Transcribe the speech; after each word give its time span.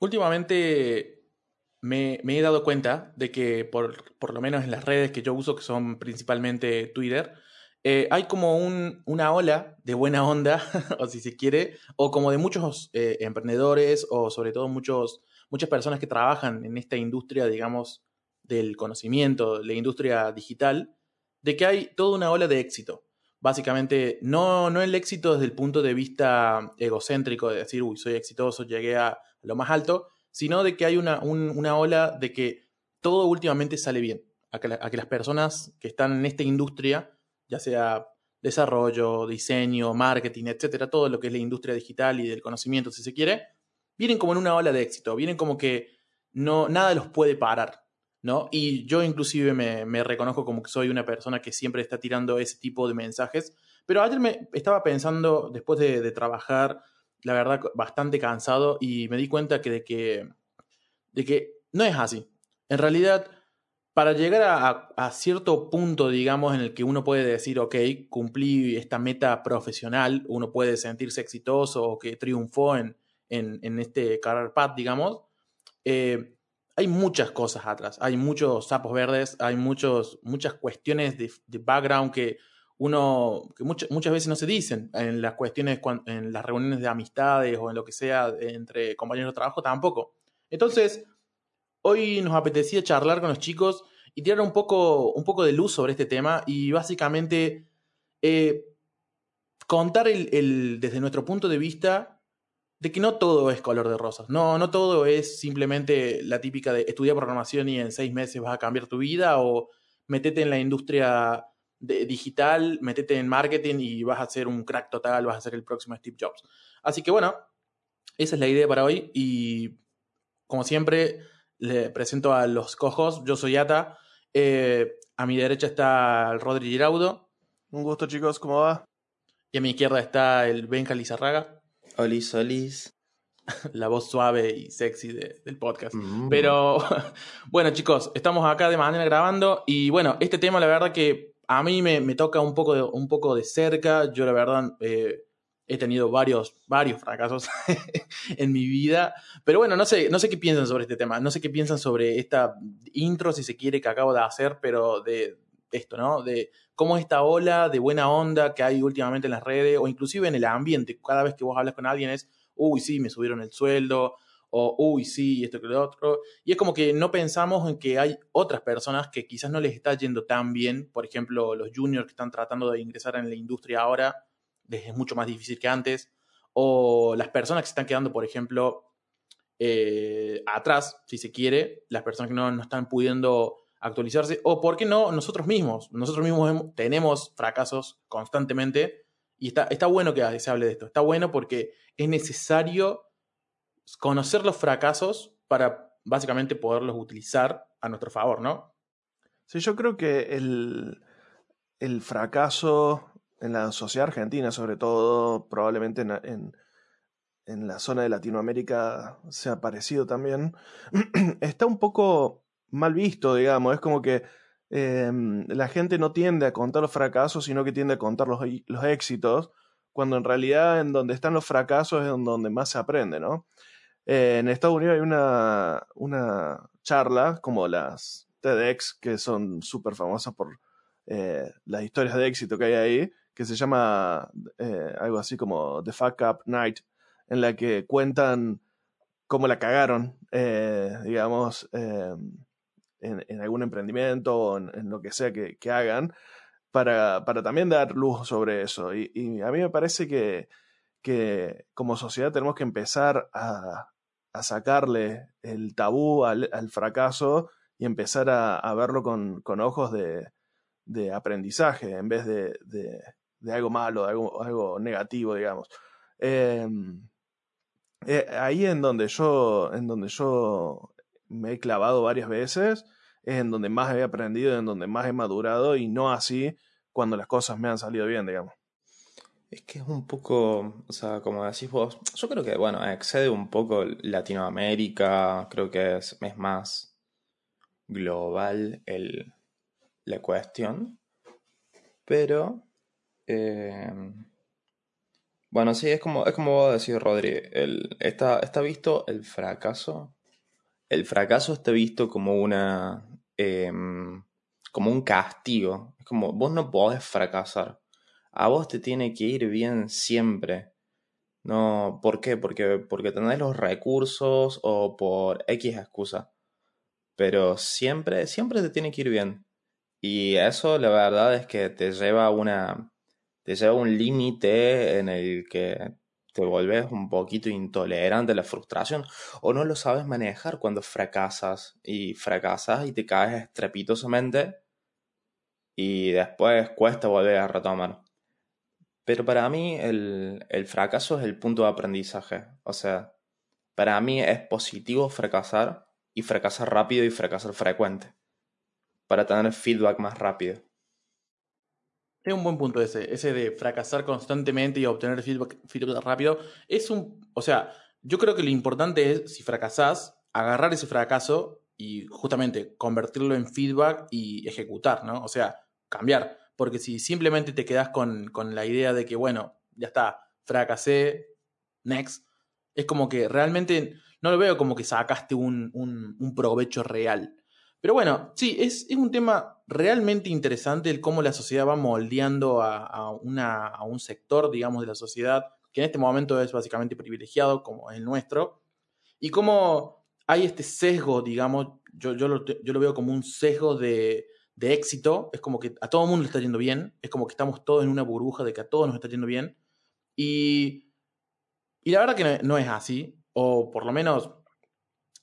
Últimamente 0.00 1.18
me, 1.80 2.20
he 2.24 2.42
dado 2.42 2.62
cuenta 2.62 3.12
de 3.16 3.30
que, 3.30 3.64
por, 3.64 4.16
por, 4.18 4.34
lo 4.34 4.40
menos 4.40 4.64
en 4.64 4.70
las 4.70 4.84
redes 4.84 5.12
que 5.12 5.22
yo 5.22 5.34
uso, 5.34 5.56
que 5.56 5.62
son 5.62 5.98
principalmente 5.98 6.86
Twitter, 6.88 7.34
eh, 7.84 8.08
hay 8.10 8.24
como 8.24 8.56
una 8.56 9.32
ola 9.32 9.76
de 9.84 9.94
buena 9.94 10.26
onda, 10.26 10.62
o 10.98 11.06
si 11.06 11.20
se 11.20 11.36
quiere, 11.36 11.78
o 11.96 12.10
como 12.10 12.30
de 12.30 12.38
muchos 12.38 12.90
eh, 12.92 13.18
emprendedores, 13.20 14.06
o 14.10 14.30
sobre 14.30 14.52
todo 14.52 14.68
muchos, 14.68 15.22
muchas 15.50 15.68
personas 15.68 16.00
que 16.00 16.06
trabajan 16.06 16.64
en 16.64 16.76
esta 16.76 16.96
industria, 16.96 17.46
digamos, 17.46 18.04
del 18.42 18.76
conocimiento, 18.76 19.62
la 19.62 19.74
industria 19.74 20.32
digital, 20.32 20.94
de 21.42 21.56
que 21.56 21.66
hay 21.66 21.90
toda 21.96 22.16
una 22.16 22.30
ola 22.30 22.48
de 22.48 22.60
éxito. 22.60 23.04
Básicamente, 23.40 24.18
no, 24.22 24.68
no 24.70 24.82
el 24.82 24.94
éxito 24.96 25.34
desde 25.34 25.44
el 25.44 25.52
punto 25.52 25.80
de 25.80 25.94
vista 25.94 26.74
egocéntrico 26.76 27.50
de 27.50 27.58
decir, 27.58 27.82
uy, 27.84 27.96
soy 27.96 28.14
exitoso, 28.14 28.64
llegué 28.64 28.96
a 28.96 29.18
lo 29.42 29.56
más 29.56 29.70
alto, 29.70 30.08
sino 30.30 30.62
de 30.62 30.76
que 30.76 30.84
hay 30.84 30.96
una, 30.96 31.20
una 31.20 31.76
ola 31.76 32.16
de 32.18 32.32
que 32.32 32.68
todo 33.00 33.26
últimamente 33.26 33.76
sale 33.78 34.00
bien, 34.00 34.24
a 34.50 34.58
que, 34.58 34.78
a 34.80 34.90
que 34.90 34.96
las 34.96 35.06
personas 35.06 35.74
que 35.80 35.88
están 35.88 36.12
en 36.12 36.26
esta 36.26 36.42
industria, 36.42 37.10
ya 37.48 37.58
sea 37.58 38.06
desarrollo, 38.40 39.26
diseño, 39.26 39.94
marketing, 39.94 40.46
etcétera, 40.46 40.88
todo 40.88 41.08
lo 41.08 41.18
que 41.18 41.28
es 41.28 41.32
la 41.32 41.38
industria 41.38 41.74
digital 41.74 42.20
y 42.20 42.28
del 42.28 42.42
conocimiento, 42.42 42.90
si 42.90 43.02
se 43.02 43.12
quiere, 43.12 43.48
vienen 43.96 44.18
como 44.18 44.32
en 44.32 44.38
una 44.38 44.54
ola 44.54 44.72
de 44.72 44.82
éxito, 44.82 45.16
vienen 45.16 45.36
como 45.36 45.58
que 45.58 45.98
no, 46.32 46.68
nada 46.68 46.94
los 46.94 47.08
puede 47.08 47.34
parar. 47.36 47.88
¿no? 48.22 48.48
Y 48.50 48.86
yo 48.86 49.02
inclusive 49.02 49.54
me, 49.54 50.04
reconozco 50.04 50.44
como 50.44 50.62
que 50.62 50.70
soy 50.70 50.88
una 50.88 51.04
persona 51.04 51.40
que 51.40 51.52
siempre 51.52 51.82
está 51.82 51.98
tirando 51.98 52.38
ese 52.38 52.58
tipo 52.58 52.88
de 52.88 52.94
mensajes. 52.94 53.54
Pero 53.86 54.02
ayer 54.02 54.20
me 54.20 54.48
estaba 54.52 54.82
pensando, 54.82 55.50
después 55.52 55.78
de, 55.78 56.10
trabajar, 56.12 56.82
la 57.22 57.32
verdad, 57.32 57.60
bastante 57.74 58.18
cansado 58.18 58.78
y 58.80 59.08
me 59.08 59.16
di 59.16 59.28
cuenta 59.28 59.60
que 59.60 59.70
de, 59.70 59.84
que 59.84 60.28
de 61.12 61.24
que 61.24 61.52
no 61.72 61.84
es 61.84 61.96
así. 61.96 62.28
En 62.68 62.78
realidad, 62.78 63.26
para 63.94 64.12
llegar 64.12 64.42
a, 64.96 65.10
cierto 65.10 65.70
punto, 65.70 66.08
digamos, 66.08 66.54
en 66.54 66.60
el 66.60 66.74
que 66.74 66.84
uno 66.84 67.02
puede 67.02 67.24
decir, 67.24 67.58
ok, 67.58 67.74
cumplí 68.08 68.76
esta 68.76 68.98
meta 68.98 69.42
profesional, 69.42 70.24
uno 70.28 70.52
puede 70.52 70.76
sentirse 70.76 71.20
exitoso 71.20 71.82
o 71.84 71.98
que 71.98 72.16
triunfó 72.16 72.76
en, 72.76 72.96
en, 73.28 73.58
en 73.62 73.78
este 73.80 74.20
career 74.20 74.52
path, 74.52 74.76
digamos, 74.76 75.20
eh, 75.84 76.34
hay 76.76 76.86
muchas 76.86 77.32
cosas 77.32 77.66
atrás, 77.66 77.98
hay 78.00 78.16
muchos 78.16 78.68
sapos 78.68 78.92
verdes, 78.92 79.36
hay 79.40 79.56
muchos, 79.56 80.20
muchas 80.22 80.54
cuestiones 80.54 81.18
de, 81.18 81.58
background 81.58 82.12
que 82.12 82.38
uno, 82.78 83.48
que 83.56 83.64
muchas 83.64 84.12
veces 84.12 84.28
no 84.28 84.36
se 84.36 84.46
dicen 84.46 84.90
en 84.94 85.20
las 85.20 85.34
cuestiones, 85.34 85.80
en 86.06 86.32
las 86.32 86.44
reuniones 86.44 86.80
de 86.80 86.86
amistades 86.86 87.58
o 87.60 87.70
en 87.70 87.76
lo 87.76 87.84
que 87.84 87.92
sea 87.92 88.32
entre 88.40 88.94
compañeros 88.94 89.32
de 89.32 89.34
trabajo 89.34 89.62
tampoco. 89.62 90.14
Entonces, 90.48 91.04
hoy 91.82 92.20
nos 92.22 92.34
apetecía 92.34 92.82
charlar 92.82 93.20
con 93.20 93.30
los 93.30 93.40
chicos 93.40 93.84
y 94.14 94.22
tirar 94.22 94.40
un 94.40 94.52
poco, 94.52 95.12
un 95.12 95.24
poco 95.24 95.44
de 95.44 95.52
luz 95.52 95.72
sobre 95.72 95.92
este 95.92 96.06
tema 96.06 96.44
y 96.46 96.70
básicamente 96.70 97.68
eh, 98.22 98.64
contar 99.66 100.08
el, 100.08 100.78
desde 100.80 101.00
nuestro 101.00 101.24
punto 101.24 101.48
de 101.48 101.58
vista 101.58 102.20
de 102.80 102.92
que 102.92 103.00
no 103.00 103.16
todo 103.16 103.50
es 103.50 103.60
color 103.60 103.88
de 103.88 103.98
rosas. 103.98 104.28
No, 104.30 104.56
no 104.56 104.70
todo 104.70 105.04
es 105.04 105.40
simplemente 105.40 106.22
la 106.22 106.40
típica 106.40 106.72
de 106.72 106.82
estudiar 106.88 107.16
programación 107.16 107.68
y 107.68 107.80
en 107.80 107.90
seis 107.90 108.12
meses 108.12 108.40
vas 108.40 108.54
a 108.54 108.58
cambiar 108.58 108.86
tu 108.86 108.98
vida 108.98 109.40
o 109.40 109.68
metete 110.06 110.42
en 110.42 110.50
la 110.50 110.60
industria 110.60 111.44
digital, 111.80 112.78
metete 112.82 113.18
en 113.18 113.28
marketing 113.28 113.76
y 113.78 114.02
vas 114.02 114.20
a 114.20 114.28
ser 114.28 114.48
un 114.48 114.64
crack 114.64 114.90
total, 114.90 115.26
vas 115.26 115.36
a 115.36 115.40
ser 115.40 115.54
el 115.54 115.64
próximo 115.64 115.96
Steve 115.96 116.16
Jobs. 116.18 116.42
Así 116.82 117.02
que 117.02 117.10
bueno, 117.10 117.34
esa 118.16 118.36
es 118.36 118.40
la 118.40 118.48
idea 118.48 118.66
para 118.66 118.84
hoy 118.84 119.10
y 119.14 119.78
como 120.46 120.64
siempre 120.64 121.20
le 121.58 121.90
presento 121.90 122.32
a 122.32 122.46
los 122.46 122.76
cojos. 122.76 123.22
Yo 123.24 123.36
soy 123.36 123.56
Ata. 123.56 123.98
Eh, 124.34 124.96
a 125.16 125.26
mi 125.26 125.36
derecha 125.36 125.66
está 125.66 126.30
el 126.32 126.40
Rodri 126.40 126.70
Giraudo. 126.70 127.30
Un 127.70 127.82
gusto 127.82 128.06
chicos, 128.06 128.38
¿cómo 128.38 128.60
va? 128.60 128.84
Y 129.52 129.58
a 129.58 129.60
mi 129.60 129.70
izquierda 129.70 130.00
está 130.00 130.48
el 130.48 130.66
Benja 130.66 130.94
Lizarraga. 130.94 131.62
Olis, 131.96 132.34
olis. 132.34 132.94
La 133.72 133.88
voz 133.88 134.10
suave 134.10 134.50
y 134.50 134.70
sexy 134.70 135.12
del 135.12 135.58
podcast. 135.58 135.94
Mm. 135.94 136.28
Pero 136.28 136.78
bueno, 137.50 137.70
chicos, 137.70 138.10
estamos 138.14 138.48
acá 138.50 138.68
de 138.68 138.76
manera 138.76 139.04
grabando 139.04 139.64
y 139.66 139.90
bueno, 139.90 140.16
este 140.20 140.38
tema 140.38 140.60
la 140.60 140.66
verdad 140.66 140.92
que 140.92 141.34
a 141.48 141.62
mí 141.62 141.80
me, 141.80 142.14
toca 142.14 142.40
un 142.40 142.54
poco, 142.54 142.74
de, 142.74 142.82
un 142.82 143.08
poco 143.08 143.34
de 143.34 143.42
cerca. 143.42 144.12
Yo 144.12 144.26
la 144.26 144.32
verdad 144.32 144.76
eh, 144.80 145.24
he 145.66 145.78
tenido 145.78 146.10
varios, 146.10 146.54
varios 146.66 147.00
fracasos 147.00 147.48
en 148.36 148.52
mi 148.52 148.66
vida. 148.66 149.14
Pero 149.44 149.58
bueno, 149.58 149.74
no 149.74 149.86
sé, 149.86 150.10
no 150.10 150.18
sé 150.18 150.28
qué 150.28 150.36
piensan 150.36 150.66
sobre 150.66 150.84
este 150.84 150.96
tema. 150.96 151.20
No 151.20 151.30
sé 151.30 151.40
qué 151.40 151.48
piensan 151.48 151.78
sobre 151.78 152.18
esta 152.18 152.54
intro, 152.92 153.32
si 153.32 153.42
se 153.42 153.56
quiere, 153.56 153.80
que 153.80 153.88
acabo 153.88 154.12
de 154.12 154.20
hacer, 154.20 154.58
pero 154.60 155.00
de 155.00 155.38
esto, 155.72 155.96
¿no? 155.96 156.22
De 156.22 156.50
cómo 156.74 156.98
esta 156.98 157.22
ola 157.22 157.70
de 157.70 157.78
buena 157.78 158.10
onda 158.10 158.54
que 158.54 158.62
hay 158.62 158.82
últimamente 158.82 159.26
en 159.26 159.32
las 159.32 159.42
redes 159.42 159.78
o 159.80 159.88
inclusive 159.88 160.28
en 160.28 160.34
el 160.34 160.44
ambiente, 160.44 160.98
cada 161.04 161.22
vez 161.22 161.34
que 161.34 161.44
vos 161.44 161.56
hablas 161.56 161.74
con 161.74 161.86
alguien 161.86 162.10
es, 162.10 162.28
uy, 162.54 162.80
sí, 162.80 163.00
me 163.00 163.10
subieron 163.10 163.40
el 163.40 163.50
sueldo, 163.50 164.16
o 164.50 164.74
uy, 164.78 165.04
sí, 165.04 165.44
esto 165.44 165.60
que 165.60 165.66
lo 165.66 165.82
otro. 165.82 166.20
Y 166.44 166.52
es 166.52 166.58
como 166.58 166.72
que 166.72 166.92
no 166.92 167.10
pensamos 167.10 167.68
en 167.68 167.78
que 167.78 167.98
hay 167.98 168.18
otras 168.32 168.62
personas 168.62 169.08
que 169.08 169.26
quizás 169.26 169.50
no 169.50 169.60
les 169.60 169.74
está 169.74 169.94
yendo 169.94 170.24
tan 170.24 170.52
bien, 170.52 170.90
por 170.92 171.04
ejemplo, 171.04 171.54
los 171.54 171.70
juniors 171.74 172.06
que 172.06 172.12
están 172.12 172.30
tratando 172.30 172.70
de 172.70 172.80
ingresar 172.80 173.16
en 173.16 173.28
la 173.28 173.34
industria 173.34 173.80
ahora, 173.80 174.26
es 174.70 174.96
mucho 174.96 175.14
más 175.14 175.26
difícil 175.26 175.58
que 175.58 175.68
antes, 175.68 176.10
o 176.52 177.14
las 177.16 177.28
personas 177.28 177.62
que 177.62 177.66
se 177.66 177.72
están 177.72 177.86
quedando, 177.86 178.12
por 178.12 178.24
ejemplo, 178.24 178.84
eh, 179.58 180.42
atrás, 180.46 181.02
si 181.06 181.18
se 181.18 181.30
quiere, 181.30 181.84
las 181.88 182.02
personas 182.02 182.28
que 182.28 182.34
no, 182.34 182.50
no 182.50 182.62
están 182.62 182.88
pudiendo 182.88 183.56
actualizarse, 183.80 184.40
o 184.44 184.60
por 184.60 184.76
qué 184.76 184.84
no 184.84 185.12
nosotros 185.12 185.46
mismos. 185.46 185.92
Nosotros 185.92 186.24
mismos 186.24 186.74
tenemos 186.74 187.32
fracasos 187.36 188.00
constantemente 188.08 189.06
y 189.38 189.48
está, 189.48 189.64
está 189.70 189.86
bueno 189.86 190.14
que 190.14 190.40
se 190.40 190.50
hable 190.50 190.66
de 190.66 190.72
esto. 190.72 190.86
Está 190.86 191.00
bueno 191.00 191.30
porque 191.30 191.72
es 191.96 192.08
necesario 192.08 193.07
conocer 193.96 194.44
los 194.44 194.56
fracasos 194.56 195.34
para 195.48 195.92
básicamente 196.04 196.54
poderlos 196.54 196.96
utilizar 196.96 197.66
a 197.80 197.88
nuestro 197.88 198.10
favor, 198.10 198.40
¿no? 198.40 198.74
Sí, 199.46 199.60
yo 199.60 199.76
creo 199.76 199.96
que 199.96 200.36
el, 200.36 201.00
fracaso 202.02 203.10
en 203.40 203.52
la 203.52 203.72
sociedad 203.72 204.08
argentina, 204.08 204.50
sobre 204.50 204.76
todo, 204.76 205.48
probablemente 205.48 206.02
en, 206.02 206.52
la 207.46 207.78
zona 207.78 208.02
de 208.02 208.10
Latinoamérica 208.10 209.18
sea 209.30 209.60
parecido 209.62 210.06
también, 210.06 210.54
está 211.40 211.64
un 211.64 211.78
poco 211.78 212.44
mal 212.70 212.92
visto, 212.92 213.34
digamos. 213.34 213.72
Es 213.74 213.80
como 213.80 214.02
que 214.02 214.22
em, 214.68 215.46
la 215.48 215.68
gente 215.68 215.98
no 215.98 216.12
tiende 216.12 216.44
a 216.44 216.52
contar 216.52 216.82
los 216.82 216.92
fracasos, 216.92 217.46
sino 217.46 217.64
que 217.64 217.72
tiende 217.72 217.94
a 217.94 217.98
contar 217.98 218.28
los, 218.28 218.40
éxitos, 218.84 219.50
cuando 219.94 220.18
en 220.18 220.24
realidad 220.24 220.80
en 220.80 220.92
donde 220.92 221.14
están 221.14 221.32
los 221.32 221.46
fracasos 221.46 222.02
es 222.02 222.08
donde 222.08 222.50
más 222.50 222.68
se 222.68 222.78
aprende, 222.78 223.18
¿no? 223.18 223.46
Eh, 224.10 224.38
en 224.38 224.48
Estados 224.48 224.74
Unidos 224.74 224.94
hay 224.94 225.00
una, 225.00 225.86
una 225.94 226.70
charla 226.82 227.40
como 227.42 227.68
las 227.68 228.26
TEDx, 228.40 228.94
que 228.94 229.18
son 229.18 229.60
súper 229.62 229.94
famosas 229.94 230.34
por 230.34 230.58
eh, 231.06 231.52
las 231.66 231.82
historias 231.82 232.16
de 232.16 232.26
éxito 232.26 232.56
que 232.56 232.64
hay 232.64 232.72
ahí, 232.72 233.12
que 233.34 233.44
se 233.44 233.54
llama 233.54 234.30
eh, 234.56 234.94
algo 234.98 235.18
así 235.18 235.36
como 235.36 235.84
The 235.84 235.92
Fuck 235.92 236.22
Up 236.22 236.38
Night, 236.46 236.80
en 237.28 237.42
la 237.42 237.54
que 237.54 237.84
cuentan 237.84 238.60
cómo 239.26 239.46
la 239.46 239.58
cagaron, 239.58 240.16
digamos, 241.04 241.68
em, 241.72 242.32
en, 243.00 243.40
algún 243.42 243.62
emprendimiento 243.62 244.34
o 244.38 244.56
en, 244.56 244.88
lo 244.88 245.02
que 245.02 245.12
sea 245.12 245.34
que, 245.34 245.70
hagan, 245.70 246.14
para, 246.70 247.26
para, 247.26 247.42
también 247.42 247.68
dar 247.68 247.92
luz 247.92 248.26
sobre 248.26 248.62
eso. 248.62 248.94
Y, 248.94 249.42
a 249.42 249.50
mí 249.50 249.58
me 249.58 249.68
parece 249.68 250.08
que, 250.08 250.48
que, 251.02 251.66
como 251.74 251.94
sociedad 251.98 252.32
tenemos 252.32 252.54
que 252.54 252.62
empezar 252.62 253.28
a, 253.34 253.90
a 254.32 254.42
sacarle 254.42 255.28
el 255.42 255.74
tabú 255.74 256.24
al, 256.24 256.48
fracaso 256.70 257.50
y 257.78 257.86
empezar 257.86 258.28
a, 258.30 258.74
verlo 258.74 259.02
con, 259.02 259.40
con 259.42 259.60
ojos 259.60 259.92
de, 259.92 260.28
de, 260.84 261.12
aprendizaje 261.12 261.92
en 261.92 262.08
vez 262.08 262.26
de, 262.26 262.58
de, 263.40 263.52
algo 263.52 263.70
malo, 263.70 264.04
de 264.04 264.10
algo, 264.10 264.42
algo 264.42 264.80
negativo, 264.80 265.34
digamos. 265.34 265.68
Em, 266.18 267.08
eh, 268.06 268.26
ahí 268.30 268.66
en 268.66 268.80
donde 268.80 269.08
yo, 269.08 269.72
en 269.72 269.86
donde 269.86 270.08
yo 270.08 270.94
me 271.28 271.52
he 271.52 271.58
clavado 271.58 272.02
varias 272.02 272.28
veces, 272.28 272.84
es 273.22 273.36
en 273.40 273.50
donde 273.50 273.68
más 273.68 273.94
he 273.94 274.02
aprendido, 274.02 274.58
en 274.58 274.64
donde 274.64 274.86
más 274.86 275.06
he 275.06 275.12
madurado 275.12 275.76
y 275.76 275.88
no 275.88 276.12
así 276.12 276.56
cuando 276.92 277.16
las 277.16 277.26
cosas 277.26 277.58
me 277.58 277.68
han 277.68 277.78
salido 277.78 278.06
bien, 278.06 278.26
digamos. 278.26 278.57
Es 279.50 279.62
que 279.62 279.78
es 279.78 279.88
un 279.88 280.06
poco, 280.06 280.84
o 280.86 280.92
sea, 280.92 281.20
como 281.20 281.44
decís 281.44 281.70
vos, 281.70 281.98
yo 282.14 282.28
creo 282.28 282.44
que, 282.44 282.56
bueno, 282.56 282.86
excede 282.90 283.28
un 283.30 283.48
poco 283.48 283.84
Latinoamérica, 283.84 285.48
creo 285.50 285.70
que 285.70 285.96
es, 285.96 286.18
es 286.20 286.36
más 286.36 286.94
global 287.86 288.82
el, 288.86 289.32
la 290.04 290.20
cuestión, 290.20 290.98
pero 292.04 292.62
eh, 293.26 293.92
Bueno, 295.50 295.74
sí, 295.74 295.88
es 295.90 296.00
como, 296.00 296.26
es 296.26 296.34
como 296.34 296.52
vos 296.52 296.72
decís, 296.80 297.00
Rodri. 297.02 297.40
El, 297.52 297.96
está, 298.00 298.38
está 298.40 298.60
visto 298.60 299.04
el 299.06 299.24
fracaso. 299.24 300.14
El 300.88 301.06
fracaso 301.06 301.54
está 301.54 301.72
visto 301.72 302.08
como 302.08 302.34
una. 302.42 303.06
Em, 303.36 304.22
como 304.72 304.90
un 304.90 305.02
castigo. 305.02 305.94
Es 305.98 306.04
como, 306.06 306.32
vos 306.32 306.52
no 306.52 306.70
podés 306.70 307.04
fracasar. 307.04 307.80
A 308.44 308.48
vos 308.48 308.68
te 308.68 308.78
tiene 308.78 309.12
que 309.14 309.24
ir 309.24 309.48
bien 309.48 309.88
siempre. 309.88 310.72
No, 311.44 312.00
¿por 312.02 312.20
qué? 312.20 312.36
Porque, 312.36 312.78
porque 312.78 313.12
tenés 313.12 313.38
los 313.38 313.56
recursos 313.56 314.60
o 314.62 314.96
por 314.96 315.44
X 315.48 315.76
excusa. 315.76 316.32
Pero 317.16 317.58
siempre, 317.58 318.26
siempre 318.28 318.62
te 318.62 318.70
tiene 318.70 318.92
que 318.92 319.02
ir 319.02 319.10
bien. 319.10 319.46
Y 320.02 320.36
eso 320.36 320.78
la 320.78 320.90
verdad 320.90 321.34
es 321.34 321.46
que 321.46 321.70
te 321.70 321.92
lleva 321.92 322.30
una. 322.30 322.92
te 323.44 323.56
lleva 323.56 323.72
a 323.72 323.76
un 323.76 323.98
límite 323.98 324.98
en 324.98 325.08
el 325.10 325.46
que 325.50 325.94
te 326.34 326.44
volvés 326.44 326.86
un 326.92 327.10
poquito 327.10 327.48
intolerante 327.50 328.32
a 328.32 328.36
la 328.36 328.44
frustración 328.44 329.04
o 329.42 329.52
no 329.54 329.64
lo 329.64 329.76
sabes 329.76 330.06
manejar 330.06 330.58
cuando 330.60 330.82
fracasas 330.82 331.78
y 331.84 332.14
fracasas 332.14 332.86
y 332.88 332.92
te 332.92 333.06
caes 333.06 333.44
estrepitosamente 333.44 334.56
y 335.76 336.10
después 336.10 336.68
cuesta 336.70 337.08
volver 337.08 337.38
a 337.38 337.48
retomar. 337.48 338.02
Pero 339.08 339.24
para 339.24 339.48
mí 339.48 339.78
el, 339.80 340.44
el 340.50 340.66
fracaso 340.66 341.18
es 341.18 341.24
el 341.24 341.38
punto 341.38 341.62
de 341.62 341.68
aprendizaje. 341.68 342.44
O 342.62 342.74
sea, 342.74 343.16
para 343.74 343.98
mí 344.02 344.20
es 344.20 344.40
positivo 344.40 345.08
fracasar 345.08 345.88
y 346.12 346.20
fracasar 346.20 346.70
rápido 346.70 347.06
y 347.06 347.10
fracasar 347.10 347.54
frecuente 347.54 348.14
para 349.06 349.24
tener 349.24 349.50
feedback 349.54 349.98
más 349.98 350.18
rápido. 350.18 350.62
Es 352.22 352.34
un 352.34 352.44
buen 352.44 352.58
punto 352.58 352.82
ese, 352.82 353.10
ese 353.10 353.32
de 353.32 353.50
fracasar 353.52 354.04
constantemente 354.04 354.78
y 354.78 354.84
obtener 354.84 355.22
feedback, 355.22 356.04
rápido. 356.04 356.38
Es 356.68 356.90
un, 356.90 357.26
o 357.32 357.40
sea, 357.40 357.72
yo 358.02 358.18
creo 358.18 358.34
que 358.34 358.42
lo 358.42 358.50
importante 358.50 359.10
es, 359.10 359.34
si 359.34 359.42
fracasás, 359.42 360.20
agarrar 360.34 360.74
ese 360.74 360.86
fracaso 360.86 361.64
y 361.78 362.04
justamente 362.10 362.76
convertirlo 362.76 363.34
en 363.34 363.46
feedback 363.46 364.06
y 364.10 364.46
ejecutar, 364.46 365.02
¿no? 365.04 365.24
O 365.24 365.28
sea, 365.28 365.62
cambiar. 365.88 366.47
Porque 366.58 366.78
si 366.78 366.98
simplemente 366.98 367.54
te 367.54 367.64
quedas 367.64 367.88
con, 367.88 368.30
la 368.54 368.66
idea 368.66 368.92
de 368.92 369.06
que, 369.06 369.16
bueno, 369.16 369.56
ya 369.76 369.86
está, 369.86 370.20
fracasé, 370.44 371.28
next, 371.84 372.26
es 372.74 372.84
como 372.84 373.08
que 373.08 373.28
realmente 373.28 373.94
no 374.20 374.30
lo 374.30 374.36
veo 374.36 374.58
como 374.58 374.74
que 374.74 374.84
sacaste 374.84 375.34
un, 375.34 375.72
un 375.72 376.34
provecho 376.34 376.82
real. 376.82 377.38
Pero 377.80 377.94
bueno, 377.94 378.32
sí, 378.34 378.56
es, 378.58 378.86
un 378.90 379.10
tema 379.10 379.62
realmente 379.66 380.30
interesante 380.30 380.90
el 380.90 381.00
cómo 381.00 381.22
la 381.22 381.32
sociedad 381.32 381.66
va 381.66 381.76
moldeando 381.76 382.62
a, 382.62 383.12
una, 383.12 383.68
a, 383.68 383.84
un 383.84 384.00
sector, 384.00 384.50
digamos, 384.50 384.80
de 384.80 384.88
la 384.88 384.94
sociedad 384.94 385.46
que 385.72 385.82
en 385.82 385.86
este 385.86 385.98
momento 385.98 386.40
es 386.40 386.50
básicamente 386.50 386.96
privilegiado, 386.96 387.62
como 387.62 387.90
es 387.90 387.98
el 387.98 388.04
nuestro, 388.04 388.62
y 389.20 389.28
cómo 389.30 390.06
hay 390.26 390.44
este 390.44 390.62
sesgo, 390.62 391.22
digamos, 391.22 391.80
yo, 391.92 392.14
yo, 392.14 392.44
yo 392.44 392.72
lo 392.72 392.80
veo 392.80 392.94
como 392.94 393.12
un 393.12 393.22
sesgo 393.22 393.76
de, 393.76 394.26
de 394.58 394.72
éxito, 394.72 395.30
es 395.32 395.40
como 395.40 395.60
que 395.60 395.76
a 395.80 395.88
todo 395.88 396.02
el 396.02 396.10
mundo 396.10 396.22
le 396.22 396.26
está 396.26 396.40
yendo 396.40 396.58
bien, 396.58 396.96
es 397.00 397.10
como 397.10 397.28
que 397.28 397.32
estamos 397.32 397.64
todos 397.64 397.84
en 397.84 397.90
una 397.90 398.02
burbuja 398.02 398.42
de 398.42 398.52
que 398.52 398.60
a 398.60 398.68
todos 398.68 398.88
nos 398.88 398.96
está 398.96 399.08
yendo 399.08 399.26
bien, 399.26 399.56
y, 400.16 400.92
y 401.82 401.92
la 401.92 402.00
verdad 402.00 402.16
que 402.16 402.40
no, 402.42 402.58
es 402.58 402.66
así, 402.66 403.22
o 403.34 403.70
por 403.70 403.86
lo 403.86 403.92
menos 403.92 404.30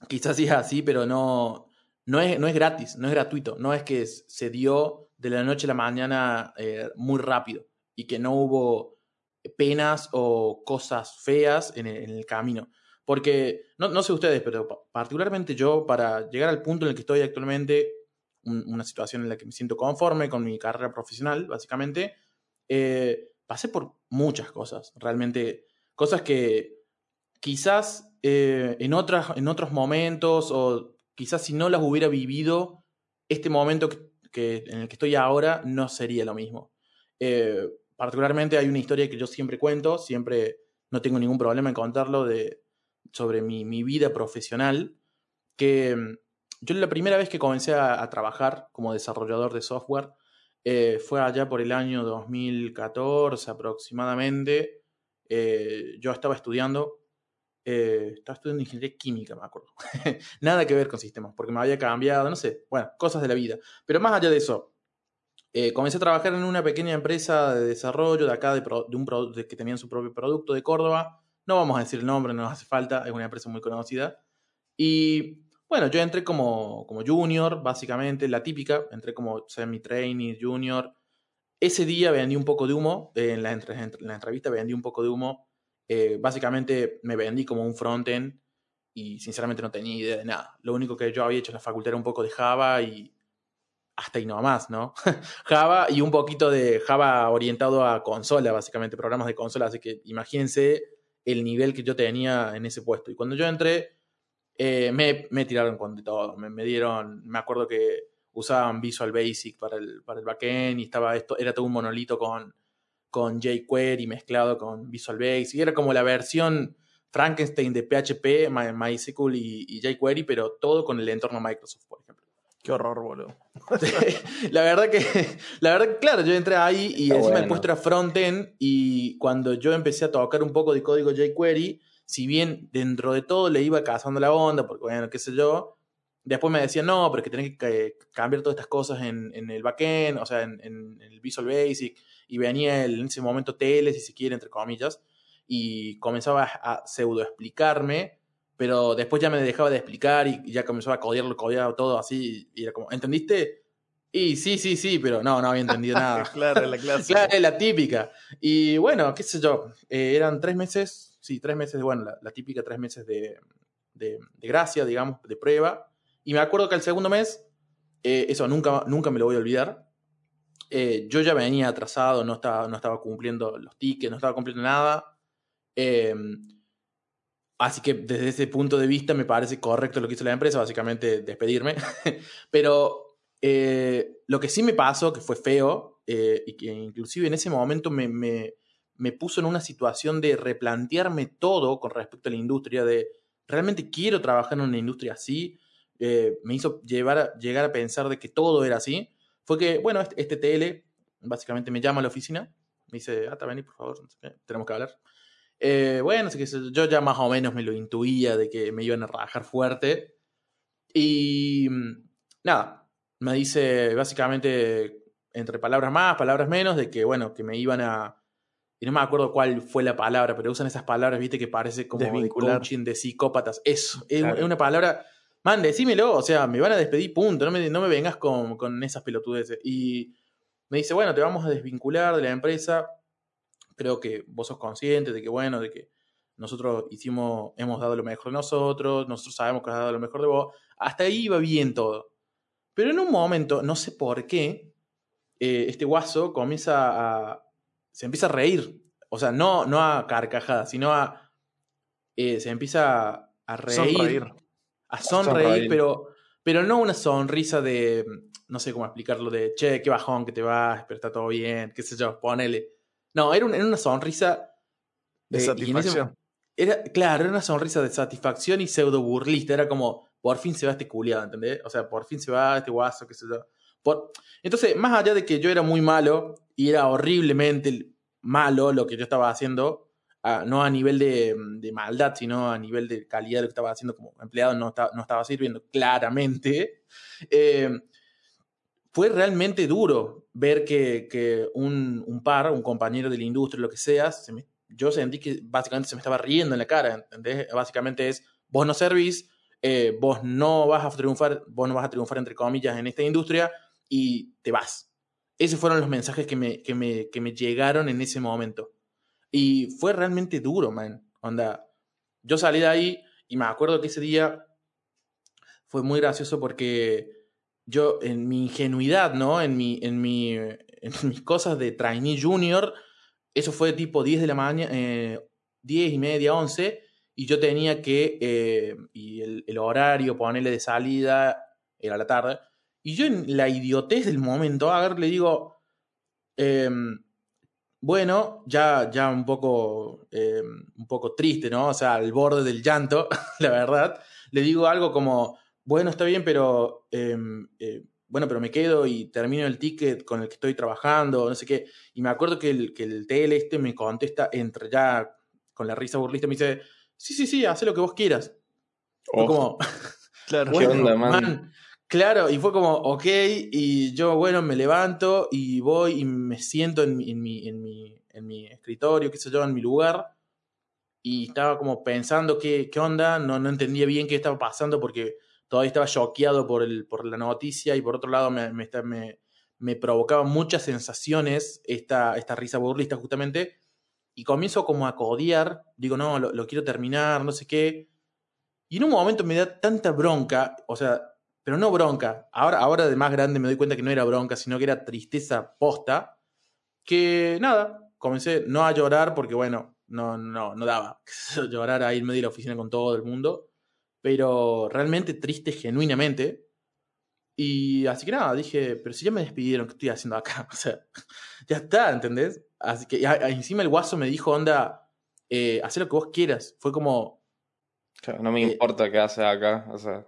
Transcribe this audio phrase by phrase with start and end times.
[0.07, 1.69] quizás sí es así, pero no,
[2.05, 5.43] no es, no es gratis, no es gratuito, no es que se dio de la
[5.43, 8.99] noche a la mañana eh, muy rápido y que no hubo
[9.57, 12.69] penas o cosas feas en el, camino.
[13.03, 17.21] Porque, no, sé ustedes, pero particularmente yo, para llegar al punto en el que estoy
[17.21, 18.04] actualmente,
[18.45, 22.15] una situación en la que me siento conforme con mi carrera profesional, básicamente,
[22.69, 25.65] eh, pasé por muchas cosas, realmente,
[25.95, 26.75] cosas que
[27.39, 32.83] quizás eh, en, otras, en otros momentos o quizás si no las hubiera vivido,
[33.29, 33.89] este momento
[34.31, 36.71] que, en el que estoy ahora no sería lo mismo.
[37.19, 40.57] Eh, particularmente hay una historia que yo siempre cuento, siempre
[40.91, 42.61] no tengo ningún problema en contarlo, de,
[43.11, 44.97] sobre mi, vida profesional,
[45.55, 45.95] que
[46.61, 50.09] yo la primera vez que comencé a, trabajar como desarrollador de software
[50.63, 54.81] eh, fue allá por el año 2014 aproximadamente.
[55.29, 57.05] Eh, yo estaba estudiando
[57.67, 59.69] eh, estaba estudiando ingeniería química, me acuerdo.
[60.41, 63.33] Nada que ver con sistemas, porque me había cambiado, no sé, bueno, cosas de la
[63.33, 63.57] vida.
[63.87, 64.75] Pero más allá de eso,
[65.51, 68.61] eh, comencé a trabajar en una pequeña empresa de desarrollo de acá, de,
[68.95, 71.23] un que tenían su propio producto de Córdoba.
[71.47, 74.19] No vamos a decir el nombre, no nos hace falta, es una empresa muy conocida.
[74.77, 80.95] Y bueno, yo entré como, como junior, básicamente, la típica, entré como semi-trainee, junior.
[81.59, 85.03] Ese día vendí un poco de humo, en la, en la entrevista vendí un poco
[85.03, 85.47] de humo
[85.87, 88.39] eh, básicamente me vendí como un frontend
[88.93, 90.57] y sinceramente no tenía idea de nada.
[90.61, 93.13] Lo único que yo había hecho en la facultad era un poco de Java y
[93.97, 94.93] hasta y no más, ¿no?
[95.45, 99.67] Java y un poquito de Java orientado a consola, básicamente, programas de consola.
[99.67, 100.83] Así que imagínense
[101.23, 103.11] el nivel que yo tenía en ese puesto.
[103.11, 103.94] Y cuando yo entré,
[104.57, 106.35] eh, me, me, tiraron con de todo.
[106.37, 110.83] Me, me, dieron, me acuerdo que usaban Visual Basic para el, para el backend y
[110.83, 112.53] estaba esto, era todo un monolito con
[113.15, 115.57] con jQuery mezclado con Visual Basic.
[115.57, 116.75] Era como la versión
[117.11, 122.25] Frankenstein de PHP, MySQL y, jQuery, pero todo con el entorno Microsoft, por ejemplo.
[122.61, 123.37] Qué horror, boludo.
[124.51, 124.99] la verdad que,
[125.61, 129.71] la verdad, claro, yo entré ahí y encima el puesto era frontend y cuando yo
[129.71, 133.83] empecé a tocar un poco de código jQuery, si bien dentro de todo le iba
[133.83, 135.77] cazando la onda, porque bueno, qué sé yo,
[136.23, 139.63] después me decían, no, pero es que tenés que cambiar todas estas cosas en, el
[139.63, 141.97] backend, o sea, en, en, el Visual Basic,
[142.27, 145.01] y venía en ese momento tele, si se quiere, entre comillas,
[145.47, 148.19] y comenzaba a pseudo explicarme,
[148.57, 152.49] pero después ya me dejaba de explicar y ya comenzaba a codearlo, codeaba todo así,
[152.55, 153.65] y era como, ¿entendiste?
[154.11, 156.23] Y sí, sí, sí, pero no, no había entendido nada.
[156.33, 157.11] claro, la clase.
[157.11, 158.11] Claro, la típica.
[158.39, 162.61] Y bueno, qué sé yo, eh, eran tres meses, sí, tres meses, bueno, la, típica
[162.61, 163.39] tres meses de,
[163.95, 165.91] de, gracia, digamos, de prueba.
[166.23, 167.43] Y me acuerdo que el segundo mes,
[168.03, 169.89] eh, eso nunca, nunca me lo voy a olvidar,
[170.69, 174.61] eh, yo ya venía atrasado, no estaba, no estaba cumpliendo los tickets, no estaba cumpliendo
[174.61, 175.17] nada.
[175.75, 176.61] Em,
[177.57, 180.59] así que desde ese punto de vista me parece correcto lo que hizo la empresa,
[180.59, 181.75] básicamente despedirme.
[182.51, 187.33] Pero eh, lo que sí me pasó, que fue feo, eh, y que inclusive en
[187.33, 188.55] ese momento me, me
[189.11, 193.09] puso en una situación de replantearme todo con respecto a la industria, de
[193.47, 195.59] realmente quiero trabajar en una industria así,
[195.99, 199.09] eh, me hizo llevar llegar a pensar de que todo era así,
[199.43, 200.83] fue que, bueno, este, este TL
[201.21, 202.53] básicamente me llama a la oficina,
[202.91, 204.09] me dice, ah, vení, por favor,
[204.45, 204.97] tenemos que hablar.
[205.59, 209.03] Eh, bueno, que yo ya más o menos me lo intuía de que me iban
[209.03, 210.15] a rajar fuerte.
[210.93, 212.09] Y mm,
[212.43, 212.87] nada,
[213.19, 218.21] me dice básicamente entre palabras más, palabras menos, de que bueno, que me iban a...
[218.79, 221.87] Y no me acuerdo cuál fue la palabra, pero usan esas palabras, viste, que parece
[221.87, 223.61] como de coaching de psicópatas.
[223.63, 225.05] Eso, es, una palabra...
[225.43, 227.45] Man, decímelo, o sea, me van a despedir, punto.
[227.45, 229.59] No me, no me vengas con, con esas pelotudeces.
[229.63, 230.15] Y
[230.69, 232.89] me dice, bueno, te vamos a desvincular de la empresa.
[233.75, 235.91] Creo que vos sos consciente de que, bueno, de que
[236.37, 240.21] nosotros hicimos, hemos dado lo mejor de nosotros, nosotros sabemos que has dado lo mejor
[240.21, 240.55] de vos.
[240.77, 242.09] Hasta ahí iba bien todo.
[242.73, 244.73] Pero en un momento, no sé por qué,
[245.39, 247.44] eh, este guaso comienza a.
[247.95, 248.83] se empieza a reír.
[249.07, 251.31] O sea, no, no a carcajadas, sino a.
[252.17, 254.25] Eh, se empieza a reír.
[254.89, 256.09] A sonreír, Pero,
[256.43, 258.05] pero no una sonrisa de.
[258.49, 261.71] no sé cómo explicarlo, de che, qué bajón que te vas, pero está todo bien,
[261.73, 262.67] qué sé yo, ponele.
[263.13, 264.51] No, era, una sonrisa.
[265.29, 266.13] De, satisfacción.
[266.57, 269.53] era, claro, era una sonrisa de satisfacción y pseudo burlista.
[269.53, 271.61] Era como, por fin se va este culiado, ¿entendés?
[271.63, 273.47] O sea, por fin se va este guaso, qué sé yo.
[274.43, 278.97] Entonces, más allá de que yo era muy malo y era horriblemente malo lo que
[278.97, 279.85] yo estaba haciendo,
[280.45, 283.95] no a nivel de, maldad, sino a nivel de calidad de lo que estaba haciendo
[283.95, 286.83] como empleado, no, no estaba sirviendo claramente,
[287.29, 287.69] eh,
[288.91, 294.09] fue realmente duro ver que, un, par, un compañero de la industria, lo que sea,
[294.69, 297.47] yo sentí que básicamente se me estaba riendo en la cara, ¿entendés?
[297.53, 299.29] Básicamente es, vos no servís,
[299.61, 303.03] eh, vos no vas a triunfar, vos no vas a triunfar entre comillas en esta
[303.03, 303.51] industria,
[303.89, 304.91] y te vas.
[305.37, 308.73] Esos fueron los mensajes que me, que me, que me llegaron en ese momento.
[309.31, 311.05] Y fue realmente duro, man.
[311.21, 311.67] Onda,
[312.23, 314.45] yo salí de ahí y me acuerdo que ese día
[315.67, 317.15] fue muy gracioso porque
[317.65, 319.41] yo, en mi ingenuidad, ¿no?
[319.41, 322.73] En, mi, en, mi, en mis cosas de trainee junior,
[323.33, 325.19] eso fue tipo 10 de la mañana, eh,
[325.63, 326.81] 10 y media, 11,
[327.15, 331.43] y yo tenía que, eh, y el, el, horario, ponerle de salida,
[331.79, 332.39] era la tarde,
[332.85, 335.63] y yo en la idiotez del momento, a ver, le digo,
[336.37, 337.03] em,
[337.81, 341.69] bueno, ya, ya un poco, em, un poco triste, ¿no?
[341.69, 343.99] O sea, al borde del llanto, la verdad.
[344.29, 349.05] Le digo algo como, bueno, está bien, pero, em, eh, bueno, pero me quedo y
[349.05, 351.65] termino el ticket con el que estoy trabajando, no sé qué.
[351.95, 355.09] Y me acuerdo que el, que el TL este me contesta entre ya
[355.55, 356.61] con la risa burlista, me dice,
[356.95, 358.37] sí, sí, sí, haz lo que vos quieras.
[359.05, 359.57] como,
[360.27, 361.51] claro, ¿qué onda, man?
[361.89, 363.03] Claro, y fue como, ok,
[363.51, 367.61] y yo, bueno, me levanto y voy y me siento en mi, en mi, en
[367.61, 370.03] mi, en mi escritorio, qué sé yo, en mi lugar,
[371.03, 375.17] y estaba como pensando qué, qué onda, no, no entendía bien qué estaba pasando porque
[375.47, 379.19] todavía estaba choqueado por, por la noticia y por otro lado me, me, me,
[379.59, 383.61] me provocaba muchas sensaciones esta, esta risa burlista justamente,
[384.15, 387.89] y comienzo como a codiar, digo, no, lo, lo quiero terminar, no sé qué,
[388.69, 391.01] y en un momento me da tanta bronca, o sea,
[391.45, 392.27] pero no bronca.
[392.33, 394.83] Ahora, ahora de más grande me doy cuenta que no era bronca, sino que era
[394.83, 396.17] tristeza posta.
[396.83, 400.99] Que nada, comencé no a llorar porque, bueno, no, no, no daba
[401.51, 403.51] llorar ahí en medio de la oficina con todo el mundo.
[404.01, 406.47] Pero realmente triste, genuinamente.
[407.37, 410.47] Y así que nada, dije, pero si ya me despidieron, ¿qué estoy haciendo acá?
[410.51, 410.83] O sea,
[411.47, 412.43] ya está, ¿entendés?
[412.57, 414.89] Así que encima el guaso me dijo, onda,
[415.29, 416.55] eh, haz lo que vos quieras.
[416.59, 417.23] Fue como...
[418.19, 420.07] no me eh, importa qué hace acá, o sea...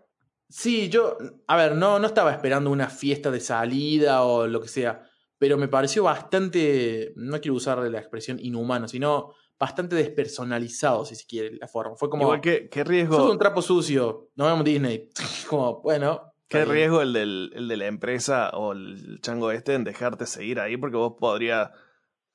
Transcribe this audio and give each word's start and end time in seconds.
Sí, 0.49 0.89
yo, 0.89 1.17
a 1.47 1.57
ver, 1.57 1.75
no, 1.75 1.99
no 1.99 2.07
estaba 2.07 2.31
esperando 2.31 2.71
una 2.71 2.89
fiesta 2.89 3.31
de 3.31 3.39
salida 3.39 4.23
o 4.23 4.47
lo 4.47 4.61
que 4.61 4.69
sea, 4.69 5.03
pero 5.37 5.57
me 5.57 5.67
pareció 5.67 6.03
bastante, 6.03 7.13
no 7.15 7.39
quiero 7.41 7.55
usar 7.55 7.79
la 7.79 7.99
expresión 7.99 8.39
inhumano, 8.39 8.87
sino 8.87 9.33
bastante 9.59 9.95
despersonalizado, 9.95 11.03
si 11.05 11.15
se 11.15 11.25
quiere, 11.25 11.57
la 11.57 11.67
forma. 11.67 11.95
Fue 11.95 12.09
como... 12.09 12.23
Igual 12.23 12.41
que, 12.41 12.69
¿qué 12.69 12.83
riesgo? 12.83 13.17
Sos 13.17 13.31
un 13.31 13.39
trapo 13.39 13.61
sucio, 13.61 14.29
no 14.35 14.45
vemos 14.45 14.63
Disney. 14.63 15.09
como, 15.49 15.81
bueno... 15.81 16.33
¿Qué 16.47 16.63
riesgo 16.63 17.01
el, 17.01 17.11
del, 17.11 17.51
el 17.53 17.67
de 17.67 17.75
la 17.75 17.87
empresa 17.87 18.51
o 18.51 18.71
el 18.71 19.19
chango 19.19 19.51
este 19.51 19.73
en 19.73 19.83
dejarte 19.83 20.25
seguir 20.25 20.61
ahí? 20.61 20.77
Porque 20.77 20.95
vos 20.95 21.15
podrías 21.19 21.71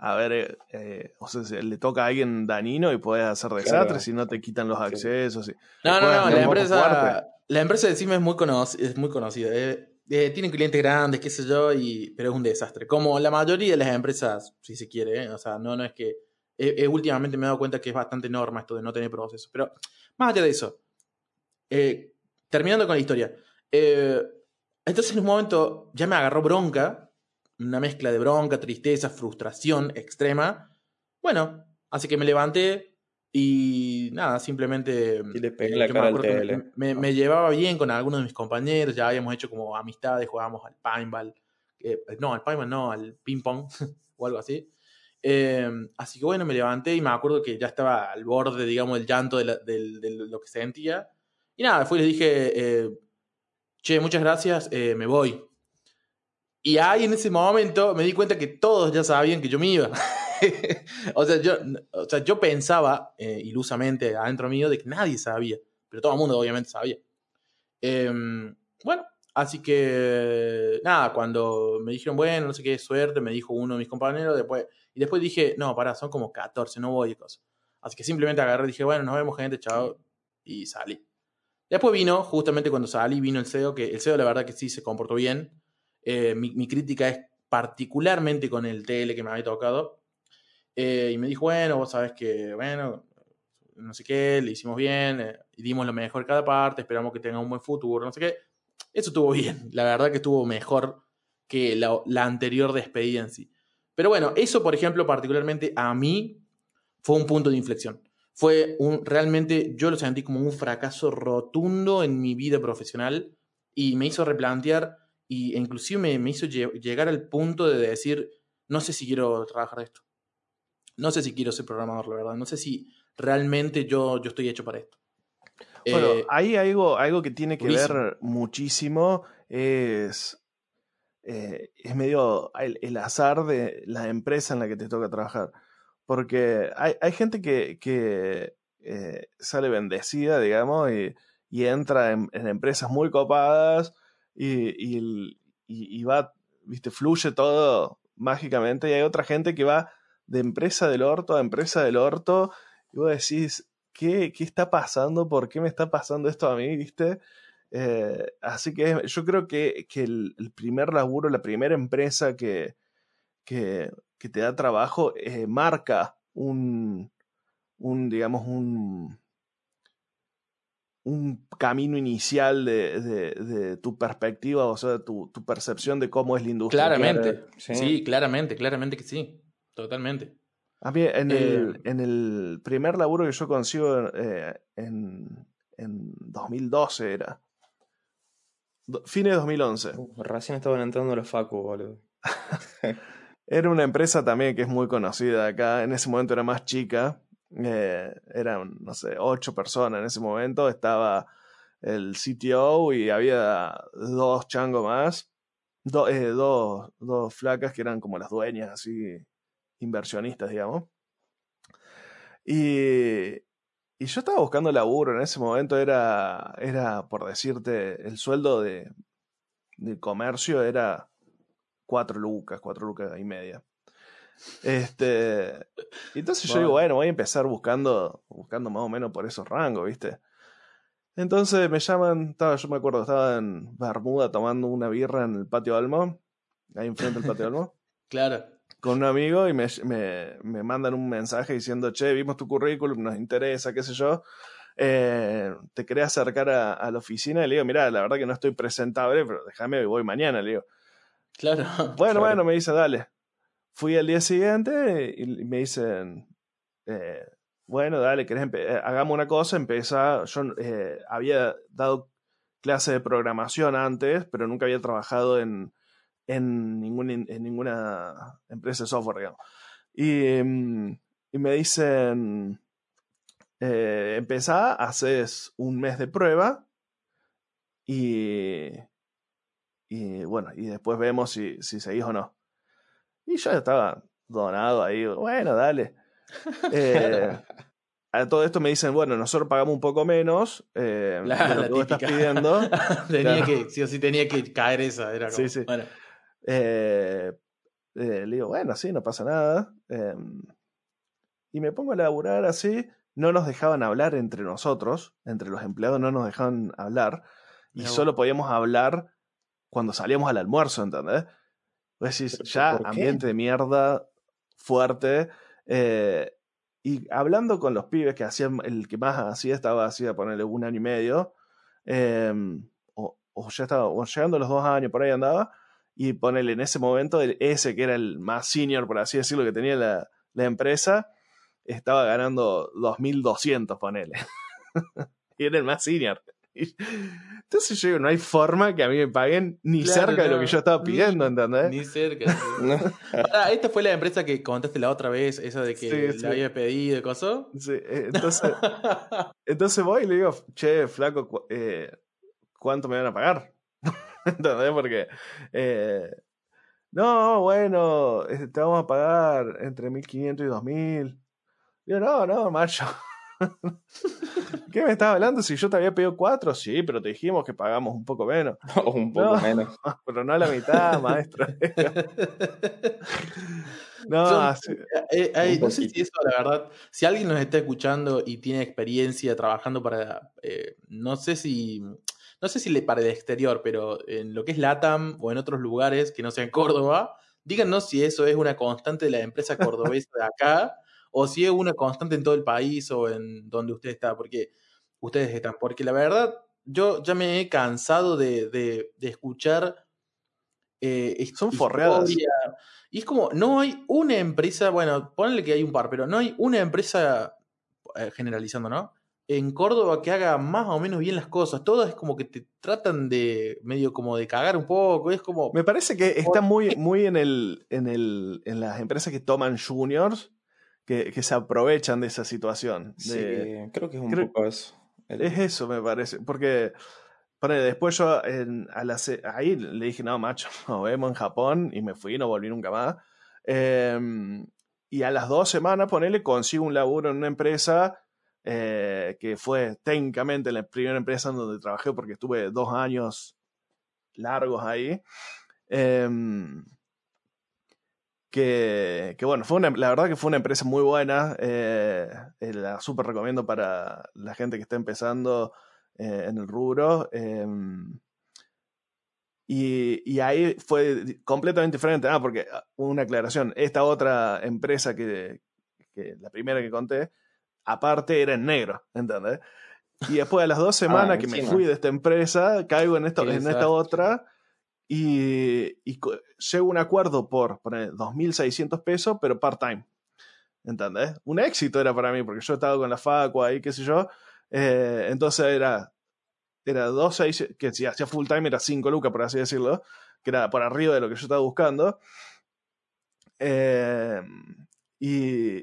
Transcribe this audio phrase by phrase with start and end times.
[0.04, 4.12] a ver, eh, o sea, le toca a alguien danino y puedes hacer desastres si
[4.12, 5.48] no te quitan los accesos.
[5.84, 8.34] no, no, no, la empresa, la empresa de Cima es muy,
[8.80, 9.50] es muy conocida.
[9.52, 12.84] Eh, eh, tienen clientes grandes, qué sé yo, y, pero es un desastre.
[12.84, 16.16] Como la mayoría de las empresas, si se quiere, o sea, no, no es que...
[16.88, 19.48] últimamente me he dado cuenta que es bastante norma esto de no tener procesos.
[19.52, 19.72] Pero
[20.18, 20.80] más allá de eso,
[22.50, 23.32] terminando con la historia.
[23.70, 27.01] entonces en un momento ya me agarró bronca
[27.66, 30.76] una mezcla de bronca, tristeza, frustración extrema.
[31.20, 32.92] Bueno, así que me levanté
[33.32, 38.20] y nada, simplemente y le pegué la cara al me, me, llevaba bien con algunos
[38.20, 41.34] de mis compañeros, ya habíamos hecho como amistades, jugábamos al pinball,
[42.18, 43.66] no, al pinball no, al ping pong
[44.16, 44.70] o algo así.
[45.22, 48.98] Eh, así que bueno, me levanté y me acuerdo que ya estaba al borde, digamos,
[48.98, 51.08] del llanto de, lo que sentía.
[51.56, 52.90] Y nada, fui y le dije, eh,
[53.82, 55.42] che, muchas gracias, eh, me voy.
[56.62, 59.66] Y ahí en ese momento me di cuenta que todos ya sabían que yo me
[59.66, 59.90] iba.
[61.14, 61.58] o, sea, yo,
[61.90, 65.56] o sea, yo pensaba ilusamente adentro mío de que nadie sabía,
[65.88, 66.96] pero todo el mundo obviamente sabía.
[67.80, 68.54] Em,
[68.84, 69.04] bueno,
[69.34, 73.78] así que nada, cuando me dijeron, bueno, no sé qué suerte, me dijo uno de
[73.78, 77.42] mis compañeros, después y después dije, no, pará, son como 14, no voy y cosas.
[77.80, 79.98] Así que simplemente agarré y dije, bueno, nos vemos, gente, chao.
[80.44, 81.04] Y salí.
[81.70, 84.68] Después vino, justamente cuando salí, vino el CEO, que el CEO la verdad que sí
[84.68, 85.61] se comportó bien.
[86.04, 90.00] Eh, mi, crítica es particularmente con el TL que me había tocado.
[90.74, 93.04] Eh, y me dijo, bueno, vos sabes que, bueno,
[93.76, 97.38] no sé qué, le hicimos bien, eh, dimos lo mejor cada parte, esperamos que tenga
[97.38, 98.36] un buen futuro, no sé qué.
[98.92, 101.02] Eso estuvo bien, la verdad que estuvo mejor
[101.46, 103.52] que la, la anterior despedida en sí.
[103.94, 106.42] Pero bueno, eso, por ejemplo, particularmente a mí
[107.02, 108.00] fue un punto de inflexión.
[108.34, 113.36] Fue un, realmente, yo lo sentí como un fracaso rotundo en mi vida profesional
[113.74, 118.30] y me hizo replantear y inclusive me, hizo llegar al punto de decir,
[118.68, 120.02] no sé si quiero trabajar de esto.
[120.96, 122.34] No sé si quiero ser programador, la verdad.
[122.34, 124.98] No sé si realmente yo, yo estoy hecho para esto.
[125.90, 130.42] Bueno, eh, ahí algo, algo que tiene que ver muchísimo es
[131.24, 135.52] eh, es medio el, azar de la empresa en la que te toca trabajar.
[136.04, 141.14] Porque hay, hay gente que, que eh, sale bendecida, digamos, y,
[141.48, 143.94] y entra en, empresas muy copadas
[144.34, 145.36] y,
[145.66, 146.34] y, va,
[146.64, 148.88] viste, fluye todo mágicamente.
[148.88, 149.90] Y hay otra gente que va
[150.26, 152.52] de empresa del orto a empresa del orto
[152.92, 155.28] y vos decís, ¿qué, qué está pasando?
[155.28, 156.76] ¿Por qué me está pasando esto a mí?
[156.76, 157.20] ¿Viste?
[157.70, 162.76] Eh, así que yo creo que, el, primer laburo, la primera empresa que,
[163.44, 167.10] que, te da trabajo, eh, marca un,
[167.78, 169.18] un, digamos, un,
[171.04, 176.50] un camino inicial de, tu perspectiva, o sea, tu, tu, percepción de cómo es la
[176.50, 176.86] industria.
[176.86, 178.04] Claramente, sí.
[178.04, 179.40] claramente, claramente que sí,
[179.74, 180.36] totalmente.
[180.80, 184.12] A mí, en, el, eh, en el primer laburo que yo consigo
[184.76, 187.40] en, en 2012 era,
[189.06, 189.92] Fines de 2011.
[190.18, 191.98] recién estaban entrando los Facu, boludo.
[193.46, 195.84] era una empresa también que es muy conocida acá.
[195.84, 197.20] En ese momento era más chica.
[197.56, 200.68] Eh, eran, no sé, ocho personas en ese momento.
[200.68, 201.26] Estaba
[201.80, 205.30] el CTO y había dos changos más.
[205.84, 209.18] Eh, dos, dos flacas que eran como las dueñas, así,
[209.80, 210.84] inversionistas, digamos.
[212.44, 213.34] Y,
[213.98, 218.90] y yo estaba buscando laburo en ese momento, era, era por decirte, el sueldo de,
[219.76, 221.08] de comercio era
[221.86, 223.62] cuatro lucas, cuatro lucas y media.
[224.62, 225.66] Este,
[226.20, 229.86] entonces yo digo, bueno, voy a empezar buscando, buscando más o menos por esos rangos,
[229.86, 230.18] ¿viste?
[231.16, 235.46] Entonces me llaman, estaba, yo me acuerdo, estaba en Bermuda tomando una birra en el
[235.46, 236.18] patio Almo,
[236.74, 237.74] ahí enfrente del patio Almo.
[238.08, 238.44] claro
[238.82, 243.14] con un amigo y me, me, mandan un mensaje diciendo, che, vimos tu currículum, nos
[243.14, 244.24] interesa, qué sé yo.
[244.76, 248.32] Eh, te quería acercar a, la oficina y le digo, mira, la verdad que no
[248.32, 250.64] estoy presentable, pero déjame, voy mañana, le digo.
[251.38, 251.64] Claro.
[251.96, 253.06] Bueno, bueno, me dice, dale.
[253.74, 256.28] Fui al día siguiente y me dicen,
[256.86, 257.24] eh,
[257.66, 260.42] bueno, dale, querés eh, hagamos una cosa, empieza, yo
[261.08, 262.10] había dado
[262.60, 265.72] clase de programación antes, pero nunca había trabajado en,
[266.26, 269.40] en, ningún, en ninguna empresa de software, digamos.
[269.94, 270.98] Y, mm,
[271.32, 272.60] y me dicen,
[273.60, 276.66] eh, empezá, haces un mes de prueba
[277.86, 278.70] y,
[279.88, 282.34] y bueno, y después vemos si, si seguís o no.
[283.26, 285.94] Y yo estaba donado ahí, bueno, dale.
[286.72, 287.38] Eh,
[288.12, 291.98] a todo esto me dicen, bueno, nosotros pagamos un poco menos eh, lo que estás
[291.98, 292.60] pidiendo.
[293.08, 295.64] tenía que, sí o sí tenía que caer esa, era como, sí, sí.
[295.64, 295.84] Bueno.
[296.46, 297.32] Eh,
[297.94, 299.74] eh, le digo, bueno, sí, no pasa nada.
[299.88, 300.42] Em,
[301.52, 302.86] y me pongo a laburar así.
[303.14, 307.22] No nos dejaban hablar entre nosotros, entre los empleados no nos dejaban hablar.
[307.74, 309.14] Y solo podíamos hablar
[309.70, 311.24] cuando salíamos al almuerzo, ¿entendés?
[312.02, 314.06] Decís, ya ambiente de mierda
[314.56, 315.28] fuerte.
[315.66, 316.32] Eh,
[316.82, 320.44] y hablando con los pibes que hacían, el que más hacía estaba así a ponerle
[320.44, 321.34] un año y medio.
[321.84, 325.52] Em, o, o, ya estaba, o llegando a los dos años, por ahí andaba
[325.94, 329.52] y ponerle en ese momento, ese que era el más senior, por así decirlo, que
[329.52, 331.10] tenía la, empresa,
[331.64, 334.14] estaba ganando 2.200, ponele.
[335.38, 336.22] y era el más senior.
[337.44, 340.28] Entonces yo digo, no hay forma que a mí me paguen ni Claro, cerca de
[340.30, 341.70] lo que yo estaba pidiendo, ¿entendés?
[341.70, 342.30] Ni cerca.
[342.30, 342.36] sí.
[342.62, 342.74] No.
[343.12, 346.12] Ahora, esta fue la empresa que contaste la otra vez, esa de que Sí, le
[346.18, 346.26] sí.
[346.26, 347.40] había pedido y cosas.
[347.58, 348.52] Sí, eh, entonces,
[349.46, 351.90] entonces voy y le digo, che, flaco, cu- eh,
[352.58, 353.52] ¿cuánto me van a pagar?
[354.24, 354.70] ¿Entendés?
[354.70, 355.08] Porque,
[355.52, 356.08] eh,
[356.92, 361.18] no, bueno, este, te vamos a pagar entre 1500 y 2000.
[361.84, 362.84] Digo, no, no, macho.
[364.70, 365.42] ¿Qué me estás hablando?
[365.42, 368.56] Si yo te había pedido cuatro, sí, pero te dijimos que pagamos un poco menos.
[368.86, 369.40] O un poco No.
[369.40, 369.76] menos.
[370.06, 371.46] Pero no a la mitad, maestro.
[374.08, 374.72] No, así-
[375.10, 378.62] Eh, eh, no sé si eso, la verdad, si alguien nos está escuchando y tiene
[378.62, 381.80] experiencia trabajando para, eh, no sé si,
[382.40, 385.38] no sé si le para el exterior, pero en lo que es LATAM o en
[385.38, 389.56] otros lugares que no sean Córdoba, díganos si eso es una constante de la empresa
[389.56, 390.74] cordobesa de acá
[391.12, 394.50] o si es una constante en todo el país o en donde usted está, porque
[395.00, 399.86] ustedes están, porque la verdad, yo ya me he cansado de, de- de escuchar
[400.80, 402.10] eh, Son forreadas.
[402.90, 406.18] Y es como, no hay una empresa, bueno, ponle que hay un par, pero no
[406.18, 407.36] hay una empresa,
[407.94, 408.92] eh, generalizando, ¿no?
[409.28, 411.62] En Córdoba que haga más o menos bien las cosas.
[411.64, 415.10] Todas es como que te tratan de, medio como de cagar un poco.
[415.10, 419.12] Es como, Me parece que está muy, muy en, el, en, el, en las empresas
[419.12, 420.32] que toman juniors,
[420.84, 422.94] que, que se aprovechan de esa situación.
[422.98, 424.76] Sí, de- creo que es un creo- poco eso.
[425.08, 426.18] El- Es eso, me parece.
[426.20, 426.72] Porque
[427.40, 428.96] después yo en- a la
[429.34, 432.70] ahí le dije, no, macho, nos vemos en Japón y me fui, no volví nunca
[432.70, 432.96] más.
[433.44, 434.46] Em,
[434.90, 437.98] y a las dos semanas, ponele, consigo un laburo en una empresa
[438.44, 443.36] eh, que fue técnicamente la primera empresa en donde trabajé porque estuve dos años
[444.14, 445.00] largos ahí.
[445.68, 446.64] Em,
[448.32, 451.36] que, que bueno, fue una, la verdad que fue una empresa muy buena.
[451.38, 452.08] eh,
[452.40, 455.52] eh, la súper recomiendo para la gente que está empezando
[455.98, 457.10] eh, en el rubro.
[457.12, 457.46] eh,
[459.46, 462.08] y, y ahí fue completamente diferente.
[462.08, 465.42] Ah, porque ah, una aclaración: esta otra empresa que,
[465.94, 467.10] que la primera que conté,
[467.66, 469.40] aparte era en negro, ¿entendés?
[470.08, 473.24] Y después de las dos semanas que me fui de esta empresa, caigo en, esta,
[473.24, 474.24] Qué en esta otra
[474.94, 475.98] y, y
[476.60, 479.86] un acuerdo por poner 2.600 pesos, pero part-time.
[480.64, 481.14] ¿Entendés?
[481.24, 484.06] Un éxito era para mí, porque yo estaba con la facu ahí, qué sé yo.
[484.50, 485.94] eh, entonces era,
[486.66, 489.82] era 2.600, que si hacía full time era 5 lucas, por así decirlo,
[490.22, 491.98] que era por arriba de lo que yo estaba buscando.
[493.38, 494.20] Eh,
[495.00, 495.56] y,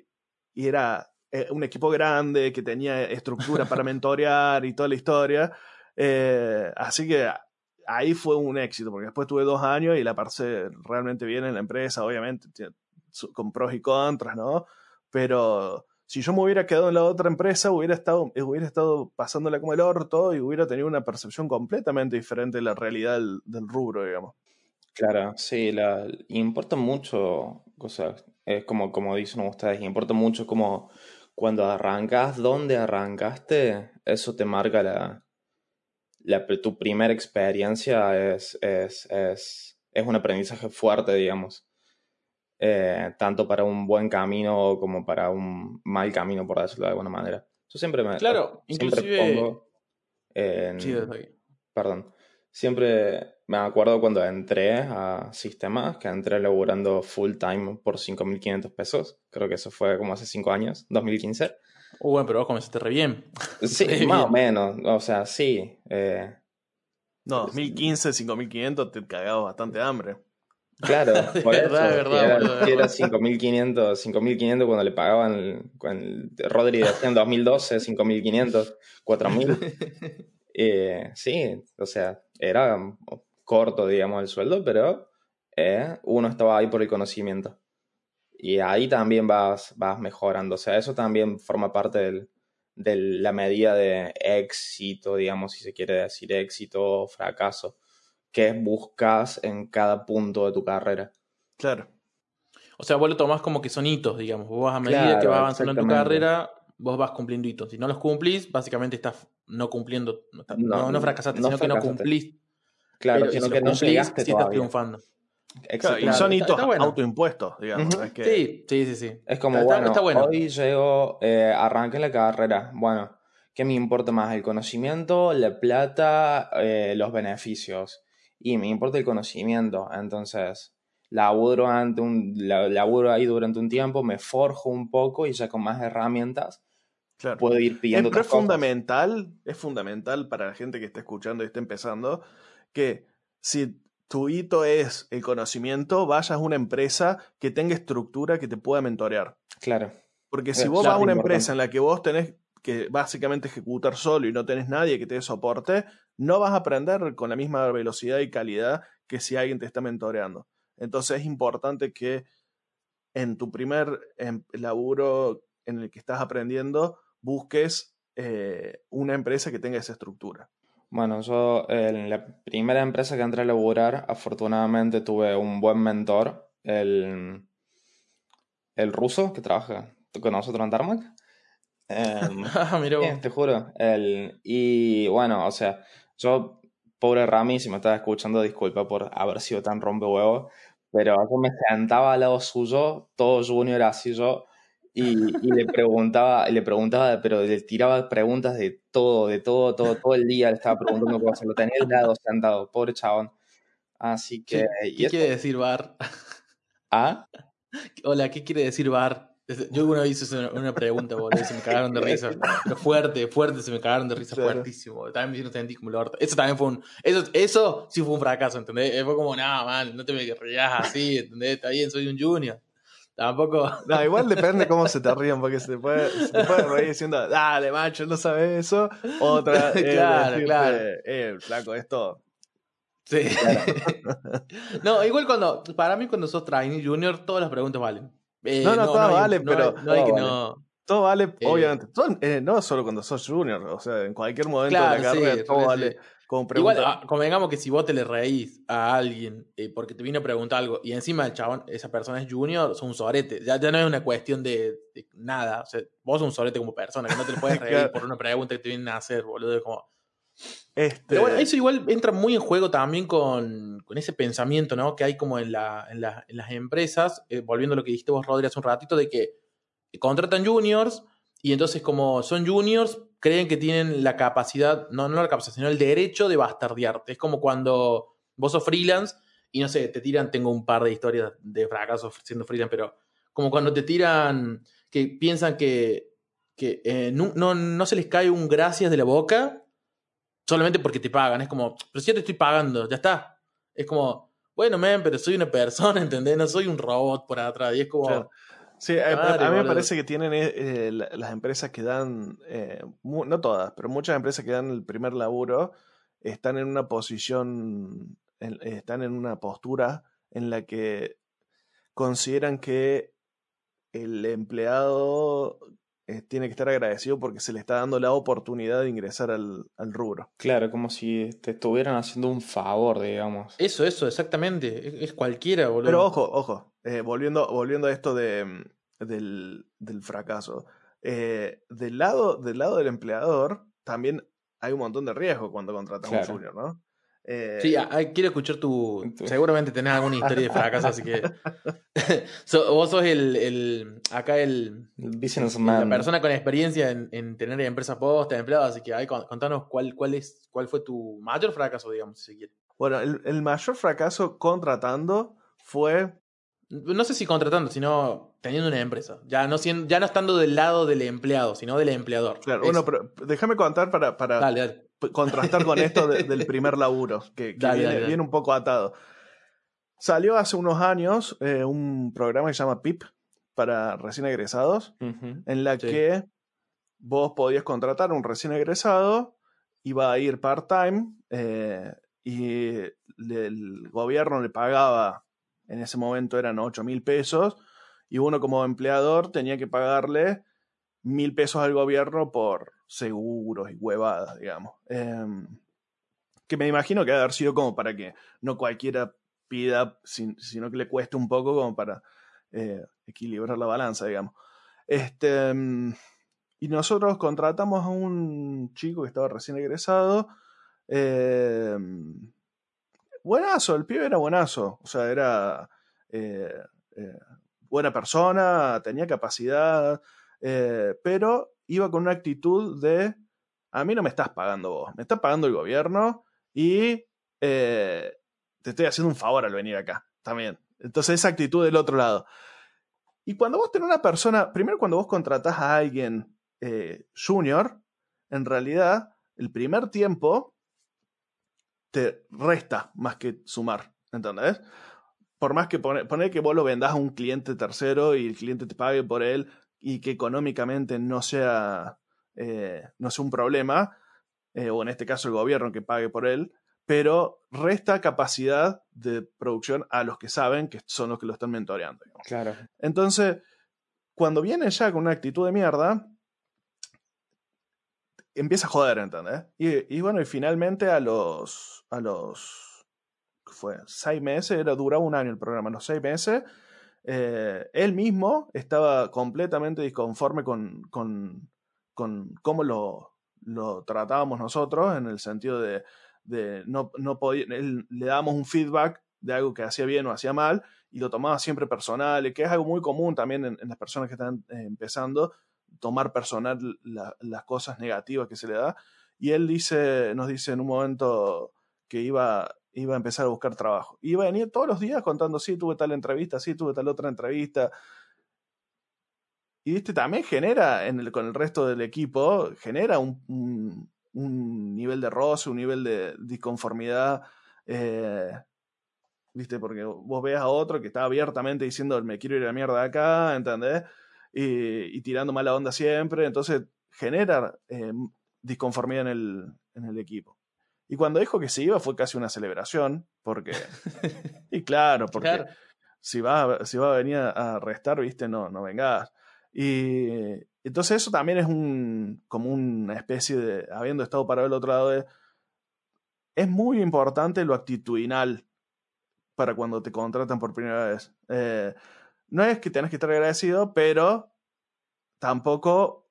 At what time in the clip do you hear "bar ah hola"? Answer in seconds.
205.57-208.29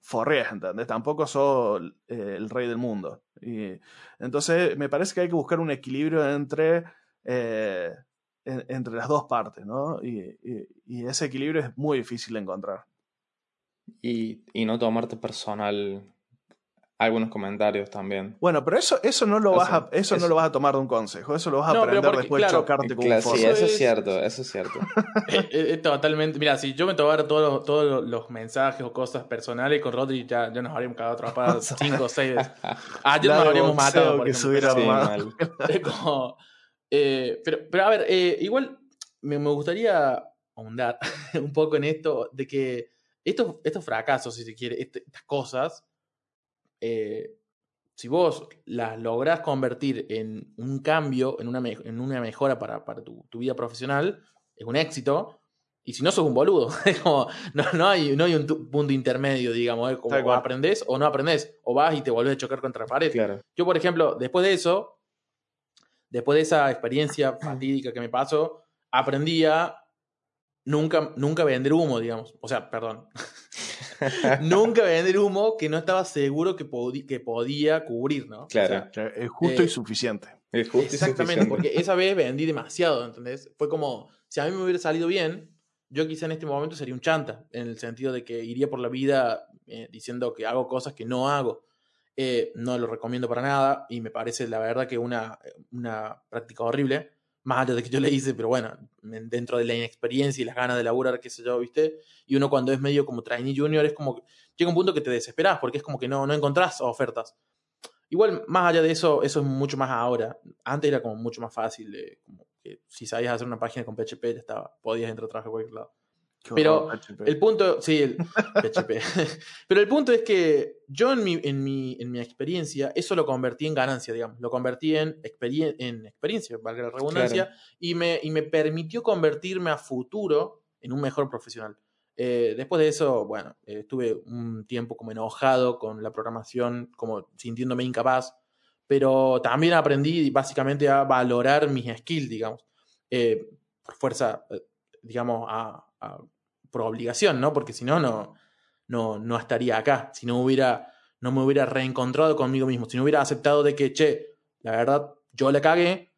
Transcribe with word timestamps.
forreas, 0.00 0.52
¿entendés? 0.52 0.86
Tampoco 0.86 1.26
sos 1.26 1.82
eh, 2.08 2.34
el 2.36 2.48
rey 2.50 2.66
del 2.66 2.78
mundo. 2.78 3.22
Y, 3.40 3.80
entonces, 4.18 4.76
me 4.76 4.88
parece 4.88 5.14
que 5.14 5.20
hay 5.22 5.28
que 5.28 5.34
buscar 5.34 5.60
un 5.60 5.70
equilibrio 5.70 6.28
entre, 6.30 6.84
eh, 7.24 7.94
entre 8.44 8.94
las 8.94 9.08
dos 9.08 9.24
partes, 9.24 9.66
¿no? 9.66 10.02
Y, 10.02 10.38
ese 10.86 11.26
equilibrio 11.26 11.62
es 11.62 11.76
muy 11.76 11.98
difícil 11.98 12.34
de 12.34 12.40
encontrar. 12.40 12.84
Y, 14.02 14.44
y 14.52 14.64
no 14.64 14.78
tomarte 14.78 15.16
personal 15.16 16.02
algunos 16.98 17.30
comentarios 17.30 17.88
también. 17.90 18.36
Bueno, 18.40 18.64
pero 18.64 18.76
eso, 18.76 18.98
eso 19.04 19.24
no 19.24 19.38
lo 19.38 19.52
vas 19.52 19.72
a, 19.72 19.88
eso 19.92 20.16
no 20.16 20.26
lo 20.26 20.34
vas 20.34 20.48
a 20.48 20.52
tomar 20.52 20.74
de 20.74 20.80
un 20.80 20.88
consejo, 20.88 21.36
eso 21.36 21.48
lo 21.48 21.58
vas 21.58 21.72
a 21.72 21.78
aprender 21.80 22.16
después 22.16 22.42
de 22.42 22.50
chocarte 22.50 22.96
con 22.96 23.06
un 23.06 23.22
Sí, 23.22 23.44
eso 23.44 23.64
es 23.66 23.76
cierto, 23.76 24.20
eso 24.20 24.42
es 24.42 24.50
cierto. 24.50 24.78
Eh, 25.30 25.48
eh, 25.50 25.76
totalmente. 25.76 26.38
Mira, 26.38 26.56
si 26.56 26.74
yo 26.74 26.86
me 26.86 26.94
tomara 26.94 27.26
todos 27.26 27.52
los, 27.52 27.64
todos 27.64 28.04
los 28.04 28.30
mensajes 28.30 28.80
o 28.82 28.92
cosas 28.92 29.24
personales 29.24 29.80
con 29.80 29.92
Rodri, 29.92 30.26
ya, 30.26 30.52
ya 30.52 30.62
nos 30.62 30.72
habríamos 30.72 30.96
cagado 30.96 31.14
atrapados 31.14 31.66
cinco 31.78 32.04
o 32.04 32.08
seis 32.08 32.34
veces. 32.34 32.52
Ah, 33.04 33.20
ya 33.20 33.36
nos 33.36 33.46
habríamos 33.46 33.74
matado. 33.74 34.16
Por 34.18 34.26
que 34.26 34.34
se 34.34 34.48
hubiera 34.48 34.74
eh, 36.90 37.40
pero, 37.44 37.58
pero 37.70 37.84
a 37.84 37.90
ver, 37.90 38.06
igual 38.42 38.78
me, 39.20 39.38
me 39.38 39.50
gustaría 39.50 40.22
ahondar 40.56 40.98
un 41.34 41.52
poco 41.52 41.76
en 41.76 41.84
esto 41.84 42.30
de 42.32 42.46
que 42.46 42.90
estos, 43.24 43.56
estos 43.62 43.84
fracasos, 43.84 44.34
si 44.34 44.44
se 44.44 44.54
quiere, 44.54 44.80
este, 44.80 45.04
estas 45.06 45.22
cosas 45.22 45.84
eh, 46.80 47.38
si 47.98 48.06
vos 48.06 48.48
las 48.64 48.96
lográs 48.98 49.40
convertir 49.40 50.06
en 50.08 50.54
un 50.56 50.78
cambio, 50.80 51.36
en 51.40 51.48
una, 51.48 51.68
en 51.68 52.00
una 52.00 52.20
mejora 52.20 52.56
para, 52.56 52.84
para 52.84 53.02
tu, 53.02 53.26
vida 53.32 53.54
profesional, 53.54 54.22
es 54.54 54.64
un 54.64 54.76
éxito. 54.76 55.40
Y 55.82 55.94
si 55.94 56.04
no, 56.04 56.12
sos 56.12 56.24
un 56.24 56.32
boludo. 56.32 56.68
no, 57.04 57.26
no, 57.72 57.88
hay, 57.88 58.14
no 58.14 58.24
hay 58.24 58.36
un 58.36 58.46
punto 58.70 58.92
intermedio, 58.92 59.52
digamos. 59.52 59.96
Como 59.98 60.16
o 60.16 60.32
aprendés 60.32 60.84
o 60.86 60.96
no 60.96 61.06
aprendés. 61.06 61.58
O 61.64 61.74
vas 61.74 61.96
y 61.96 62.02
te 62.02 62.12
volvés 62.12 62.34
a 62.34 62.36
chocar 62.36 62.60
contra 62.60 62.84
la 62.84 62.86
pared. 62.86 63.40
Yo, 63.56 63.64
por 63.64 63.76
ejemplo, 63.76 64.14
después 64.14 64.46
de 64.46 64.52
eso, 64.52 65.00
después 66.08 66.36
de 66.36 66.42
esa 66.42 66.70
experiencia 66.70 67.36
fatídica 67.40 67.92
que 67.92 68.00
me 68.00 68.08
pasó, 68.08 68.62
aprendí 68.92 69.44
a 69.44 69.76
nunca, 70.64 71.14
nunca 71.16 71.42
vender 71.42 71.72
humo, 71.72 71.98
digamos. 71.98 72.36
O 72.40 72.46
sea, 72.46 72.70
perdón. 72.70 73.08
nunca 74.42 74.82
vender 74.82 75.18
humo 75.18 75.56
que 75.56 75.68
no 75.68 75.78
estaba 75.78 76.04
seguro 76.04 76.56
que, 76.56 76.68
que 77.06 77.20
podía 77.20 77.84
cubrir, 77.84 78.28
¿no? 78.28 78.46
Claro. 78.48 78.90
es 79.14 79.28
justo 79.30 79.62
y 79.62 79.66
eh, 79.66 79.68
suficiente. 79.68 80.28
Es 80.52 80.68
justo 80.68 80.94
exactamente, 80.94 81.46
porque 81.46 81.72
esa 81.74 81.94
vez 81.94 82.16
vendí 82.16 82.46
demasiado, 82.46 83.04
¿entendés? 83.04 83.50
Fue 83.58 83.68
como, 83.68 84.08
si 84.28 84.40
a 84.40 84.44
mí 84.46 84.50
me 84.50 84.62
hubiera 84.62 84.78
salido 84.78 85.06
bien, 85.06 85.54
yo 85.90 86.06
quizá 86.06 86.26
en 86.26 86.32
este 86.32 86.46
momento 86.46 86.76
sería 86.76 86.94
un 86.94 87.00
chanta, 87.00 87.46
en 87.52 87.68
el 87.68 87.78
sentido 87.78 88.12
de 88.12 88.24
que 88.24 88.44
iría 88.44 88.68
por 88.68 88.78
la 88.78 88.88
vida 88.88 89.48
eh, 89.66 89.88
diciendo 89.90 90.32
que 90.32 90.46
hago 90.46 90.66
cosas 90.66 90.94
que 90.94 91.04
no 91.04 91.28
hago. 91.28 91.64
Eh, 92.20 92.50
no 92.56 92.76
lo 92.78 92.88
recomiendo 92.88 93.28
para 93.28 93.42
nada 93.42 93.86
y 93.88 94.00
me 94.00 94.10
parece 94.10 94.48
la 94.48 94.58
verdad 94.58 94.88
que 94.88 94.98
una, 94.98 95.38
una 95.70 96.20
práctica 96.28 96.64
horrible 96.64 97.12
más 97.44 97.60
allá 97.60 97.74
de 97.74 97.82
que 97.82 97.88
yo 97.88 98.00
le 98.00 98.10
hice, 98.10 98.34
pero 98.34 98.48
bueno, 98.48 98.76
dentro 99.02 99.58
de 99.58 99.64
la 99.64 99.74
inexperiencia 99.74 100.42
y 100.42 100.44
las 100.44 100.54
ganas 100.54 100.76
de 100.76 100.84
laburar, 100.84 101.20
qué 101.20 101.30
sé 101.30 101.42
yo, 101.42 101.58
¿viste? 101.58 102.00
Y 102.26 102.36
uno 102.36 102.50
cuando 102.50 102.72
es 102.72 102.80
medio 102.80 103.06
como 103.06 103.22
trainee 103.22 103.56
junior 103.56 103.84
es 103.84 103.94
como, 103.94 104.22
llega 104.56 104.68
un 104.68 104.74
punto 104.74 104.92
que 104.92 105.00
te 105.00 105.10
desesperas 105.10 105.58
porque 105.58 105.78
es 105.78 105.82
como 105.82 105.98
que 105.98 106.08
no, 106.08 106.26
no 106.26 106.34
encontrás 106.34 106.80
ofertas. 106.80 107.36
Igual, 108.10 108.44
más 108.46 108.70
allá 108.70 108.82
de 108.82 108.90
eso, 108.90 109.22
eso 109.22 109.40
es 109.40 109.46
mucho 109.46 109.76
más 109.76 109.90
ahora. 109.90 110.38
Antes 110.64 110.88
era 110.88 111.02
como 111.02 111.14
mucho 111.16 111.40
más 111.40 111.52
fácil, 111.52 111.92
de, 111.92 112.20
como 112.24 112.46
que 112.62 112.82
si 112.86 113.06
sabías 113.06 113.34
hacer 113.34 113.46
una 113.46 113.58
página 113.58 113.84
con 113.84 113.94
PHP, 113.94 114.24
ya 114.32 114.38
estaba, 114.40 114.76
podías 114.80 115.10
entrar 115.10 115.26
a 115.26 115.28
trabajar 115.28 115.48
a 115.48 115.52
cualquier 115.52 115.74
lado. 115.74 115.92
Pero 116.54 116.90
el 117.24 117.38
punto, 117.38 117.80
sí, 117.80 118.02
el 118.02 118.16
PHP. 118.62 118.90
Pero 119.68 119.80
el 119.80 119.88
punto 119.88 120.12
es 120.12 120.22
que 120.22 120.78
yo 120.86 121.12
en 121.12 121.24
mi, 121.24 121.40
en, 121.42 121.62
mi, 121.62 121.96
en 122.00 122.10
mi 122.10 122.20
experiencia, 122.20 122.92
eso 122.94 123.14
lo 123.14 123.26
convertí 123.26 123.66
en 123.66 123.74
ganancia, 123.74 124.14
digamos. 124.14 124.40
Lo 124.40 124.50
convertí 124.50 124.96
en, 124.96 125.20
en 125.22 126.06
experiencia, 126.06 126.58
valga 126.62 126.84
la 126.84 126.90
redundancia, 126.90 127.50
y, 127.78 127.94
me, 127.94 128.20
y 128.22 128.30
me 128.30 128.42
permitió 128.42 129.02
convertirme 129.02 129.70
a 129.70 129.76
futuro 129.76 130.62
en 130.80 130.92
un 130.92 131.00
mejor 131.00 131.28
profesional. 131.28 131.76
Eh, 132.20 132.54
después 132.56 132.80
de 132.80 132.88
eso, 132.88 133.26
bueno, 133.26 133.56
eh, 133.64 133.80
estuve 133.80 134.12
un 134.26 134.66
tiempo 134.66 134.96
como 134.96 135.12
enojado 135.12 135.78
con 135.78 136.02
la 136.02 136.12
programación, 136.12 136.90
como 136.96 137.28
sintiéndome 137.36 137.84
incapaz, 137.84 138.34
pero 138.88 139.40
también 139.40 139.74
aprendí 139.74 140.28
básicamente 140.30 140.88
a 140.88 141.04
valorar 141.04 141.70
mis 141.70 141.96
skills, 141.98 142.28
digamos, 142.28 142.66
eh, 143.08 143.48
por 143.84 143.94
fuerza, 143.94 144.44
digamos, 145.00 145.46
a, 145.48 145.84
por 146.70 146.82
obligación, 146.82 147.40
¿no? 147.40 147.52
Porque 147.52 147.72
si 147.72 147.84
no, 147.84 148.00
no, 148.00 148.34
no, 149.18 149.38
estaría 149.38 149.78
acá. 149.78 150.10
Si 150.14 150.26
no 150.26 150.40
hubiera, 150.40 150.92
no 151.20 151.32
me 151.32 151.42
hubiera 151.42 151.66
reencontrado 151.66 152.36
conmigo 152.36 152.66
mismo. 152.66 152.88
Si 152.88 152.96
no 152.96 153.02
hubiera 153.02 153.20
aceptado 153.20 153.62
de 153.62 153.74
que, 153.74 153.92
che, 153.92 154.36
la 154.60 154.72
verdad, 154.72 155.14
yo 155.32 155.50
la 155.52 155.60
cagué. 155.60 156.12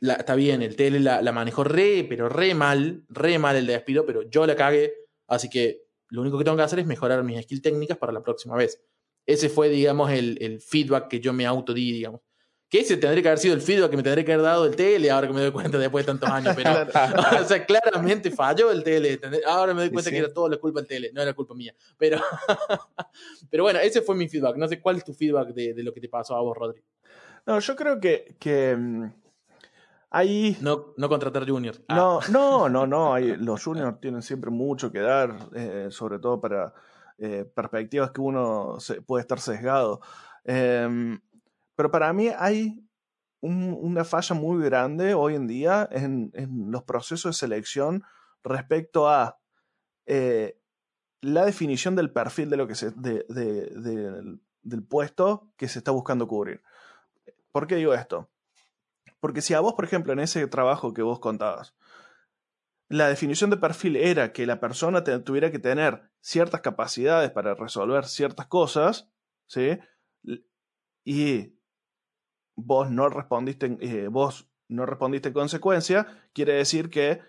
está 0.00 0.34
bien, 0.34 0.62
el 0.62 0.76
tele 0.76 1.00
la, 1.00 1.22
la, 1.22 1.32
manejó 1.32 1.64
re, 1.64 2.04
pero 2.08 2.28
re 2.28 2.54
mal, 2.54 3.04
re 3.08 3.38
mal 3.38 3.56
el 3.56 3.66
despido, 3.66 4.06
pero 4.06 4.22
yo 4.22 4.46
la 4.46 4.56
cagué. 4.56 4.94
Así 5.26 5.48
que 5.48 5.86
lo 6.08 6.22
único 6.22 6.38
que 6.38 6.44
tengo 6.44 6.56
que 6.56 6.62
hacer 6.62 6.78
es 6.78 6.86
mejorar 6.86 7.22
mis 7.24 7.42
skills 7.42 7.62
técnicas 7.62 7.98
para 7.98 8.12
la 8.12 8.22
próxima 8.22 8.56
vez. 8.56 8.82
Ese 9.26 9.48
fue, 9.48 9.68
digamos, 9.68 10.10
el, 10.10 10.38
el 10.40 10.60
feedback 10.60 11.08
que 11.08 11.20
yo 11.20 11.32
me 11.32 11.46
autodí, 11.46 11.92
digamos. 11.92 12.20
Que 12.68 12.80
ese 12.80 12.96
tendría 12.96 13.22
que 13.22 13.28
haber 13.28 13.38
sido 13.38 13.54
el 13.54 13.60
feedback 13.60 13.90
que 13.90 13.96
me 13.96 14.02
tendría 14.02 14.24
que 14.24 14.32
haber 14.32 14.44
dado 14.44 14.66
el 14.66 14.74
tele, 14.74 15.10
ahora 15.10 15.28
que 15.28 15.32
me 15.32 15.40
doy 15.40 15.52
cuenta 15.52 15.78
después 15.78 16.04
de 16.04 16.12
tantos 16.12 16.28
años. 16.28 16.54
Pero, 16.56 16.70
o 17.40 17.44
sea, 17.44 17.64
claramente 17.64 18.30
falló 18.30 18.72
el 18.72 18.82
tele. 18.82 19.20
Ahora 19.46 19.72
me 19.72 19.82
doy 19.82 19.90
cuenta 19.90 20.10
que 20.10 20.18
era 20.18 20.32
todo 20.32 20.48
la 20.48 20.56
culpa 20.56 20.80
del 20.80 20.88
tele, 20.88 21.10
no 21.12 21.22
era 21.22 21.32
culpa 21.32 21.54
mía. 21.54 21.74
Pero, 21.96 22.20
pero 23.50 23.62
bueno, 23.62 23.78
ese 23.78 24.02
fue 24.02 24.16
mi 24.16 24.28
feedback. 24.28 24.56
No 24.56 24.66
sé 24.66 24.80
cuál 24.80 24.96
es 24.96 25.04
tu 25.04 25.14
feedback 25.14 25.48
de, 25.48 25.74
de 25.74 25.82
lo 25.82 25.92
que 25.92 26.00
te 26.00 26.08
pasó 26.08 26.34
a 26.34 26.40
vos, 26.40 26.56
Rodri. 26.56 26.82
No, 27.46 27.60
yo 27.60 27.76
creo 27.76 28.00
que, 28.00 28.34
que 28.40 28.74
mm, 28.76 29.12
ahí... 30.10 30.56
No, 30.60 30.92
no 30.96 31.08
contratar 31.08 31.48
juniors. 31.48 31.80
Ah. 31.86 31.94
No, 31.94 32.20
no, 32.30 32.68
no, 32.68 32.86
no. 32.88 33.14
Hay, 33.14 33.36
los 33.36 33.62
juniors 33.62 34.00
tienen 34.00 34.22
siempre 34.22 34.50
mucho 34.50 34.90
que 34.90 34.98
dar, 34.98 35.36
eh, 35.54 35.86
sobre 35.90 36.18
todo 36.18 36.40
para 36.40 36.74
eh, 37.18 37.44
perspectivas 37.54 38.10
que 38.10 38.20
uno 38.20 38.80
se, 38.80 39.02
puede 39.02 39.20
estar 39.20 39.38
sesgado. 39.38 40.00
Eh, 40.44 41.16
pero 41.76 41.90
para 41.90 42.12
mí 42.12 42.30
hay 42.36 42.82
un, 43.40 43.76
una 43.80 44.04
falla 44.04 44.34
muy 44.34 44.64
grande 44.64 45.14
hoy 45.14 45.34
en 45.34 45.46
día 45.46 45.88
en, 45.92 46.32
los 46.70 46.82
procesos 46.82 47.36
de 47.36 47.38
selección 47.38 48.02
respecto 48.42 49.08
a 49.08 49.38
eh, 50.06 50.58
la 51.20 51.44
definición 51.44 51.94
del 51.94 52.12
perfil 52.12 52.50
de 52.50 52.56
lo 52.56 52.66
que 52.66 52.74
se, 52.74 52.90
de, 52.92 53.24
de, 53.28 53.66
de, 53.70 54.38
del 54.62 54.82
puesto 54.84 55.52
que 55.56 55.68
se 55.68 55.78
está 55.78 55.90
buscando 55.90 56.26
cubrir. 56.26 56.62
¿Por 57.52 57.66
qué 57.66 57.76
digo 57.76 57.94
esto? 57.94 58.30
Porque 59.20 59.42
si 59.42 59.54
a 59.54 59.60
vos, 59.60 59.74
por 59.74 59.84
ejemplo, 59.84 60.12
en 60.12 60.20
ese 60.20 60.46
trabajo 60.46 60.92
que 60.92 61.02
vos 61.02 61.20
contabas, 61.20 61.74
la 62.88 63.08
definición 63.08 63.50
de 63.50 63.56
perfil 63.56 63.96
era 63.96 64.32
que 64.32 64.46
la 64.46 64.60
persona 64.60 65.02
tuviera 65.02 65.50
que 65.50 65.58
tener 65.58 66.10
ciertas 66.20 66.60
capacidades 66.60 67.30
para 67.30 67.54
resolver 67.54 68.04
ciertas 68.04 68.46
cosas, 68.46 69.10
¿sí? 69.46 69.78
Y 71.04 71.55
vos 72.56 72.90
no 72.90 73.08
respondiste, 73.08 73.76
eh, 73.80 74.08
vos 74.08 74.48
no 74.68 74.86
respondiste 74.86 75.28
en 75.28 75.34
consecuencia, 75.34 76.06
quiere 76.32 76.54
decir 76.54 76.90
que 76.90 77.20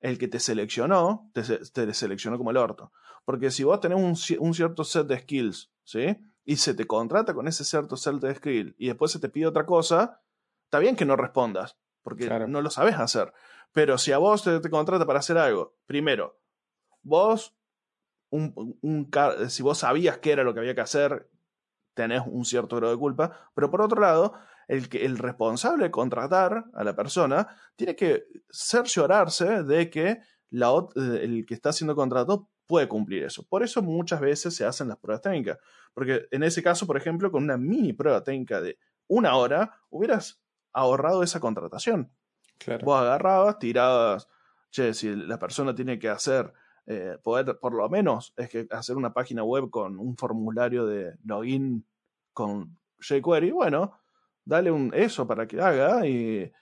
el 0.00 0.18
que 0.18 0.28
te 0.28 0.38
seleccionó, 0.38 1.30
te, 1.32 1.42
te 1.42 1.94
seleccionó 1.94 2.38
como 2.38 2.50
el 2.50 2.58
orto. 2.58 2.92
Porque 3.24 3.50
si 3.50 3.64
vos 3.64 3.80
tenés 3.80 3.98
un, 3.98 4.14
un, 4.46 4.54
cierto 4.54 4.84
set 4.84 5.06
de 5.06 5.18
skills, 5.18 5.72
¿sí? 5.82 6.18
Y 6.44 6.56
se 6.56 6.74
te 6.74 6.86
contrata 6.86 7.32
con 7.32 7.48
ese 7.48 7.64
cierto 7.64 7.96
set 7.96 8.16
de 8.16 8.34
skills 8.34 8.74
y 8.76 8.88
después 8.88 9.10
se 9.10 9.18
te 9.18 9.30
pide 9.30 9.46
otra 9.46 9.64
cosa, 9.64 10.20
está 10.64 10.78
bien 10.78 10.94
que 10.94 11.06
no 11.06 11.16
respondas, 11.16 11.78
porque 12.02 12.26
claro. 12.26 12.46
no 12.46 12.60
lo 12.60 12.68
sabes 12.68 12.96
hacer. 12.96 13.32
Pero 13.72 13.96
si 13.96 14.12
a 14.12 14.18
vos 14.18 14.44
te, 14.44 14.60
te, 14.60 14.68
contrata 14.68 15.06
para 15.06 15.20
hacer 15.20 15.38
algo, 15.38 15.74
primero, 15.86 16.38
vos, 17.02 17.56
un, 18.28 18.76
un, 18.82 19.10
si 19.48 19.62
vos 19.62 19.78
sabías 19.78 20.18
qué 20.18 20.32
era 20.32 20.44
lo 20.44 20.52
que 20.52 20.60
había 20.60 20.74
que 20.74 20.82
hacer, 20.82 21.30
tenés 21.94 22.22
un 22.26 22.44
cierto 22.44 22.76
grado 22.76 22.92
de 22.92 22.98
culpa, 22.98 23.50
pero 23.54 23.70
por 23.70 23.80
otro 23.80 24.00
lado, 24.02 24.34
el, 24.68 24.88
que, 24.88 25.04
el 25.04 25.18
responsable 25.18 25.84
de 25.84 25.90
contratar 25.90 26.64
a 26.74 26.84
la 26.84 26.94
persona 26.94 27.46
tiene 27.76 27.96
que 27.96 28.24
cerciorarse 28.50 29.62
de 29.62 29.90
que 29.90 30.20
la, 30.50 30.70
el 30.96 31.44
que 31.46 31.54
está 31.54 31.72
siendo 31.72 31.94
contratado 31.94 32.48
puede 32.66 32.88
cumplir 32.88 33.24
eso. 33.24 33.46
Por 33.46 33.62
eso 33.62 33.82
muchas 33.82 34.20
veces 34.20 34.54
se 34.54 34.64
hacen 34.64 34.88
las 34.88 34.98
pruebas 34.98 35.22
técnicas. 35.22 35.58
Porque 35.92 36.26
en 36.30 36.42
ese 36.42 36.62
caso, 36.62 36.86
por 36.86 36.96
ejemplo, 36.96 37.30
con 37.30 37.44
una 37.44 37.56
mini 37.56 37.92
prueba 37.92 38.22
técnica 38.22 38.60
de 38.60 38.78
una 39.06 39.36
hora, 39.36 39.80
hubieras 39.90 40.42
ahorrado 40.72 41.22
esa 41.22 41.40
contratación. 41.40 42.10
Claro. 42.58 42.84
Vos 42.84 43.00
agarrabas, 43.00 43.58
tirabas, 43.58 44.28
che, 44.70 44.94
si 44.94 45.14
la 45.14 45.38
persona 45.38 45.74
tiene 45.74 45.98
que 45.98 46.08
hacer, 46.08 46.52
eh, 46.86 47.18
poder, 47.22 47.58
por 47.60 47.74
lo 47.74 47.88
menos, 47.88 48.32
es 48.36 48.48
que 48.48 48.66
hacer 48.70 48.96
una 48.96 49.12
página 49.12 49.42
web 49.42 49.70
con 49.70 49.98
un 49.98 50.16
formulario 50.16 50.86
de 50.86 51.16
login 51.24 51.86
con 52.32 52.78
jQuery, 53.00 53.50
bueno, 53.52 53.92
dale 54.44 54.70
un 54.70 54.92
eso 54.94 55.26
para 55.26 55.46
que 55.46 55.60
haga 55.60 56.06
y, 56.06 56.52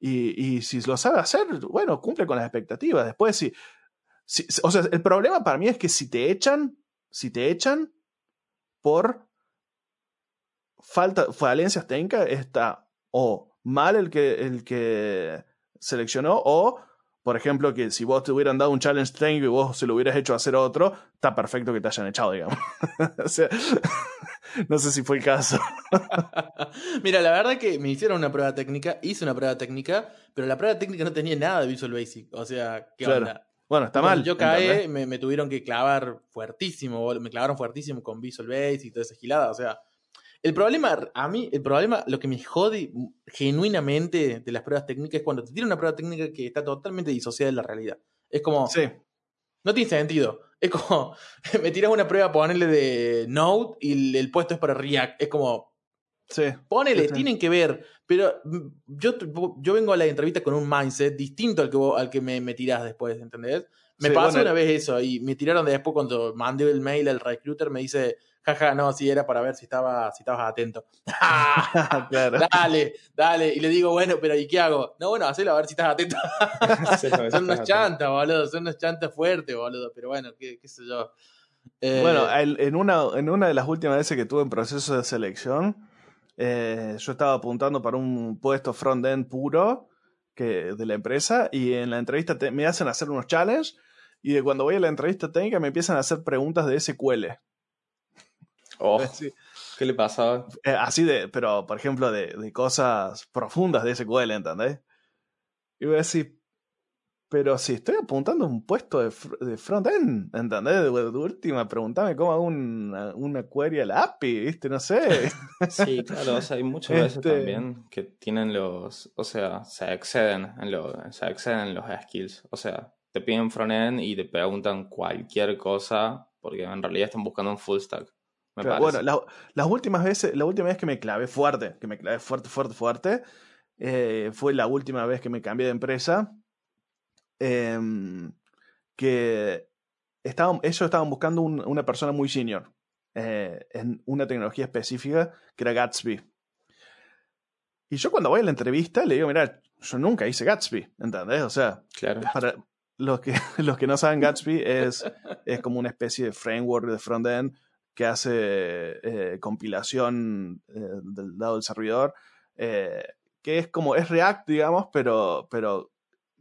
y, 0.00 0.56
y, 0.56 0.62
si 0.62 0.80
lo 0.82 0.96
sabe 0.96 1.20
hacer, 1.20 1.46
bueno, 1.68 2.00
cumple 2.00 2.26
con 2.26 2.36
las 2.36 2.46
expectativas. 2.46 3.06
Después, 3.06 3.36
si, 3.36 3.52
si, 4.24 4.46
o 4.62 4.70
sea, 4.70 4.82
el 4.90 5.02
problema 5.02 5.42
para 5.42 5.58
mí 5.58 5.68
es 5.68 5.78
que 5.78 5.88
si 5.88 6.10
te 6.10 6.30
echan, 6.30 6.78
si 7.10 7.30
te 7.30 7.50
echan 7.50 7.92
por 8.80 9.26
falta, 10.78 11.32
falencias 11.32 11.86
técnicas, 11.86 12.26
está 12.28 12.88
o 13.10 13.56
mal 13.62 13.96
el 13.96 14.10
que, 14.10 14.34
el 14.46 14.64
que 14.64 15.44
seleccionó 15.78 16.40
o 16.44 16.80
por 17.28 17.36
ejemplo, 17.36 17.74
que 17.74 17.90
si 17.90 18.04
vos 18.04 18.22
te 18.22 18.32
hubieran 18.32 18.56
dado 18.56 18.70
un 18.70 18.78
challenge 18.78 19.12
técnico 19.12 19.44
y 19.44 19.48
vos 19.48 19.76
se 19.76 19.86
lo 19.86 19.94
hubieras 19.94 20.16
hecho 20.16 20.34
hacer 20.34 20.56
otro, 20.56 20.96
está 21.12 21.34
perfecto 21.34 21.74
que 21.74 21.80
te 21.82 21.88
hayan 21.88 22.06
echado, 22.06 22.32
digamos. 22.32 22.56
sea, 23.26 23.50
no 24.68 24.78
sé 24.78 24.90
si 24.90 25.02
fue 25.02 25.18
el 25.18 25.24
caso. 25.24 25.58
Mira, 27.02 27.20
la 27.20 27.32
verdad 27.32 27.58
que 27.58 27.78
me 27.78 27.90
hicieron 27.90 28.18
una 28.18 28.32
prueba 28.32 28.54
técnica, 28.54 28.98
hice 29.02 29.24
una 29.24 29.34
prueba 29.34 29.56
técnica, 29.56 30.12
pero 30.34 30.46
la 30.46 30.56
prueba 30.56 30.78
técnica 30.78 31.04
no 31.04 31.12
tenía 31.12 31.36
nada 31.36 31.62
de 31.62 31.66
Visual 31.68 31.92
Basic. 31.92 32.28
O 32.32 32.44
sea, 32.44 32.88
¿qué 32.96 33.04
claro. 33.04 33.26
onda? 33.26 33.46
Bueno, 33.68 33.86
está 33.86 34.00
mal. 34.00 34.24
Yo 34.24 34.36
caí, 34.36 34.88
me, 34.88 35.06
me, 35.06 35.18
tuvieron 35.18 35.48
que 35.48 35.62
clavar 35.62 36.22
fuertísimo, 36.30 37.12
me 37.14 37.28
clavaron 37.28 37.56
fuertísimo 37.56 38.02
con 38.02 38.20
Visual 38.20 38.48
Basic 38.48 38.86
y 38.86 38.90
toda 38.90 39.02
esa 39.02 39.14
gilada. 39.14 39.50
O 39.50 39.54
sea, 39.54 39.78
el 40.42 40.54
problema, 40.54 41.10
a 41.14 41.28
mí, 41.28 41.50
el 41.52 41.62
problema, 41.62 42.04
lo 42.06 42.18
que 42.18 42.28
me 42.28 42.42
jode 42.42 42.92
genuinamente 43.26 44.40
de 44.40 44.52
las 44.52 44.62
pruebas 44.62 44.86
técnicas 44.86 45.18
es 45.18 45.24
cuando 45.24 45.42
te 45.42 45.52
tiran 45.52 45.66
una 45.66 45.76
prueba 45.76 45.96
técnica 45.96 46.32
que 46.32 46.46
está 46.46 46.64
totalmente 46.64 47.10
disociada 47.10 47.50
de 47.50 47.56
la 47.56 47.62
realidad. 47.62 47.98
Es 48.30 48.40
como. 48.40 48.66
Sí. 48.68 48.88
No 49.64 49.74
tiene 49.74 49.90
sentido. 49.90 50.40
Es 50.60 50.70
como. 50.70 51.16
Me 51.62 51.70
tiras 51.70 51.90
una 51.90 52.08
prueba, 52.08 52.32
ponerle 52.32 52.66
de 52.66 53.26
Node 53.28 53.76
y 53.80 53.92
el, 53.92 54.16
el, 54.16 54.30
puesto 54.30 54.54
es 54.54 54.60
para 54.60 54.74
React. 54.74 55.22
Es 55.22 55.28
como. 55.28 55.76
Sí. 56.28 56.44
Ponele, 56.68 57.02
sí, 57.02 57.08
sí. 57.08 57.14
tienen 57.14 57.38
que 57.38 57.48
ver. 57.48 57.84
Pero 58.06 58.34
yo, 58.86 59.14
yo 59.58 59.72
vengo 59.74 59.92
a 59.92 59.96
la 59.96 60.06
entrevista 60.06 60.42
con 60.42 60.54
un 60.54 60.68
mindset 60.68 61.16
distinto 61.16 61.62
al 61.62 61.70
que, 61.70 61.76
vos, 61.76 61.98
al 61.98 62.10
que 62.10 62.20
me, 62.20 62.40
me 62.40 62.54
tirás 62.54 62.84
después, 62.84 63.18
¿entendés? 63.18 63.66
Me 63.98 64.10
pasó 64.10 64.36
bueno, 64.36 64.42
una 64.42 64.52
vez 64.52 64.70
eso 64.70 65.00
y 65.00 65.20
me 65.20 65.34
tiraron 65.34 65.66
después 65.66 65.92
cuando 65.92 66.32
mandé 66.34 66.70
el 66.70 66.80
mail 66.80 67.08
al 67.08 67.18
recruiter, 67.18 67.70
me 67.70 67.80
dice, 67.80 68.16
jaja, 68.54 68.74
no, 68.74 68.92
sí, 68.92 69.08
era 69.10 69.26
para 69.26 69.40
ver 69.40 69.54
si, 69.54 69.64
estaba, 69.64 70.10
si 70.12 70.22
estabas 70.22 70.48
atento. 70.50 70.84
claro. 72.10 72.38
Dale, 72.50 72.94
dale. 73.14 73.54
Y 73.54 73.60
le 73.60 73.68
digo, 73.68 73.90
bueno, 73.90 74.16
pero 74.20 74.34
¿y 74.34 74.46
qué 74.46 74.60
hago? 74.60 74.96
No, 75.00 75.10
bueno, 75.10 75.26
hacelo 75.26 75.52
a 75.52 75.56
ver 75.56 75.66
si 75.66 75.72
estás 75.72 75.88
atento. 75.92 76.16
son 77.30 77.44
unas 77.44 77.62
chantas, 77.62 78.08
boludo, 78.08 78.46
son 78.46 78.62
unas 78.62 78.78
chantas 78.78 79.14
fuertes, 79.14 79.54
boludo. 79.56 79.92
Pero 79.94 80.08
bueno, 80.08 80.30
qué, 80.38 80.58
qué 80.60 80.68
sé 80.68 80.82
yo. 80.88 81.12
Eh, 81.80 82.00
Bueno, 82.02 82.30
el- 82.34 82.58
en 82.60 82.76
una, 82.76 83.02
en 83.14 83.28
una 83.30 83.48
de 83.48 83.54
las 83.54 83.68
últimas 83.68 83.96
veces 83.98 84.16
que 84.16 84.24
tuve 84.24 84.42
en 84.42 84.50
proceso 84.50 84.96
de 84.96 85.04
selección, 85.04 85.76
eh, 86.36 86.96
yo 86.98 87.12
estaba 87.12 87.34
apuntando 87.34 87.82
para 87.82 87.96
un 87.96 88.38
puesto 88.40 88.72
front-end 88.72 89.28
puro 89.28 89.88
que, 90.34 90.72
de 90.76 90.86
la 90.86 90.94
empresa 90.94 91.48
y 91.52 91.72
en 91.74 91.90
la 91.90 91.98
entrevista 91.98 92.38
te- 92.38 92.50
me 92.52 92.66
hacen 92.66 92.86
hacer 92.88 93.10
unos 93.10 93.26
challenges 93.26 93.76
y 94.22 94.32
de 94.32 94.42
cuando 94.42 94.64
voy 94.64 94.76
a 94.76 94.80
la 94.80 94.88
entrevista 94.88 95.30
técnica 95.32 95.58
me 95.60 95.68
empiezan 95.68 95.96
a 95.96 96.00
hacer 96.00 96.22
preguntas 96.24 96.66
de 96.66 96.76
SQL. 96.80 97.26
Oh, 98.78 98.98
Así, 99.02 99.32
¿Qué 99.78 99.84
le 99.84 99.94
pasaba? 99.94 100.46
eh, 100.64 100.70
así 100.70 101.04
de, 101.04 101.28
pero 101.28 101.66
por 101.66 101.76
ejemplo 101.78 102.10
de, 102.12 102.28
de 102.28 102.52
cosas 102.52 103.26
profundas 103.32 103.84
de 103.84 103.92
SQL, 103.94 104.30
¿entendés? 104.32 104.80
Y 105.80 105.86
voy 105.86 105.94
a 105.94 105.98
decir, 105.98 106.38
pero 107.30 107.58
si 107.58 107.74
estoy 107.74 107.96
apuntando 108.02 108.44
a 108.46 108.48
un 108.48 108.64
puesto 108.64 109.00
de, 109.00 109.10
fr- 109.10 109.38
de 109.38 109.56
front-end, 109.58 110.34
¿entendés? 110.34 110.74
De, 110.76 110.90
de 110.90 111.18
última, 111.18 111.68
preguntame 111.68 112.16
cómo 112.16 112.32
hago 112.32 112.42
una, 112.44 113.14
una 113.14 113.44
query 113.48 113.80
a 113.80 113.86
la 113.86 114.02
API, 114.02 114.40
¿viste? 114.40 114.68
No 114.68 114.80
sé. 114.80 115.30
Sí, 115.68 116.02
claro, 116.04 116.36
o 116.36 116.40
sea, 116.40 116.56
hay 116.56 116.62
muchas 116.62 116.96
veces 116.96 117.16
Este- 117.16 117.30
también 117.30 117.84
que 117.90 118.02
tienen 118.04 118.54
los, 118.54 119.12
o 119.16 119.24
sea, 119.24 119.64
se 119.64 119.92
exceden 119.92 120.52
en 120.60 120.70
los, 120.70 120.94
se 121.14 121.26
exceden 121.26 121.60
en 121.68 121.74
los 121.74 121.84
skills. 122.04 122.46
O 122.50 122.56
sea, 122.56 122.94
te 123.12 123.20
piden 123.20 123.50
frontend 123.50 124.00
y 124.00 124.14
te 124.16 124.24
preguntan 124.24 124.88
cualquier 124.88 125.58
cosa 125.58 126.28
porque 126.40 126.62
en 126.62 126.82
realidad 126.82 127.06
están 127.06 127.24
buscando 127.24 127.50
un 127.50 127.58
full 127.58 127.80
stack. 127.80 128.14
Me 128.58 128.68
Claro, 128.68 128.82
bueno, 128.82 129.02
la- 129.02 129.20
las 129.54 129.66
últimas 129.66 130.04
veces, 130.04 130.36
la 130.36 130.44
última 130.44 130.68
vez 130.68 130.76
que 130.76 130.86
me 130.86 130.98
clavé 130.98 131.26
fuerte, 131.26 131.76
que 131.80 131.86
me 131.86 131.98
clavé 131.98 132.18
fuerte, 132.18 132.48
fuerte, 132.48 132.74
fuerte, 132.74 133.22
eh, 133.78 134.30
fue 134.32 134.52
la 134.54 134.66
última 134.66 135.04
vez 135.06 135.20
que 135.20 135.28
me 135.30 135.40
cambié 135.42 135.66
de 135.66 135.72
empresa. 135.72 136.32
em, 137.40 138.32
que 138.96 139.68
estaban, 140.24 140.58
ellos 140.64 140.82
estaban 140.82 141.08
buscando 141.08 141.40
un- 141.42 141.62
una 141.66 141.84
persona 141.86 142.10
muy 142.12 142.28
senior 142.28 142.72
eh, 143.14 143.66
en 143.72 144.02
una 144.06 144.26
tecnología 144.26 144.64
específica 144.64 145.32
que 145.56 145.64
era 145.64 145.72
Gatsby. 145.72 146.20
Y 147.90 147.96
yo 147.96 148.10
cuando 148.10 148.28
voy 148.30 148.40
a 148.40 148.44
la 148.44 148.50
entrevista 148.50 149.04
le 149.04 149.14
digo, 149.16 149.28
mira, 149.28 149.60
yo 149.80 149.98
nunca 149.98 150.26
hice 150.26 150.44
Gatsby, 150.44 150.94
¿entendés? 150.98 151.42
O 151.42 151.50
sea, 151.50 151.82
Claro. 151.98 152.20
para 152.32 152.54
los 152.96 153.20
que, 153.20 153.32
los 153.58 153.78
que 153.78 153.86
no 153.86 153.96
saben, 153.96 154.20
Gatsby 154.20 154.62
es, 154.64 155.04
es 155.46 155.60
como 155.60 155.78
una 155.78 155.88
especie 155.88 156.26
de 156.26 156.32
framework 156.32 156.86
de 156.88 156.98
frontend 156.98 157.56
que 157.98 158.06
hace 158.06 158.30
eh, 158.32 159.38
compilación 159.40 160.62
eh, 160.68 160.78
del 161.02 161.36
lado 161.36 161.54
del 161.54 161.64
servidor, 161.64 162.14
eh, 162.54 163.02
que 163.42 163.58
es 163.58 163.66
como, 163.66 163.96
es 163.96 164.08
React, 164.08 164.46
digamos, 164.46 164.86
pero, 164.92 165.48
pero 165.50 165.90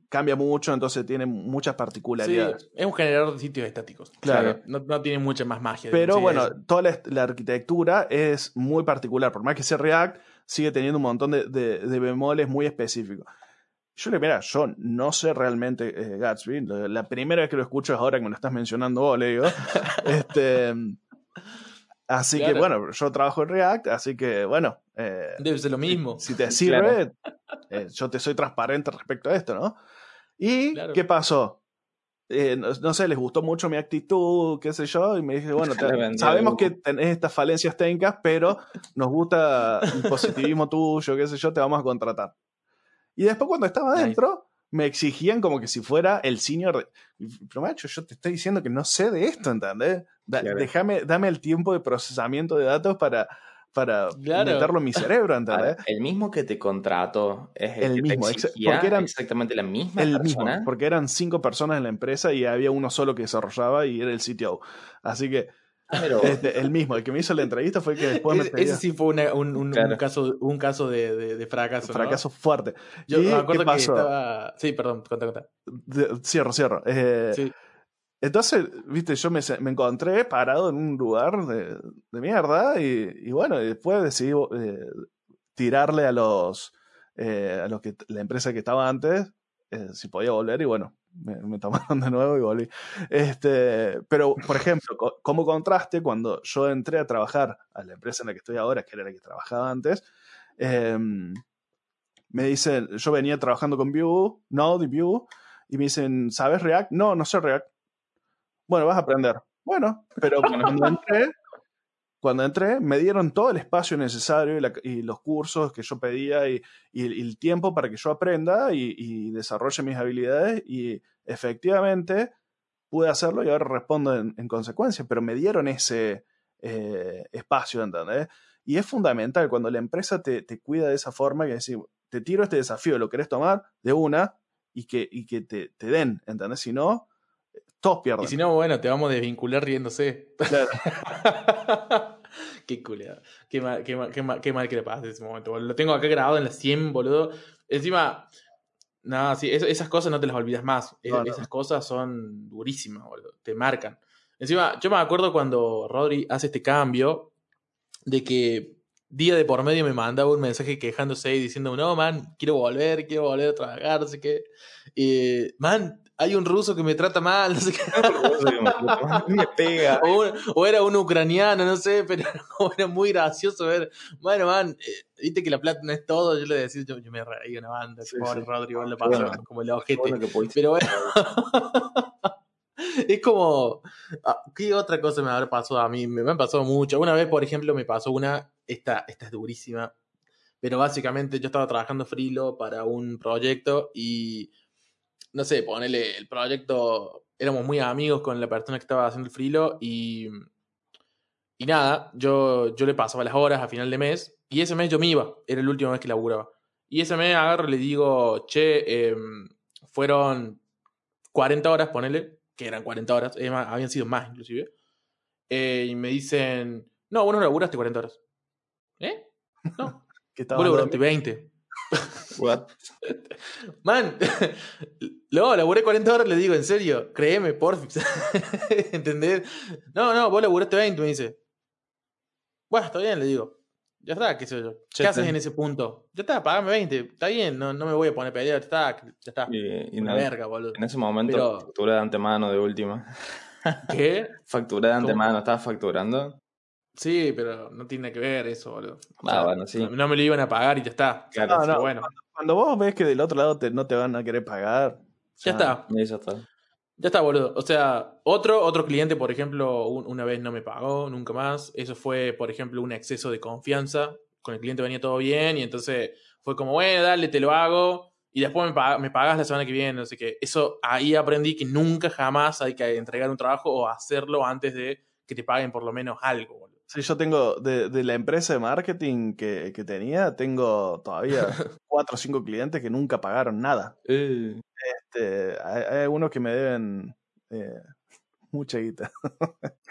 cambia 0.07 0.35
mucho, 0.35 0.71
entonces 0.71 1.03
tiene 1.07 1.25
muchas 1.25 1.73
sí, 1.73 1.77
particularidades. 1.79 2.69
es 2.75 2.85
un 2.85 2.93
generador 2.93 3.33
de 3.33 3.39
sitios 3.39 3.65
estáticos. 3.65 4.11
Claro. 4.19 4.51
O 4.51 4.53
sea, 4.53 4.63
no, 4.67 4.79
no 4.81 5.01
tiene 5.01 5.17
mucha 5.17 5.45
más 5.45 5.59
magia. 5.59 5.89
Pero 5.89 6.19
bueno, 6.19 6.47
toda 6.67 6.83
la, 6.83 7.01
la 7.05 7.23
arquitectura 7.23 8.05
es 8.11 8.55
muy 8.55 8.83
particular, 8.83 9.31
por 9.31 9.41
más 9.41 9.55
que 9.55 9.63
sea 9.63 9.77
React, 9.77 10.21
sigue 10.45 10.71
teniendo 10.71 10.97
un 10.99 11.03
montón 11.03 11.31
de, 11.31 11.45
de, 11.45 11.79
de 11.79 11.99
bemoles 11.99 12.47
muy 12.47 12.67
específicos. 12.67 13.25
Yo 13.95 14.11
le 14.11 14.19
mira, 14.19 14.41
yo 14.41 14.67
no 14.77 15.11
sé 15.11 15.33
realmente 15.33 15.87
eh, 15.99 16.19
Gatsby. 16.19 16.67
La, 16.67 16.87
la 16.87 17.09
primera 17.09 17.41
vez 17.41 17.49
que 17.49 17.55
lo 17.55 17.63
escucho 17.63 17.95
es 17.95 17.99
ahora 17.99 18.19
que 18.19 18.23
me 18.25 18.29
lo 18.29 18.35
estás 18.35 18.53
mencionando 18.53 19.01
vos, 19.01 19.17
le 19.17 19.25
digo. 19.29 19.45
este, 20.05 20.75
así 22.07 22.37
que 22.37 22.45
Claro. 22.53 22.59
bueno, 22.59 22.91
yo 22.91 23.11
trabajo 23.11 23.43
en 23.43 23.49
React, 23.49 23.87
así 23.87 24.15
que 24.17 24.45
bueno. 24.45 24.77
eh, 24.95 25.35
Debe 25.39 25.57
ser 25.57 25.71
lo 25.71 25.77
mismo. 25.77 26.17
si 26.19 26.35
te 26.35 26.49
sirve, 26.51 27.13
eh, 27.69 27.87
yo 27.91 28.09
te 28.09 28.19
soy 28.19 28.33
transparente 28.35 28.91
respecto 28.91 29.29
a 29.29 29.35
esto, 29.35 29.55
¿no? 29.55 29.75
¿Y 30.37 30.73
Claro. 30.73 30.93
qué 30.93 31.03
pasó? 31.03 31.63
Eh, 32.29 32.57
no, 32.57 32.67
no 32.81 32.93
sé, 32.93 33.07
les 33.07 33.17
gustó 33.17 33.41
mucho 33.41 33.69
mi 33.69 33.77
actitud, 33.77 34.59
qué 34.59 34.73
sé 34.73 34.85
yo, 34.85 35.17
y 35.17 35.21
me 35.21 35.35
dije, 35.35 35.53
bueno, 35.53 35.73
te- 36.13 36.17
sabemos 36.17 36.55
que 36.57 36.71
tenés 36.71 37.07
estas 37.07 37.33
falencias 37.33 37.77
técnicas, 37.77 38.17
pero 38.21 38.57
nos 38.95 39.07
gusta 39.07 39.79
el 39.79 40.03
positivismo 40.09 40.67
tuyo, 40.67 41.15
qué 41.15 41.25
sé 41.27 41.37
yo, 41.37 41.53
te 41.53 41.61
vamos 41.61 41.79
a 41.79 41.83
contratar. 41.83 42.35
Y 43.15 43.23
después 43.23 43.47
cuando 43.47 43.65
estaba 43.65 43.93
adentro, 43.93 44.49
me 44.71 44.85
exigían 44.85 45.39
como 45.39 45.59
que 45.61 45.67
si 45.67 45.81
fuera 45.81 46.19
el 46.19 46.39
senior. 46.39 46.77
de- 46.77 47.27
Pero 47.47 47.61
macho, 47.61 47.87
yo 47.87 48.05
te 48.05 48.15
estoy 48.15 48.33
diciendo 48.33 48.61
que 48.61 48.69
no 48.69 48.83
sé 48.83 49.09
de 49.09 49.25
esto, 49.25 49.49
¿entendés? 49.49 50.03
Da- 50.27 50.41
Claro. 50.41 50.57
Déjame, 50.59 51.01
dame 51.05 51.27
el 51.29 51.39
tiempo 51.39 51.73
de 51.73 51.79
procesamiento 51.79 52.57
de 52.57 52.65
datos 52.65 52.97
para, 52.97 53.27
para 53.73 54.09
Claro. 54.23 54.51
meterlo 54.51 54.79
en 54.79 54.83
mi 54.83 54.93
cerebro, 54.93 55.35
¿entendés? 55.35 55.77
El 55.85 56.01
mismo 56.01 56.29
que 56.29 56.43
te 56.43 56.59
contrató 56.59 57.51
es 57.55 57.77
el, 57.77 57.83
El 57.83 57.95
que 57.95 58.01
mismo, 58.01 58.27
te 58.27 58.33
exa- 58.33 58.45
exigía 58.47 58.71
porque 58.73 58.87
eran- 58.87 59.03
exactamente 59.05 59.55
la 59.55 59.63
misma 59.63 60.01
El 60.03 60.19
mismo, 60.19 60.45
porque 60.65 60.85
eran 60.85 61.07
cinco 61.07 61.41
personas 61.41 61.77
en 61.77 61.83
la 61.83 61.89
empresa 61.89 62.33
y 62.33 62.45
había 62.45 62.71
uno 62.71 62.89
solo 62.89 63.15
que 63.15 63.21
desarrollaba 63.23 63.85
y 63.85 64.01
era 64.01 64.11
el 64.11 64.19
CTO. 64.19 64.59
Así 65.01 65.29
que 65.29 65.47
pero- 65.89 66.21
este, 66.23 66.59
el 66.59 66.69
mismo, 66.71 66.97
el 66.97 67.03
que 67.03 67.13
me 67.13 67.19
hizo 67.19 67.33
la 67.33 67.43
entrevista 67.43 67.79
fue 67.79 67.93
el 67.93 67.99
que 67.99 68.07
después 68.07 68.35
me 68.35 68.43
Ese, 68.43 68.51
pedía 68.51 68.65
ese 68.65 68.75
sí 68.75 68.91
fue 68.91 69.07
una- 69.07 69.33
un, 69.33 69.49
un- 69.55 69.67
un 69.67 69.71
Claro. 69.71 69.97
caso, 69.97 70.35
un 70.41 70.57
caso 70.57 70.89
de, 70.89 71.15
de- 71.15 71.37
de 71.37 71.47
fracaso. 71.47 71.87
¿no? 71.87 71.93
fracaso 71.93 72.29
fuerte. 72.29 72.73
Yo 73.07 73.19
¿Y 73.21 73.27
me 73.27 73.33
acuerdo 73.35 73.61
qué 73.61 73.65
pasó? 73.65 73.93
que 73.93 73.99
estaba. 74.01 74.53
Sí, 74.57 74.73
perdón, 74.73 75.03
contá, 75.07 75.25
contá. 75.27 75.47
De- 75.65 76.19
cierro, 76.23 76.51
cierro. 76.51 76.83
Eh, 76.85 77.31
Sí. 77.33 77.53
Entonces, 78.21 78.65
viste, 78.87 79.15
yo 79.15 79.29
me, 79.31 79.41
me 79.59 79.71
encontré 79.71 80.25
parado 80.25 80.69
en 80.69 80.75
un 80.75 80.97
lugar 80.97 81.45
de, 81.45 81.77
mierda 82.11 82.79
y, 82.81 83.31
bueno, 83.31 83.57
después 83.59 84.01
decidí 84.03 84.31
eh, 84.31 84.79
tirarle 85.55 86.05
a 86.05 86.11
los, 86.11 86.73
eh, 87.15 87.61
a 87.63 87.67
los 87.67 87.81
que 87.81 87.95
la 88.07 88.21
empresa 88.21 88.53
que 88.53 88.59
estaba 88.59 88.89
antes 88.89 89.31
eh, 89.71 89.89
si 89.93 90.07
podía 90.07 90.31
volver 90.31 90.61
y 90.61 90.65
bueno, 90.65 90.95
me, 91.13 91.35
me 91.41 91.59
tomaron 91.59 91.99
de 91.99 92.09
nuevo 92.11 92.37
y 92.37 92.41
volví. 92.41 92.69
Este, 93.09 94.01
pero, 94.09 94.35
por 94.35 94.55
ejemplo, 94.55 94.95
co- 94.97 95.19
como 95.21 95.45
contraste, 95.45 96.01
cuando 96.01 96.41
yo 96.43 96.69
entré 96.69 96.99
a 96.99 97.07
trabajar 97.07 97.57
a 97.73 97.83
la 97.83 97.93
empresa 97.93 98.23
en 98.23 98.27
la 98.27 98.33
que 98.33 98.39
estoy 98.39 98.57
ahora, 98.57 98.83
que 98.83 98.95
era 98.95 99.03
la 99.03 99.11
que 99.13 99.19
trabajaba 99.19 99.69
antes, 99.69 100.03
em, 100.57 101.33
me 102.29 102.43
dicen, 102.43 102.87
yo 102.97 103.11
venía 103.11 103.37
trabajando 103.39 103.77
con 103.77 103.91
Vue, 103.91 104.37
Node 104.49 104.85
y 104.85 105.01
Vue, 105.01 105.21
y 105.69 105.77
me 105.77 105.85
dicen, 105.85 106.31
¿sabes 106.31 106.61
React? 106.61 106.91
No, 106.91 107.15
no 107.15 107.25
sé 107.25 107.39
React. 107.39 107.67
Bueno, 108.67 108.85
vas 108.85 108.97
a 108.97 109.01
aprender. 109.01 109.35
Bueno, 109.63 110.05
pero 110.21 110.41
cuando 110.41 110.87
entré, 110.87 111.31
cuando 112.19 112.43
entré, 112.43 112.79
me 112.79 112.97
dieron 112.99 113.31
todo 113.31 113.51
el 113.51 113.57
espacio 113.57 113.95
necesario 113.97 114.57
y, 114.57 114.61
la- 114.61 114.73
y 114.83 115.01
los 115.03 115.21
cursos 115.21 115.71
que 115.71 115.83
yo 115.83 115.99
pedía 115.99 116.49
y, 116.49 116.61
y 116.91 117.05
el- 117.05 117.13
y 117.13 117.21
el 117.21 117.37
tiempo 117.37 117.73
para 117.73 117.89
que 117.89 117.97
yo 117.97 118.11
aprenda 118.11 118.73
y, 118.73 119.31
desarrolle 119.31 119.83
mis 119.83 119.97
habilidades 119.97 120.63
y 120.65 121.01
efectivamente 121.25 122.31
pude 122.89 123.09
hacerlo 123.09 123.43
y 123.43 123.49
ahora 123.49 123.65
respondo 123.67 124.15
en, 124.17 124.33
en 124.37 124.47
consecuencia, 124.47 125.05
pero 125.07 125.21
me 125.21 125.35
dieron 125.35 125.67
ese 125.67 126.25
eh, 126.61 127.25
espacio, 127.31 127.83
¿entendés? 127.83 128.27
Y 128.65 128.77
es 128.77 128.85
fundamental 128.85 129.47
cuando 129.49 129.69
la 129.69 129.77
empresa 129.79 130.21
te, 130.23 130.41
te 130.41 130.59
cuida 130.59 130.89
de 130.89 130.95
esa 130.95 131.11
forma 131.11 131.45
que 131.45 131.53
decir, 131.53 131.77
te 132.09 132.21
tiro 132.21 132.43
este 132.43 132.55
desafío, 132.57 132.97
lo 132.97 133.09
querés 133.09 133.29
tomar 133.29 133.63
de 133.83 133.93
una 133.93 134.35
y 134.73 134.85
que, 134.87 135.07
y 135.11 135.25
que 135.25 135.41
te, 135.41 135.69
te 135.77 135.87
den, 135.87 136.21
¿entendés? 136.25 136.61
Si 136.61 136.73
no, 136.73 137.07
todos 137.79 137.99
pierden. 138.03 138.25
Y 138.25 138.27
si 138.27 138.37
no, 138.37 138.53
bueno, 138.53 138.79
te 138.79 138.89
vamos 138.89 139.09
a 139.09 139.13
desvincular 139.13 139.63
riéndose. 139.63 140.33
Claro. 140.37 140.67
qué 142.67 142.83
culiado. 142.83 143.21
Qué 143.49 143.61
mal, 143.61 143.83
qué, 143.83 143.95
mal, 143.95 144.11
qué, 144.11 144.21
mal, 144.21 144.41
qué 144.41 144.53
mal 144.53 144.67
que 144.67 144.75
le 144.75 144.83
pasa 144.83 145.07
ese 145.07 145.23
momento. 145.23 145.51
boludo. 145.51 145.67
Lo 145.69 145.75
tengo 145.75 145.93
acá 145.93 146.07
grabado 146.07 146.37
en 146.37 146.43
la 146.45 146.51
100, 146.51 146.93
boludo. 146.93 147.31
Encima, 147.67 148.29
nada, 149.03 149.35
sí, 149.35 149.49
es- 149.51 149.63
esas 149.63 149.89
cosas 149.89 150.11
no 150.11 150.19
te 150.19 150.27
las 150.27 150.35
olvidas 150.35 150.63
más. 150.63 150.95
Es- 151.01 151.11
No, 151.11 151.23
no. 151.23 151.31
Esas 151.31 151.47
cosas 151.47 151.85
son 151.85 152.49
durísimas, 152.49 153.03
boludo. 153.03 153.33
Te 153.43 153.53
marcan. 153.53 153.99
Encima, 154.39 154.79
yo 154.79 154.89
me 154.89 154.97
acuerdo 154.97 155.31
cuando 155.31 155.87
Rodri 155.89 156.25
hace 156.29 156.47
este 156.47 156.61
cambio 156.61 157.31
de 158.05 158.23
que 158.23 158.77
día 159.09 159.35
de 159.35 159.45
por 159.45 159.63
medio 159.63 159.83
me 159.85 159.93
mandaba 159.93 160.31
un 160.31 160.41
mensaje 160.41 160.77
quejándose 160.77 161.33
y 161.35 161.39
diciendo, 161.39 161.75
no, 161.75 161.95
man, 161.95 162.35
quiero 162.37 162.55
volver, 162.55 163.07
quiero 163.07 163.23
volver 163.23 163.49
a 163.49 163.55
trabajar, 163.55 164.01
no 164.01 164.07
sé 164.07 164.19
qué. 164.19 164.43
Y, 164.95 165.47
man, 165.57 166.03
hay 166.19 166.33
un 166.33 166.45
ruso 166.45 166.75
que 166.75 166.81
me 166.83 166.95
trata 166.95 167.21
mal, 167.21 167.53
no 167.53 167.59
sé 167.59 167.71
qué. 167.71 167.79
me 169.27 169.47
pega. 169.55 170.01
O, 170.55 170.65
era 170.65 170.81
un 170.81 170.95
ucraniano, 170.95 171.63
no 171.63 171.77
sé, 171.77 172.03
pero 172.03 172.23
era 172.77 172.87
muy 172.87 173.09
gracioso 173.11 173.67
ver. 173.67 173.91
Bueno, 174.19 174.47
man, 174.47 174.75
eh, 174.79 175.05
viste 175.21 175.43
que 175.43 175.49
la 175.49 175.59
plata 175.59 175.81
no 175.83 175.91
es 175.91 176.05
todo. 176.05 176.37
Yo 176.37 176.45
le 176.45 176.55
decía, 176.55 176.83
yo, 176.85 176.97
yo 176.97 177.11
me 177.11 177.23
reí 177.23 177.57
una 177.57 177.69
banda. 177.69 178.03
Sí, 178.03 178.17
pobre 178.17 178.41
sí. 178.41 178.47
Rodrigo, 178.47 178.83
lo 178.83 178.97
Qué 178.97 178.99
pasó 178.99 179.23
bueno. 179.23 179.43
como 179.43 179.61
el 179.61 179.69
ojete. 179.69 180.01
bueno 180.01 180.27
Pero 180.53 180.71
bueno. 180.71 180.87
es 183.07 183.21
como. 183.21 183.81
ah, 184.23 184.41
¿Qué 184.55 184.73
otra 184.73 184.99
cosa 184.99 185.21
me 185.21 185.29
habrá 185.29 185.49
pasado 185.49 185.79
a 185.79 185.87
mí? 185.89 186.07
Me, 186.07 186.23
me 186.23 186.31
han 186.31 186.37
pasado 186.37 186.63
mucho. 186.63 186.99
Una 186.99 187.13
vez, 187.13 187.27
por 187.27 187.43
ejemplo, 187.43 187.75
me 187.75 187.85
pasó 187.85 188.11
una. 188.11 188.51
Esta, 188.65 189.05
esta 189.07 189.25
es 189.27 189.31
durísima. 189.31 189.93
Pero 190.59 190.79
básicamente 190.79 191.39
yo 191.39 191.45
estaba 191.45 191.67
trabajando 191.67 192.05
frilo 192.05 192.57
para 192.57 192.85
un 192.85 193.19
proyecto 193.19 193.91
y. 193.93 194.51
No 195.37 195.45
sé, 195.45 195.61
ponele 195.61 196.17
el 196.17 196.27
proyecto. 196.27 197.27
Éramos 197.37 197.63
muy 197.63 197.77
amigos 197.77 198.21
con 198.21 198.41
la 198.41 198.49
persona 198.49 198.79
que 198.79 198.83
estaba 198.83 199.05
haciendo 199.05 199.27
el 199.27 199.31
frilo 199.31 199.77
y. 199.79 200.29
Y 201.59 201.65
nada, 201.67 202.09
yo, 202.15 202.75
yo 202.75 202.87
le 202.87 202.95
pasaba 202.95 203.23
las 203.23 203.35
horas 203.35 203.61
a 203.61 203.67
final 203.67 203.91
de 203.91 203.99
mes 203.99 204.35
y 204.49 204.61
ese 204.61 204.73
mes 204.73 204.89
yo 204.89 204.97
me 204.97 205.05
iba. 205.05 205.35
Era 205.45 205.61
el 205.61 205.69
último 205.69 205.91
mes 205.91 205.99
que 205.99 206.07
laburaba. 206.07 206.49
Y 206.89 207.01
ese 207.01 207.15
mes 207.17 207.35
agarro 207.35 207.67
y 207.67 207.71
le 207.71 207.77
digo, 207.77 208.47
che, 208.47 209.09
em, 209.09 209.47
fueron 209.91 210.59
40 211.31 211.69
horas, 211.69 211.89
ponele, 211.89 212.39
que 212.55 212.65
eran 212.65 212.81
40 212.83 213.13
horas, 213.13 213.37
más, 213.51 213.67
habían 213.67 213.91
sido 213.91 214.07
más 214.07 214.29
inclusive. 214.29 214.73
Eh, 215.49 215.85
y 215.87 215.95
me 215.95 216.07
dicen, 216.07 216.91
no, 217.11 217.23
vos 217.23 217.35
no 217.35 217.41
laburaste 217.41 217.77
40 217.77 217.99
horas. 217.99 218.19
¿Eh? 218.97 219.23
No, 219.77 220.07
que 220.33 220.45
vos 220.45 220.63
laburaste 220.63 220.97
dormido. 220.97 220.99
20. 220.99 221.51
What? 222.39 222.67
Man, 223.83 224.17
no, 225.31 225.55
laburé 225.55 225.83
40 225.83 226.13
horas, 226.13 226.27
le 226.27 226.35
digo, 226.35 226.53
en 226.53 226.63
serio, 226.63 227.11
créeme, 227.13 227.53
porfis. 227.53 227.99
¿Entendés? 228.91 229.43
No, 229.93 230.13
no, 230.13 230.29
vos 230.29 230.41
laburaste 230.41 230.75
20, 230.75 231.01
me 231.01 231.07
dice. 231.07 231.39
Bueno, 232.69 232.87
está 232.87 232.99
bien, 232.99 233.19
le 233.19 233.25
digo. 233.25 233.57
Ya 233.99 234.13
está, 234.13 234.37
qué 234.37 234.45
sé 234.45 234.61
yo. 234.61 234.73
¿Qué 234.95 235.03
Ya 235.03 235.09
haces 235.09 235.27
en 235.27 235.35
ese 235.35 235.51
punto? 235.51 236.07
Ya 236.13 236.21
está, 236.21 236.41
pagame 236.43 236.71
20. 236.71 236.99
Está 236.99 237.27
bien, 237.27 237.57
no, 237.57 237.73
no 237.73 237.85
me 237.85 237.93
voy 237.93 238.07
a 238.09 238.15
poner 238.15 238.29
a 238.31 238.33
pelear, 238.33 238.59
ya 238.59 238.63
está, 238.65 238.97
ya 239.01 239.11
está. 239.25 239.47
Y, 239.51 239.97
y 239.97 239.99
Una 239.99 240.11
no- 240.11 240.17
verga, 240.17 240.45
boludo. 240.45 240.73
en 240.75 240.83
ese 240.83 240.97
momento, 240.97 241.33
Pero- 241.33 241.59
factura 241.61 241.93
de 241.95 241.99
antemano 241.99 242.51
de 242.51 242.59
última. 242.59 243.05
¿Qué? 243.91 244.29
Factura 244.45 244.89
de 244.89 244.95
antemano, 244.95 245.39
¿estabas 245.39 245.63
facturando? 245.63 246.41
Sí, 246.97 247.31
pero 247.35 247.69
no 247.69 247.85
tiene 247.87 248.03
nada 248.09 248.13
que 248.13 248.19
ver 248.19 248.47
eso, 248.47 248.71
boludo. 248.71 248.99
O 249.17 249.27
Ah, 249.29 249.31
sea, 249.31 249.43
bueno, 249.43 249.67
sí. 249.67 249.87
no, 249.89 250.07
me 250.07 250.15
lo 250.15 250.21
iban 250.23 250.39
a 250.39 250.49
pagar 250.49 250.77
y 250.79 250.81
ya 250.81 250.89
está. 250.89 251.29
Claro, 251.31 251.53
No, 251.55 251.61
Pero 251.61 251.73
no, 251.73 251.79
bueno, 251.81 252.01
Cuando 252.33 252.55
vos 252.55 252.77
ves 252.77 252.95
que 252.95 253.05
del 253.05 253.21
otro 253.21 253.37
lado 253.37 253.57
te- 253.57 253.71
no 253.71 253.85
te 253.87 253.95
van 253.95 254.15
a 254.15 254.23
querer 254.23 254.43
pagar. 254.43 254.99
ya 255.37 255.51
está. 255.51 255.85
Ya 255.89 256.15
está. 256.15 256.33
Ya 256.99 257.07
está, 257.09 257.21
boludo. 257.21 257.53
O 257.55 257.61
sea, 257.61 258.19
otro, 258.23 258.59
otro 258.61 258.85
cliente, 258.85 259.15
por 259.15 259.31
ejemplo, 259.31 259.87
un- 259.87 260.07
una 260.07 260.25
vez 260.25 260.39
no 260.41 260.51
me 260.51 260.63
pagó, 260.63 261.09
nunca 261.09 261.31
más. 261.33 261.71
Eso 261.75 261.93
fue, 261.95 262.33
por 262.33 262.49
ejemplo, 262.49 262.81
un 262.81 262.91
exceso 262.91 263.29
de 263.29 263.39
confianza. 263.39 264.15
Con 264.41 264.55
el 264.55 264.59
cliente 264.59 264.81
venía 264.81 264.99
todo 264.99 265.17
bien 265.17 265.57
y 265.59 265.63
entonces 265.63 266.11
fue 266.41 266.55
como, 266.55 266.71
bueno, 266.73 267.03
dale, 267.03 267.27
te 267.27 267.39
lo 267.39 267.51
hago. 267.51 268.11
Y 268.31 268.41
después 268.41 268.67
me, 268.67 268.75
pag- 268.75 268.97
me 268.99 269.11
pagas 269.11 269.37
la 269.37 269.43
semana 269.43 269.65
que 269.65 269.71
viene, 269.71 269.93
no 269.93 270.05
sé 270.07 270.17
qué. 270.17 270.37
Eso 270.41 270.79
ahí 270.81 271.13
aprendí 271.15 271.55
que 271.55 271.65
nunca 271.65 272.09
jamás 272.09 272.61
hay 272.63 272.73
que 272.73 272.95
entregar 272.97 273.29
un 273.29 273.37
trabajo 273.37 273.71
o 273.71 273.87
hacerlo 273.87 274.43
antes 274.45 274.73
de 274.73 275.03
que 275.27 275.35
te 275.35 275.43
paguen 275.43 275.71
por 275.71 275.83
lo 275.83 275.91
menos 275.93 276.17
algo, 276.21 276.53
boludo. 276.59 276.66
Sí, 276.89 277.01
yo 277.01 277.17
tengo, 277.17 277.55
de, 277.55 277.89
de 277.89 278.03
la 278.05 278.13
empresa 278.13 278.53
de 278.53 278.59
marketing 278.59 279.33
que, 279.35 279.73
que 279.75 279.83
tenía, 279.83 280.35
tengo 280.37 281.01
todavía 281.01 281.47
cuatro 281.87 282.15
o 282.15 282.17
cinco 282.17 282.43
clientes 282.43 282.81
que 282.81 282.89
nunca 282.89 283.19
pagaron 283.19 283.59
nada. 283.59 283.97
Eh, 284.07 284.59
Este, 285.13 285.57
hay, 285.63 285.83
hay 285.83 285.97
algunos 286.03 286.29
que 286.29 286.39
me 286.39 286.53
deben 286.53 287.15
eh, 287.49 287.81
mucha 288.51 288.77
guita. 288.79 289.11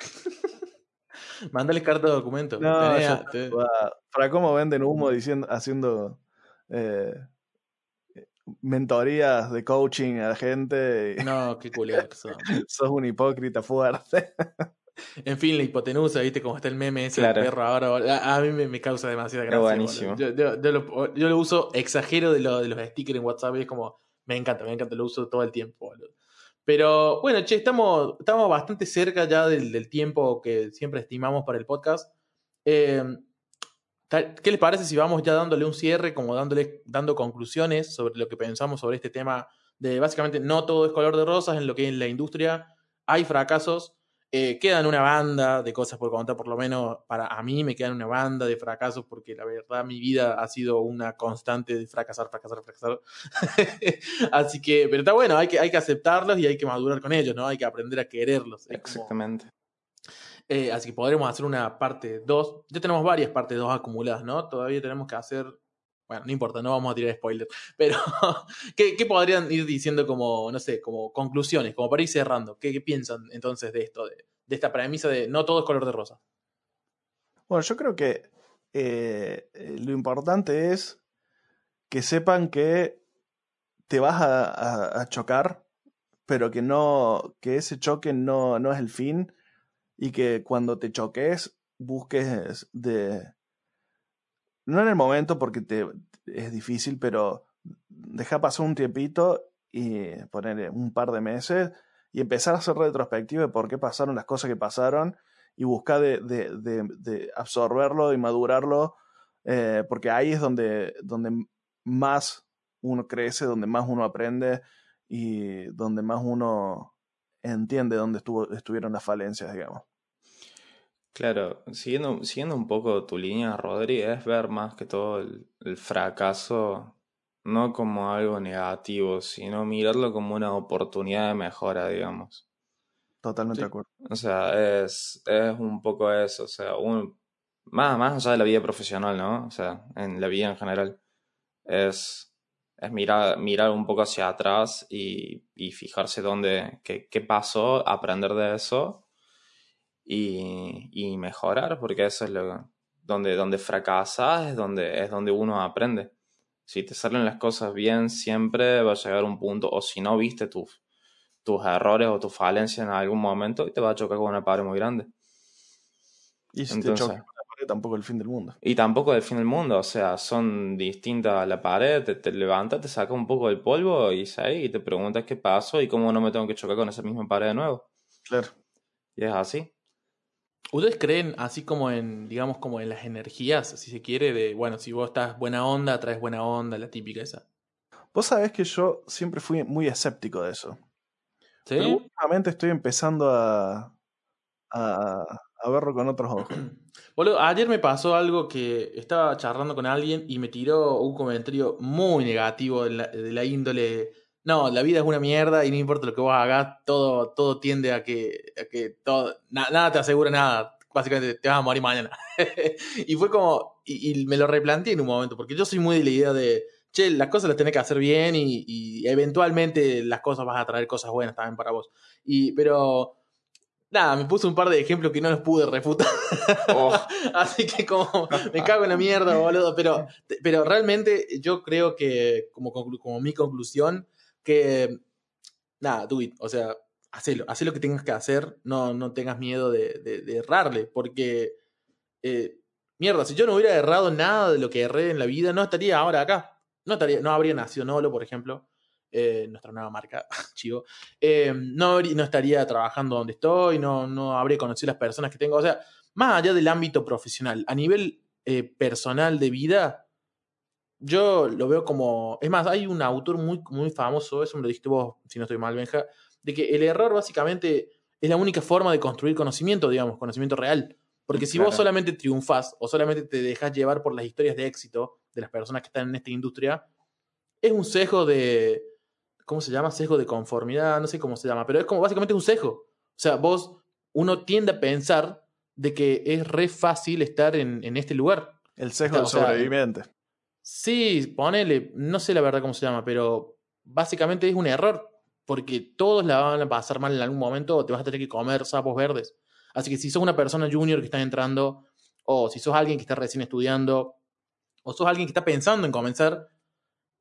Mándale 1.53 1.82
carta 1.82 2.07
de 2.07 2.12
documento. 2.14 2.59
No, 2.61 3.24
te- 3.30 3.51
Para, 3.51 3.92
para 4.12 4.30
cómo 4.30 4.55
venden 4.55 4.82
humo 4.82 5.11
diciendo, 5.11 5.47
haciendo 5.51 6.18
eh, 6.70 7.14
mentorías 8.62 9.53
de 9.53 9.64
coaching 9.64 10.14
a 10.20 10.30
la 10.30 10.36
gente. 10.36 11.16
No, 11.24 11.59
qué 11.59 11.70
culiado 11.70 12.09
que 12.09 12.16
son. 12.16 12.34
Sos 12.68 12.88
un 12.88 13.05
hipócrita 13.05 13.62
fuerte. 13.62 14.34
En 15.24 15.38
fin, 15.38 15.57
la 15.57 15.62
hipotenusa, 15.62 16.20
¿viste? 16.20 16.40
Como 16.42 16.57
está 16.57 16.68
el 16.68 16.74
meme 16.74 17.07
ese 17.07 17.20
Claro. 17.20 17.42
perro 17.42 17.62
ahora. 17.62 17.88
A, 18.18 18.36
a 18.36 18.40
mí 18.40 18.51
me, 18.51 18.66
me 18.68 18.80
causa 18.80 19.09
demasiada 19.09 19.44
gracia. 19.44 19.61
buenísimo. 19.61 20.16
Yo, 20.16 20.30
yo- 20.30 20.61
yo 20.61 20.72
lo, 20.72 21.14
yo 21.14 21.28
lo 21.28 21.38
uso, 21.38 21.70
exagero 21.74 22.32
de, 22.32 22.40
lo, 22.40 22.61
de 22.61 22.68
los 22.68 22.78
stickers 22.88 23.18
en 23.18 23.24
WhatsApp 23.24 23.57
y 23.57 23.61
es 23.61 23.66
como, 23.66 24.01
me 24.26 24.36
encanta, 24.36 24.64
me 24.64 24.72
encanta, 24.72 24.94
lo 24.94 25.05
uso 25.05 25.28
todo 25.28 25.42
el 25.42 25.53
tiempo, 25.53 25.86
boludo. 25.86 26.11
Pero 26.64 27.20
bueno, 27.20 27.44
che, 27.44 27.55
estamos, 27.57 28.16
estamos 28.18 28.49
bastante 28.49 28.86
cerca 28.86 29.24
ya 29.28 29.47
del, 29.47 29.70
del 29.70 29.88
tiempo 29.88 30.40
que 30.42 30.72
siempre 30.72 31.01
estimamos 31.01 31.44
para 31.47 31.59
el 31.59 31.66
podcast. 31.66 32.12
Eh, 32.64 33.05
¿Qué 34.09 34.51
les 34.53 34.59
parece 34.61 34.84
si 34.84 34.97
vamos 34.97 35.22
ya 35.24 35.34
dándole 35.34 35.64
un 35.64 35.74
cierre, 35.74 36.14
como 36.14 36.34
dándole, 36.34 36.82
dando 36.86 37.16
conclusiones 37.16 37.92
sobre 37.94 38.14
lo 38.16 38.28
que 38.28 38.36
pensamos 38.36 38.80
sobre 38.80 38.97
este 38.97 39.11
tema 39.11 39.49
de 39.78 39.99
básicamente 39.99 40.38
no 40.38 40.64
todo 40.64 40.86
es 40.86 40.92
color 40.92 41.16
de 41.16 41.24
rosas 41.24 41.57
en 41.57 41.66
lo 41.66 41.74
que 41.74 41.88
es 41.88 41.94
la 41.94 42.07
industria, 42.07 42.72
hay 43.05 43.24
fracasos, 43.24 43.95
eh, 44.33 44.59
quedan 44.59 44.87
una 44.87 45.01
banda 45.01 45.62
de 45.62 45.72
cosas 45.72 45.99
por 45.99 46.11
contar, 46.11 46.37
por 46.37 46.49
lo 46.49 46.57
menos 46.57 46.99
para 47.07 47.27
a 47.27 47.43
mí 47.43 47.62
me 47.62 47.77
quedan 47.77 47.93
una 47.93 48.07
banda 48.07 48.45
de 48.47 48.57
fracasos 48.57 49.05
porque 49.09 49.35
la 49.35 49.45
verdad 49.45 49.85
mi 49.85 50.01
vida 50.01 50.35
ha 50.35 50.49
sido 50.49 50.81
una 50.81 51.12
constante 51.16 51.77
de 51.77 51.87
fracasar, 51.87 52.29
fracasar, 52.29 52.62
fracasar. 52.62 53.01
Así 54.33 54.61
que, 54.61 54.89
pero 54.91 55.03
está 55.03 55.12
bueno, 55.12 55.37
hay 55.37 55.47
que, 55.49 55.61
hay 55.61 55.70
que 55.70 55.77
aceptarlos 55.77 56.39
y 56.39 56.47
hay 56.47 56.57
que 56.59 56.66
madurar 56.66 57.01
con 57.01 57.12
ellos, 57.12 57.37
¿no? 57.37 57.47
Hay 57.47 57.57
que 57.57 57.64
aprender 57.64 58.01
a 58.01 58.09
quererlos. 58.09 58.68
Exactamente. 58.70 59.47
eh, 60.49 60.72
así 60.72 60.91
que 60.91 60.95
podremos 60.95 61.29
hacer 61.29 61.45
una 61.45 61.79
parte 61.79 62.20
2. 62.20 62.66
Ya 62.70 62.81
tenemos 62.81 63.05
varias 63.05 63.31
partes 63.31 63.59
2 63.59 63.72
acumuladas, 63.74 64.24
¿no? 64.24 64.49
Todavía 64.49 64.81
tenemos 64.83 65.07
que 65.07 65.16
hacer. 65.16 65.47
Bueno, 66.09 66.24
no 66.26 66.32
importa, 66.32 66.62
no 66.62 66.70
vamos 66.70 66.92
a 66.92 66.94
tirar 66.94 67.14
spoilers. 67.16 67.50
Pero, 67.76 67.96
¿qué, 68.76 68.96
qué 68.96 69.07
podrían 69.07 69.50
ir 69.50 69.66
diciendo 69.66 70.07
como, 70.07 70.50
no 70.52 70.59
sé, 70.61 70.80
como 70.80 71.12
conclusiones, 71.12 71.74
como 71.74 71.90
para 71.90 72.02
ir 72.02 72.09
cerrando? 72.09 72.59
¿Qué, 72.59 72.80
piensan 72.80 73.28
entonces 73.32 73.72
de 73.72 73.82
esto, 73.82 74.07
de, 74.07 74.26
de 74.46 74.54
esta 74.54 74.72
premisa 74.72 75.09
de 75.09 75.28
no 75.28 75.44
todo 75.44 75.61
es 75.61 75.64
color 75.64 75.84
de 75.84 75.92
rosa? 75.92 76.20
Bueno, 77.48 77.62
yo 77.62 77.76
creo 77.76 77.96
que 77.96 78.30
eh, 78.72 79.48
lo 79.80 79.92
importante 79.92 80.72
es 80.72 81.00
que 81.88 82.02
sepan 82.02 82.48
que 82.50 83.00
te 83.88 84.00
vas 84.00 84.20
a, 84.22 84.44
a- 84.50 85.02
a 85.02 85.09
chocar, 85.09 85.64
pero 86.26 86.50
que 86.50 86.62
no, 86.62 87.36
que 87.40 87.57
ese 87.57 87.78
choque 87.78 88.12
no, 88.12 88.59
no 88.59 88.72
es 88.72 88.78
el 88.78 88.88
fin 88.90 89.32
y 89.96 90.12
que 90.12 90.42
cuando 90.44 90.78
te 90.78 90.92
choques 90.92 91.59
busques 91.78 92.68
de... 92.72 93.34
No 94.67 94.81
en 94.81 94.89
el 94.89 94.97
momento 94.97 95.39
porque 95.39 95.61
te, 95.61 95.87
es 96.27 96.53
difícil, 96.53 96.99
pero 96.99 97.45
deja 97.89 98.41
pasar 98.41 98.67
un 98.67 98.75
tiempito 98.75 99.43
y 99.71 100.14
poner 100.27 100.71
un 100.71 100.93
par 100.93 101.11
de 101.12 101.21
meses 101.21 101.71
y 102.12 102.21
empezar 102.21 102.55
a 102.55 102.59
hacer 102.59 102.77
retrospectiva 102.77 103.43
de 103.43 103.49
por 103.49 103.69
qué 103.69 103.79
pasaron 103.79 104.14
las 104.17 104.25
cosas 104.25 104.49
que 104.49 104.57
pasaron 104.57 105.17
y 105.57 105.64
buscar 105.64 106.01
de, 106.01 106.21
de- 106.21 106.51
de- 106.99 107.31
absorberlo 107.37 108.12
y 108.12 108.19
madurarlo, 108.19 108.97
eh, 109.45 109.85
porque 109.89 110.11
ahí 110.11 110.33
es 110.33 110.41
donde, 110.41 110.95
donde 111.03 111.47
más 111.85 112.47
uno 112.83 113.07
crece, 113.07 113.45
donde 113.47 113.67
más 113.67 113.85
uno 113.89 114.05
aprende 114.05 114.62
y 115.09 115.67
donde 115.69 116.03
más 116.03 116.21
uno 116.23 116.95
entiende 117.43 117.97
dónde 117.97 118.19
estuvo, 118.19 118.51
estuvieron 118.53 118.93
las 118.93 119.05
falencias, 119.05 119.53
digamos. 119.53 119.83
Claro, 121.17 121.62
siguiendo, 121.73 122.23
siguiendo 122.25 122.55
un 122.57 122.67
poco 122.67 123.07
tu 123.07 123.17
línea, 123.17 123.57
Rodri, 123.57 124.03
es 124.03 124.23
ver 124.27 124.49
más 124.49 124.75
que 124.75 124.85
todo 124.85 125.21
el, 125.21 125.49
el 125.61 125.79
fracaso 125.79 126.95
no 127.43 127.73
como 127.73 128.12
algo 128.12 128.39
negativo, 128.39 129.23
sino 129.23 129.64
mirarlo 129.64 130.12
como 130.12 130.35
una 130.35 130.53
oportunidad 130.55 131.29
de 131.29 131.35
mejora, 131.35 131.89
digamos. 131.89 132.51
Totalmente 133.21 133.61
Sí. 133.61 133.62
de 133.62 133.67
acuerdo. 133.67 133.91
O 134.11 134.14
sea, 134.17 134.83
es, 134.85 135.23
es 135.27 135.59
un 135.59 135.81
poco 135.83 136.12
eso, 136.12 136.45
o 136.45 136.49
sea, 136.49 136.77
un, 136.77 137.19
más, 137.67 137.99
más 137.99 138.14
allá 138.14 138.33
de 138.33 138.39
la 138.39 138.45
vida 138.45 138.61
profesional, 138.62 139.17
¿no? 139.17 139.47
O 139.47 139.51
sea, 139.51 139.87
en 139.97 140.21
la 140.21 140.29
vida 140.29 140.49
en 140.51 140.57
general, 140.59 141.01
es, 141.64 142.35
es 142.79 142.93
mirar, 142.93 143.39
mirar 143.39 143.71
un 143.71 143.87
poco 143.87 144.03
hacia 144.03 144.29
atrás 144.29 144.87
y, 144.91 145.45
y 145.55 145.73
fijarse 145.73 146.23
dónde, 146.23 146.81
qué, 146.85 147.09
qué 147.11 147.21
pasó, 147.23 147.89
aprender 147.89 148.35
de 148.35 148.55
eso 148.57 149.05
y, 150.07 150.88
y 150.92 151.16
mejorar, 151.16 151.78
porque 151.80 152.07
eso 152.07 152.24
es 152.24 152.30
lo 152.30 152.70
donde, 153.02 153.36
donde 153.36 153.59
fracasas, 153.59 154.48
es 154.48 154.57
donde, 154.57 155.02
es 155.02 155.11
donde 155.11 155.30
uno 155.32 155.61
aprende. 155.61 156.11
Si 156.64 156.82
te 156.82 156.94
salen 156.94 157.24
las 157.24 157.36
cosas 157.36 157.72
bien, 157.74 158.09
siempre 158.09 158.82
va 158.82 158.92
a 158.92 158.96
llegar 158.96 159.24
un 159.24 159.38
punto, 159.38 159.68
o 159.70 159.80
si 159.80 160.00
no 160.00 160.16
viste 160.16 160.46
tus, 160.48 160.82
tus 161.44 161.64
errores 161.64 162.09
o 162.09 162.18
tus 162.18 162.34
falencias 162.34 162.86
en 162.86 162.92
algún 162.92 163.20
momento, 163.20 163.66
y 163.66 163.72
te 163.72 163.80
va 163.80 163.90
a 163.90 163.94
chocar 163.94 164.18
con 164.18 164.28
una 164.28 164.44
pared 164.44 164.64
muy 164.64 164.78
grande. 164.78 165.07
Y 166.52 166.66
si 166.66 166.74
Entonces- 166.74 166.94
te 167.07 167.12
choca 167.12 167.24
con 167.24 167.34
la 167.36 167.42
pared, 167.48 167.66
tampoco 167.68 167.96
el 167.96 168.02
fin 168.02 168.18
del 168.18 168.28
mundo. 168.28 168.54
Y 168.61 168.74
tampoco 168.74 169.12
del 169.12 169.22
fin 169.22 169.36
del 169.36 169.46
mundo, 169.46 169.78
o 169.78 169.82
sea, 169.84 170.18
son 170.18 170.76
distintas 170.76 171.34
a 171.34 171.46
la 171.46 171.61
pared, 171.62 172.02
te, 172.02 172.16
te 172.16 172.32
levantas, 172.32 172.80
te 172.80 172.88
sacas 172.88 173.14
un 173.14 173.26
poco 173.26 173.48
del 173.48 173.61
polvo 173.61 174.11
y 174.12 174.22
y 174.22 174.68
te 174.68 174.80
preguntas 174.80 175.24
qué 175.24 175.36
pasó 175.36 175.80
y 175.80 175.86
cómo 175.86 176.12
no 176.12 176.20
me 176.20 176.32
tengo 176.32 176.46
que 176.48 176.54
chocar 176.54 176.76
con 176.76 176.88
esa 176.88 177.02
misma 177.02 177.28
pared 177.28 177.48
de 177.48 177.54
nuevo. 177.54 177.84
Claro. 178.24 178.48
Y 179.14 179.24
es 179.24 179.32
así. 179.32 179.76
¿Ustedes 180.72 180.96
creen 180.98 181.34
así 181.38 181.64
como 181.64 181.90
en, 181.90 182.28
digamos, 182.28 182.59
como 182.59 182.80
en 182.80 182.88
las 182.88 183.04
energías, 183.04 183.68
si 183.68 183.90
se 183.90 184.02
quiere, 184.02 184.32
de, 184.32 184.54
bueno, 184.54 184.78
si 184.78 184.92
vos 184.92 185.09
estás 185.09 185.38
buena 185.38 185.64
onda, 185.64 186.00
traes 186.00 186.20
buena 186.20 186.42
onda, 186.42 186.76
la 186.76 186.90
típica 186.90 187.22
esa? 187.22 187.46
Vos 188.12 188.26
sabés 188.26 188.50
que 188.52 188.64
yo 188.64 189.02
siempre 189.07 189.40
fui 189.40 189.62
muy 189.62 189.86
escéptico 189.86 190.42
de 190.42 190.52
eso. 190.52 190.78
¿Sí? 191.64 191.76
Pero 191.76 191.88
últimamente 191.88 192.50
estoy 192.50 192.70
empezando 192.70 193.30
a, 193.30 193.94
a, 194.70 195.22
a 195.59 195.70
verlo 195.70 195.94
con 195.94 196.09
otros 196.09 196.32
ojos. 196.32 196.48
Boludo, 197.16 197.40
ayer 197.40 197.68
me 197.68 197.78
pasó 197.78 198.14
algo 198.14 198.48
que 198.48 198.92
estaba 198.94 199.36
charlando 199.36 199.74
con 199.74 199.86
alguien 199.86 200.24
y 200.28 200.38
me 200.38 200.48
tiró 200.48 201.00
un 201.00 201.14
comentario 201.14 201.76
muy 201.80 202.24
negativo 202.24 202.84
de 202.84 202.90
la, 202.90 203.07
de 203.07 203.32
la 203.32 203.44
índole. 203.44 204.12
No, 204.47 204.70
la 204.70 204.82
vida 204.82 205.01
es 205.01 205.05
una 205.05 205.18
mierda 205.18 205.64
y 205.64 205.70
no 205.72 205.76
importa 205.76 206.07
lo 206.07 206.14
que 206.14 206.20
vos 206.20 206.32
hagas, 206.32 206.76
todo, 206.84 207.30
todo 207.30 207.59
tiende 207.59 207.92
a 207.92 208.05
que, 208.05 208.53
a 208.57 208.64
que 208.66 208.90
todo, 209.03 209.36
na- 209.51 209.68
nada 209.72 209.90
te 209.90 209.99
asegura 209.99 210.30
nada. 210.30 210.78
Básicamente 210.94 211.34
te 211.34 211.49
vas 211.49 211.59
a 211.59 211.62
morir 211.62 211.82
mañana. 211.82 212.11
y 213.09 213.14
fue 213.16 213.28
como, 213.28 213.82
y, 213.84 214.20
y 214.22 214.24
me 214.26 214.36
lo 214.36 214.47
replanteé 214.47 214.92
en 214.92 215.01
un 215.01 215.09
momento, 215.09 215.36
porque 215.36 215.57
yo 215.57 215.64
soy 215.64 215.80
muy 215.80 215.99
de 215.99 216.05
la 216.05 216.11
idea 216.11 216.32
de, 216.32 216.62
che, 216.92 217.11
las 217.11 217.26
cosas 217.26 217.49
las 217.49 217.57
tenés 217.57 217.72
que 217.72 217.80
hacer 217.80 217.99
bien 217.99 218.36
y, 218.36 218.64
y 218.68 219.09
eventualmente 219.09 220.05
las 220.05 220.20
cosas 220.20 220.47
vas 220.47 220.62
a 220.62 220.64
traer 220.66 220.86
cosas 220.86 221.11
buenas 221.11 221.34
también 221.34 221.57
para 221.57 221.72
vos. 221.72 221.88
Y, 222.24 222.53
pero, 222.53 223.18
nada, 223.90 224.14
me 224.14 224.26
puse 224.26 224.47
un 224.47 224.55
par 224.55 224.68
de 224.68 224.78
ejemplos 224.80 225.11
que 225.12 225.20
no 225.20 225.28
los 225.30 225.40
pude 225.40 225.66
refutar. 225.66 226.07
Oh, 226.68 226.94
Así 227.34 227.66
que 227.66 227.84
como 227.84 228.28
me 228.55 228.62
cago 228.62 228.84
en 228.84 228.90
la 228.90 228.97
mierda, 228.97 229.36
boludo. 229.38 229.74
Pero, 229.74 230.07
pero 230.42 230.62
realmente 230.62 231.26
yo 231.40 231.64
creo 231.64 231.97
que, 231.97 232.49
como, 232.53 232.72
como 232.72 233.20
mi 233.20 233.34
conclusión, 233.34 234.07
que 234.47 234.99
nada, 235.80 236.07
do 236.07 236.22
it. 236.22 236.34
O 236.40 236.49
sea, 236.49 236.76
hacelo. 237.12 237.44
Haz 237.49 237.62
lo 237.62 237.72
que 237.74 237.80
tengas 237.80 238.05
que 238.05 238.12
hacer. 238.12 238.59
No, 238.64 238.94
no 238.94 239.12
tengas 239.12 239.38
miedo 239.38 239.70
de, 239.70 240.01
de- 240.05 240.22
de 240.22 240.36
errarle. 240.38 240.86
Porque, 240.86 241.53
eh, 242.22 242.59
mierda, 242.99 243.24
si 243.24 243.34
yo 243.34 243.47
no 243.47 243.55
hubiera 243.57 243.74
errado 243.74 244.11
nada 244.11 244.53
de 244.53 244.59
lo 244.59 244.70
que 244.70 244.82
erré 244.82 245.11
en 245.11 245.18
la 245.18 245.26
vida, 245.26 245.53
no 245.53 245.62
estaría 245.64 245.99
ahora 245.99 246.22
acá. 246.22 246.61
No, 246.86 246.94
estaría, 246.94 247.20
no 247.20 247.30
habría 247.32 247.55
nacido 247.55 247.84
Nolo, 247.86 248.11
por 248.11 248.22
ejemplo. 248.22 248.68
eh, 249.12 249.47
nuestra 249.51 249.72
nueva 249.72 249.90
marca, 249.90 250.26
chivo. 250.55 250.84
Eh, 251.20 251.53
no, 251.57 252.01
no 252.03 252.22
estaría 252.24 252.66
trabajando 252.66 253.16
donde 253.16 253.32
estoy, 253.34 253.78
no, 253.78 254.07
no 254.07 254.38
habría 254.38 254.59
conocido 254.59 254.88
las 254.92 254.99
personas 255.01 255.30
que 255.30 255.38
tengo. 255.38 255.57
O 255.57 255.62
sea, 255.62 255.80
más 256.14 256.34
allá 256.42 256.53
del 256.55 256.68
ámbito 256.68 257.05
profesional, 257.05 257.64
a 257.66 257.74
nivel 257.74 258.22
personal 258.78 259.38
de 259.38 259.51
vida, 259.51 260.05
yo 260.99 261.49
lo 261.49 261.68
veo 261.68 261.84
como. 261.84 262.38
Es 262.40 262.51
más, 262.51 262.66
hay 262.66 262.86
un 262.86 263.03
autor 263.03 263.38
muy, 263.38 263.62
muy 263.70 263.90
famoso, 263.90 264.42
eso 264.42 264.57
me 264.57 264.62
lo 264.62 264.68
dijiste 264.68 264.88
vos, 264.88 265.16
si 265.28 265.38
no 265.38 265.44
estoy 265.44 265.59
mal, 265.59 265.74
Benja, 265.74 266.07
de 266.42 266.55
que 266.55 266.74
el 266.74 266.82
error 266.82 267.12
básicamente 267.12 267.90
es 268.20 268.30
la 268.30 268.36
única 268.36 268.62
forma 268.62 268.92
de 268.92 269.01
construir 269.01 269.34
conocimiento, 269.34 269.88
digamos, 269.88 270.18
conocimiento 270.18 270.57
real. 270.57 270.97
Porque 271.26 271.47
si 271.47 271.59
vos 271.59 271.74
solamente 271.74 272.12
triunfás 272.12 272.76
o 272.78 272.86
solamente 272.86 273.22
te 273.22 273.42
dejas 273.42 273.72
llevar 273.72 274.01
por 274.01 274.14
las 274.14 274.24
historias 274.24 274.57
de 274.57 274.66
éxito 274.66 275.18
de 275.34 275.40
las 275.40 275.51
personas 275.51 275.82
que 275.82 275.88
están 275.88 276.09
en 276.09 276.14
esta 276.14 276.30
industria, 276.30 276.86
es 277.61 277.72
un 277.72 277.84
sesgo 277.84 278.24
de. 278.24 278.82
¿Cómo 279.44 279.61
se 279.61 279.72
llama? 279.72 279.90
Sesgo 279.90 280.18
de 280.18 280.26
conformidad, 280.26 281.01
no 281.01 281.07
sé 281.07 281.18
cómo 281.18 281.36
se 281.36 281.49
llama, 281.49 281.66
pero 281.66 281.80
es 281.80 281.84
como 281.84 282.01
básicamente 282.01 282.34
un 282.34 282.40
sesgo. 282.40 282.70
O 282.70 283.18
sea, 283.18 283.36
vos, 283.36 283.76
uno 284.12 284.44
tiende 284.44 284.72
a 284.72 284.80
pensar 284.80 285.44
de 285.74 285.94
que 285.94 286.22
es 286.26 286.47
re 286.47 286.68
fácil 286.68 287.22
estar 287.22 287.55
en, 287.55 287.82
en 287.84 287.97
este 287.97 288.14
lugar. 288.14 288.61
El 288.76 288.92
sesgo 288.92 289.16
O 289.16 289.20
del 289.20 289.28
sobreviviente. 289.28 290.03
Sí, 290.69 291.33
ponele, 291.37 291.93
no 291.95 292.19
sé 292.19 292.35
la 292.35 292.41
verdad 292.41 292.61
cómo 292.61 292.75
se 292.75 292.85
llama, 292.85 293.05
pero 293.05 293.57
básicamente 293.85 294.49
es 294.49 294.55
un 294.57 294.67
error, 294.67 295.09
porque 295.45 295.79
todos 295.97 296.25
la 296.27 296.41
van 296.41 296.61
a 296.61 296.69
pasar 296.69 296.99
mal 296.99 297.14
en 297.14 297.21
algún 297.21 297.39
momento, 297.39 297.77
o 297.77 297.87
te 297.87 297.93
vas 297.93 298.01
a 298.01 298.05
tener 298.05 298.19
que 298.19 298.29
comer 298.29 298.64
sapos 298.67 298.97
verdes. 298.97 299.37
Así 299.75 299.91
que 299.91 299.97
si 299.97 300.11
sos 300.11 300.21
una 300.21 300.35
persona 300.35 300.69
junior 300.69 300.99
que 300.99 301.05
está 301.05 301.21
entrando, 301.23 301.85
o 302.25 302.51
si 302.51 302.59
sos 302.59 302.75
alguien 302.75 302.99
que 302.99 303.03
está 303.03 303.14
recién 303.14 303.43
estudiando, 303.43 304.17
o 304.83 304.93
sos 304.93 305.07
alguien 305.07 305.29
que 305.29 305.31
está 305.31 305.45
pensando 305.45 305.87
en 305.87 305.93
comenzar, 305.93 306.49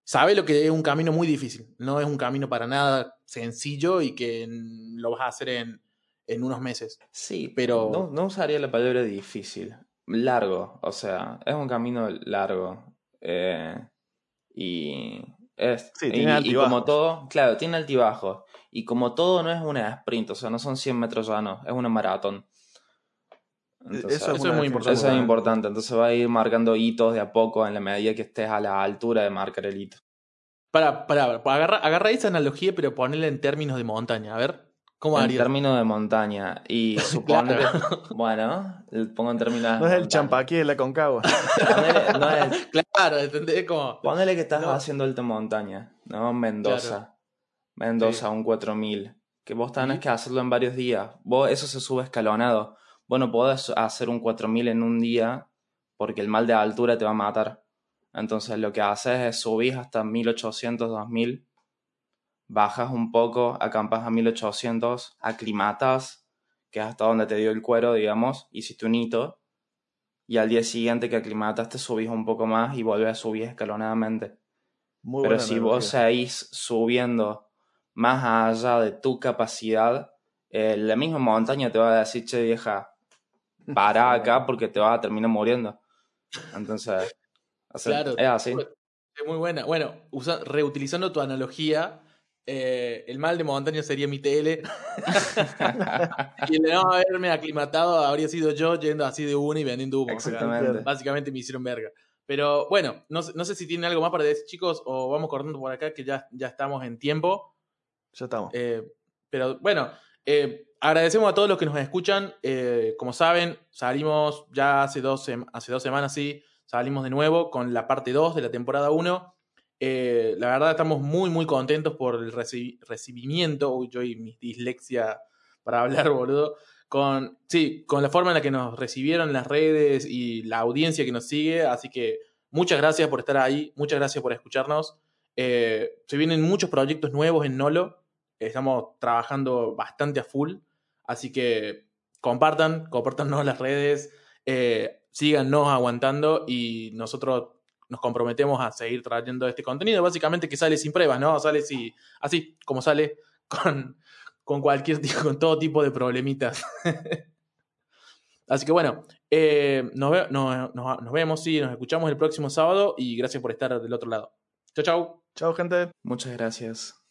sabe 0.04 0.34
lo 0.34 0.44
que 0.44 0.66
es 0.66 0.72
un 0.72 0.82
camino 0.82 1.12
muy 1.12 1.28
difícil. 1.28 1.76
No 1.78 2.00
es 2.00 2.08
un 2.08 2.18
camino 2.18 2.50
para 2.50 2.66
nada 2.66 3.16
sencillo 3.26 4.02
y 4.02 4.16
que 4.16 4.48
lo 4.50 5.12
vas 5.12 5.22
a 5.22 5.28
hacer 5.28 5.50
en, 5.50 5.82
en 6.26 6.44
unos 6.44 6.62
meses. 6.62 6.98
Sí, 7.12 7.54
Pero- 7.56 7.92
no, 7.94 8.10
no 8.12 8.26
usaría 8.26 8.58
la 8.58 8.72
palabra 8.72 9.04
difícil. 9.04 9.76
Largo, 10.08 10.80
o 10.82 10.92
sea, 10.92 11.40
es 11.46 11.54
un 11.54 11.68
camino 11.68 12.10
largo. 12.10 12.95
Eh, 13.28 13.76
y 14.54 15.22
es. 15.56 15.92
Sí, 15.96 16.08
y- 16.08 16.12
tiene 16.12 16.32
y, 16.32 16.36
altibajos. 16.36 16.70
como 16.70 16.84
todo, 16.84 17.28
claro, 17.30 17.58
tiene 17.58 17.78
altibajos. 17.78 18.44
Y 18.72 18.86
como 18.86 19.16
todo 19.16 19.42
no 19.42 19.52
es 19.52 19.62
una 19.62 19.90
sprint, 19.90 20.30
o 20.32 20.36
sea, 20.36 20.50
no 20.50 20.60
son 20.60 20.78
100 20.78 21.00
metros 21.00 21.28
llanos, 21.28 21.60
es 21.66 21.72
una 21.72 21.90
maratón. 21.90 22.46
Entonces, 23.82 24.22
eso 24.22 24.32
es, 24.32 24.38
eso 24.38 24.44
una 24.44 24.54
es 24.54 24.58
muy 24.58 24.68
definición 24.68 24.96
eso 24.96 25.12
es 25.12 25.18
importante. 25.18 25.68
Entonces 25.68 25.98
va 25.98 26.08
a 26.08 26.14
ir 26.14 26.28
marcando 26.28 26.76
hitos 26.76 27.14
de 27.14 27.20
a 27.20 27.32
poco 27.32 27.68
en 27.68 27.74
la 27.74 27.80
medida 27.80 28.14
que 28.16 28.24
estés 28.24 28.50
a 28.50 28.60
la 28.60 28.82
altura 28.82 29.24
de 29.24 29.30
marcar 29.30 29.66
el 29.66 29.80
hito. 29.80 29.98
Para, 30.72 31.08
para, 31.08 31.44
para 31.44 31.56
agarra, 31.56 31.78
agarra 31.78 32.10
esa 32.12 32.28
analogía, 32.28 32.74
pero 32.76 32.96
ponela 32.96 33.28
en 33.28 33.40
términos 33.40 33.78
de 33.78 33.84
montaña. 33.84 34.36
A 34.36 34.38
ver, 34.38 34.75
¿cómo 35.00 35.18
En 35.18 35.24
harías? 35.26 35.40
términos 35.44 35.78
de 35.78 35.84
montaña. 35.84 36.64
Y 36.68 36.98
suponete. 37.00 37.64
Bueno, 38.16 38.84
le 38.92 39.06
pongo 39.06 39.32
en 39.32 39.38
términos 39.38 39.80
No 39.80 39.88
es 39.88 39.94
el 39.94 40.08
champaquí 40.08 40.56
de 40.56 40.66
la 40.66 40.76
Concagua. 40.78 41.22
Ponele, 41.22 42.20
no 42.20 42.30
es- 42.30 42.70
Claro, 42.94 43.18
¿entendés? 43.18 43.66
Como, 43.66 44.02
ponele 44.02 44.36
que 44.36 44.42
estás 44.42 44.62
No. 44.62 44.72
haciendo 44.72 45.04
alta 45.04 45.22
montaña, 45.22 45.94
¿no? 46.06 46.32
Mendoza. 46.34 47.16
Mendoza, 47.76 48.30
un 48.30 48.44
4000. 48.44 49.16
Que 49.44 49.54
vos 49.54 49.72
tenés 49.72 50.00
que 50.00 50.10
hacerlo 50.10 50.42
en 50.42 50.50
varios 50.50 50.76
días. 50.76 51.12
Vos, 51.24 51.50
eso 51.52 51.68
se 51.68 51.80
sube 51.80 52.04
escalonado. 52.04 52.78
Vos 53.08 53.20
no 53.20 53.32
podés 53.32 53.70
hacer 53.76 54.10
un 54.10 54.20
4000 54.20 54.70
en 54.70 54.82
un 54.82 55.00
día 55.00 55.48
porque 55.98 56.22
el 56.22 56.28
mal 56.30 56.48
de 56.48 56.54
altura 56.54 56.98
te 56.98 57.06
va 57.06 57.12
a 57.12 57.16
matar. 57.16 57.64
Entonces 58.14 58.58
lo 58.58 58.72
que 58.72 58.82
haces 58.82 59.20
es 59.20 59.40
subir 59.42 59.78
hasta 59.78 60.04
1800, 60.04 60.90
2000, 60.90 61.46
bajas 62.48 62.92
un 62.92 63.12
poco, 63.12 63.58
acampas 63.60 64.04
a 64.06 64.10
1800, 64.12 65.18
aclimatas, 65.20 66.28
que 66.72 66.80
es 66.80 66.86
hasta 66.86 67.06
donde 67.06 67.26
te 67.26 67.36
dio 67.36 67.52
el 67.52 67.62
cuero, 67.62 67.94
digamos, 67.94 68.48
hiciste 68.52 68.86
un 68.86 68.96
hito, 68.96 69.40
y 70.28 70.38
al 70.38 70.50
día 70.50 70.64
siguiente 70.64 71.10
que 71.10 71.16
aclimatas 71.18 71.70
te 71.70 71.78
subís 71.78 72.10
un 72.10 72.26
poco 72.26 72.46
más 72.48 72.78
y 72.78 72.84
vuelves 72.84 73.10
a 73.12 73.16
subir 73.16 73.44
escalonadamente. 73.44 74.38
Muy 75.04 75.24
Pero 75.24 75.40
si 75.40 75.60
vos 75.60 75.86
seguís 75.86 76.50
subiendo 76.52 77.48
más 77.94 78.24
allá 78.24 78.80
de 78.80 78.92
tu 78.92 79.20
capacidad, 79.20 80.12
eh, 80.50 80.76
la 80.78 80.96
misma 80.96 81.20
montaña 81.20 81.72
te 81.72 81.78
va 81.78 81.94
a 81.96 82.00
decir, 82.00 82.26
che 82.26 82.42
vieja, 82.42 82.92
para 83.76 84.12
acá 84.14 84.46
porque 84.46 84.68
te 84.68 84.80
vas 84.80 84.98
a 84.98 85.02
terminar 85.02 85.30
muriendo. 85.30 85.80
Entonces, 86.54 87.16
o 87.70 87.78
sea, 87.78 88.04
Claro. 88.04 88.18
es 88.18 88.28
así. 88.28 88.52
Es 89.16 89.26
muy 89.26 89.38
buena. 89.38 89.64
Bueno, 89.64 89.94
usa- 90.12 90.44
reutilizando 90.44 91.12
tu 91.12 91.22
analogía, 91.22 92.02
eh, 92.46 93.04
el 93.08 93.18
mal 93.20 93.38
de 93.38 93.44
montaña 93.44 93.82
sería 93.84 94.08
mi 94.08 94.20
tele. 94.20 94.62
y 96.50 96.56
el 96.56 96.62
de 96.62 96.74
no 96.74 96.82
haberme 96.92 97.32
aclimatado 97.32 98.00
habría 98.06 98.28
sido 98.28 98.52
yo 98.52 98.76
yendo 98.80 99.06
así 99.06 99.24
de 99.26 99.36
una 99.36 99.60
y 99.60 99.64
vendiendo 99.64 100.02
humo. 100.02 100.16
O 100.16 100.20
sea, 100.20 100.34
Exactamente. 100.34 100.84
básicamente 100.84 101.32
me 101.32 101.40
hicieron 101.40 101.64
verga. 101.64 101.90
Pero 102.26 102.68
bueno, 102.70 103.06
no, 103.10 103.22
sé- 103.22 103.34
no 103.36 103.46
sé 103.46 103.56
si 103.56 103.68
tienen 103.68 103.86
algo 103.86 104.02
más 104.02 104.10
para 104.12 104.24
decir, 104.24 104.46
chicos, 104.48 104.82
o 104.86 105.10
vamos 105.10 105.30
cortando 105.30 105.60
por 105.60 105.72
acá, 105.72 105.94
que 105.94 106.04
ya, 106.04 106.28
ya 106.32 106.48
estamos 106.48 106.84
en 106.84 106.98
tiempo. 106.98 107.56
Ya 108.14 108.26
estamos. 108.26 108.52
Eh, 108.54 108.82
pero 109.30 109.60
bueno, 109.60 109.92
eh, 110.26 110.66
agradecemos 110.80 111.30
a 111.30 111.34
todos 111.36 111.48
los 111.50 111.58
que 111.58 111.66
nos 111.66 111.78
escuchan. 111.78 112.34
Eh, 112.42 112.96
como 112.98 113.14
saben, 113.14 113.60
salimos 113.70 114.46
ya 114.52 114.84
hace 114.84 115.02
dos, 115.02 115.30
hace 115.54 115.72
dos 115.72 115.84
semanas, 115.84 116.14
sí, 116.14 116.44
salimos 116.66 117.04
de 117.04 117.12
nuevo 117.12 117.52
con 117.52 117.74
la 117.74 117.88
parte 117.88 118.12
2 118.12 118.36
de 118.36 118.42
la 118.42 118.50
temporada 118.52 118.90
1. 118.90 119.35
Eh, 119.88 120.34
la 120.40 120.48
verdad 120.48 120.72
estamos 120.72 121.00
muy, 121.00 121.30
muy 121.30 121.46
contentos 121.46 121.94
por 121.96 122.16
el 122.16 122.32
reci- 122.32 122.80
recibimiento. 122.88 123.72
Uy, 123.76 123.88
yo 123.88 124.02
y 124.02 124.16
mi 124.16 124.36
dislexia 124.42 125.20
para 125.62 125.82
hablar, 125.82 126.10
boludo. 126.10 126.56
Con, 126.88 127.38
sí, 127.48 127.84
con 127.86 128.02
la 128.02 128.10
forma 128.10 128.32
en 128.32 128.36
la 128.36 128.42
que 128.42 128.50
nos 128.50 128.80
recibieron 128.80 129.32
las 129.32 129.46
redes 129.46 130.04
y 130.08 130.42
la 130.42 130.58
audiencia 130.58 131.06
que 131.06 131.12
nos 131.12 131.28
sigue. 131.28 131.62
Así 131.68 131.90
que 131.92 132.18
muchas 132.50 132.80
gracias 132.80 133.08
por 133.10 133.20
estar 133.20 133.38
ahí, 133.38 133.74
muchas 133.76 134.00
gracias 134.00 134.24
por 134.24 134.34
escucharnos. 134.34 134.98
Eh, 135.36 136.02
se 136.08 136.18
vienen 136.18 136.42
muchos 136.42 136.72
proyectos 136.72 137.12
nuevos 137.12 137.46
en 137.46 137.56
Nolo. 137.56 138.02
Estamos 138.40 138.98
trabajando 139.00 139.76
bastante 139.76 140.20
a 140.20 140.24
full. 140.24 140.56
Así 141.04 141.32
que 141.32 141.86
compartan, 142.22 142.90
compartannos 142.90 143.46
las 143.46 143.60
redes, 143.60 144.12
eh, 144.48 145.04
síganos 145.12 145.68
aguantando 145.68 146.46
y 146.48 146.90
nosotros 146.96 147.50
nos 147.90 148.00
comprometemos 148.02 148.60
a 148.62 148.72
seguir 148.72 149.02
trayendo 149.02 149.48
este 149.48 149.64
contenido. 149.64 150.02
Básicamente 150.04 150.48
que 150.50 150.58
sale 150.58 150.78
sin 150.78 150.92
pruebas, 150.92 151.20
¿no? 151.20 151.40
Sale 151.40 151.62
si, 151.62 151.94
así 152.22 152.58
como 152.66 152.82
sale 152.82 153.18
con, 153.48 153.98
con 154.44 154.62
cualquier 154.62 155.00
con 155.22 155.38
todo 155.40 155.58
tipo 155.60 155.84
de 155.84 155.92
problemitas. 155.92 156.64
así 158.48 158.66
que 158.66 158.72
bueno, 158.72 159.04
eh, 159.30 159.90
nos, 159.94 160.12
ve- 160.12 160.28
nos- 160.30 161.12
vemos, 161.12 161.44
sí, 161.44 161.60
nos 161.60 161.72
escuchamos 161.72 162.10
el 162.10 162.18
próximo 162.18 162.50
sábado 162.50 162.96
y 162.98 163.16
gracias 163.18 163.42
por 163.42 163.52
estar 163.52 163.82
del 163.82 163.94
otro 163.94 164.10
lado. 164.10 164.34
Chau, 164.76 164.84
chau. 164.84 165.24
Chao, 165.36 165.54
gente. 165.54 165.92
Muchas 166.04 166.34
gracias. 166.34 167.05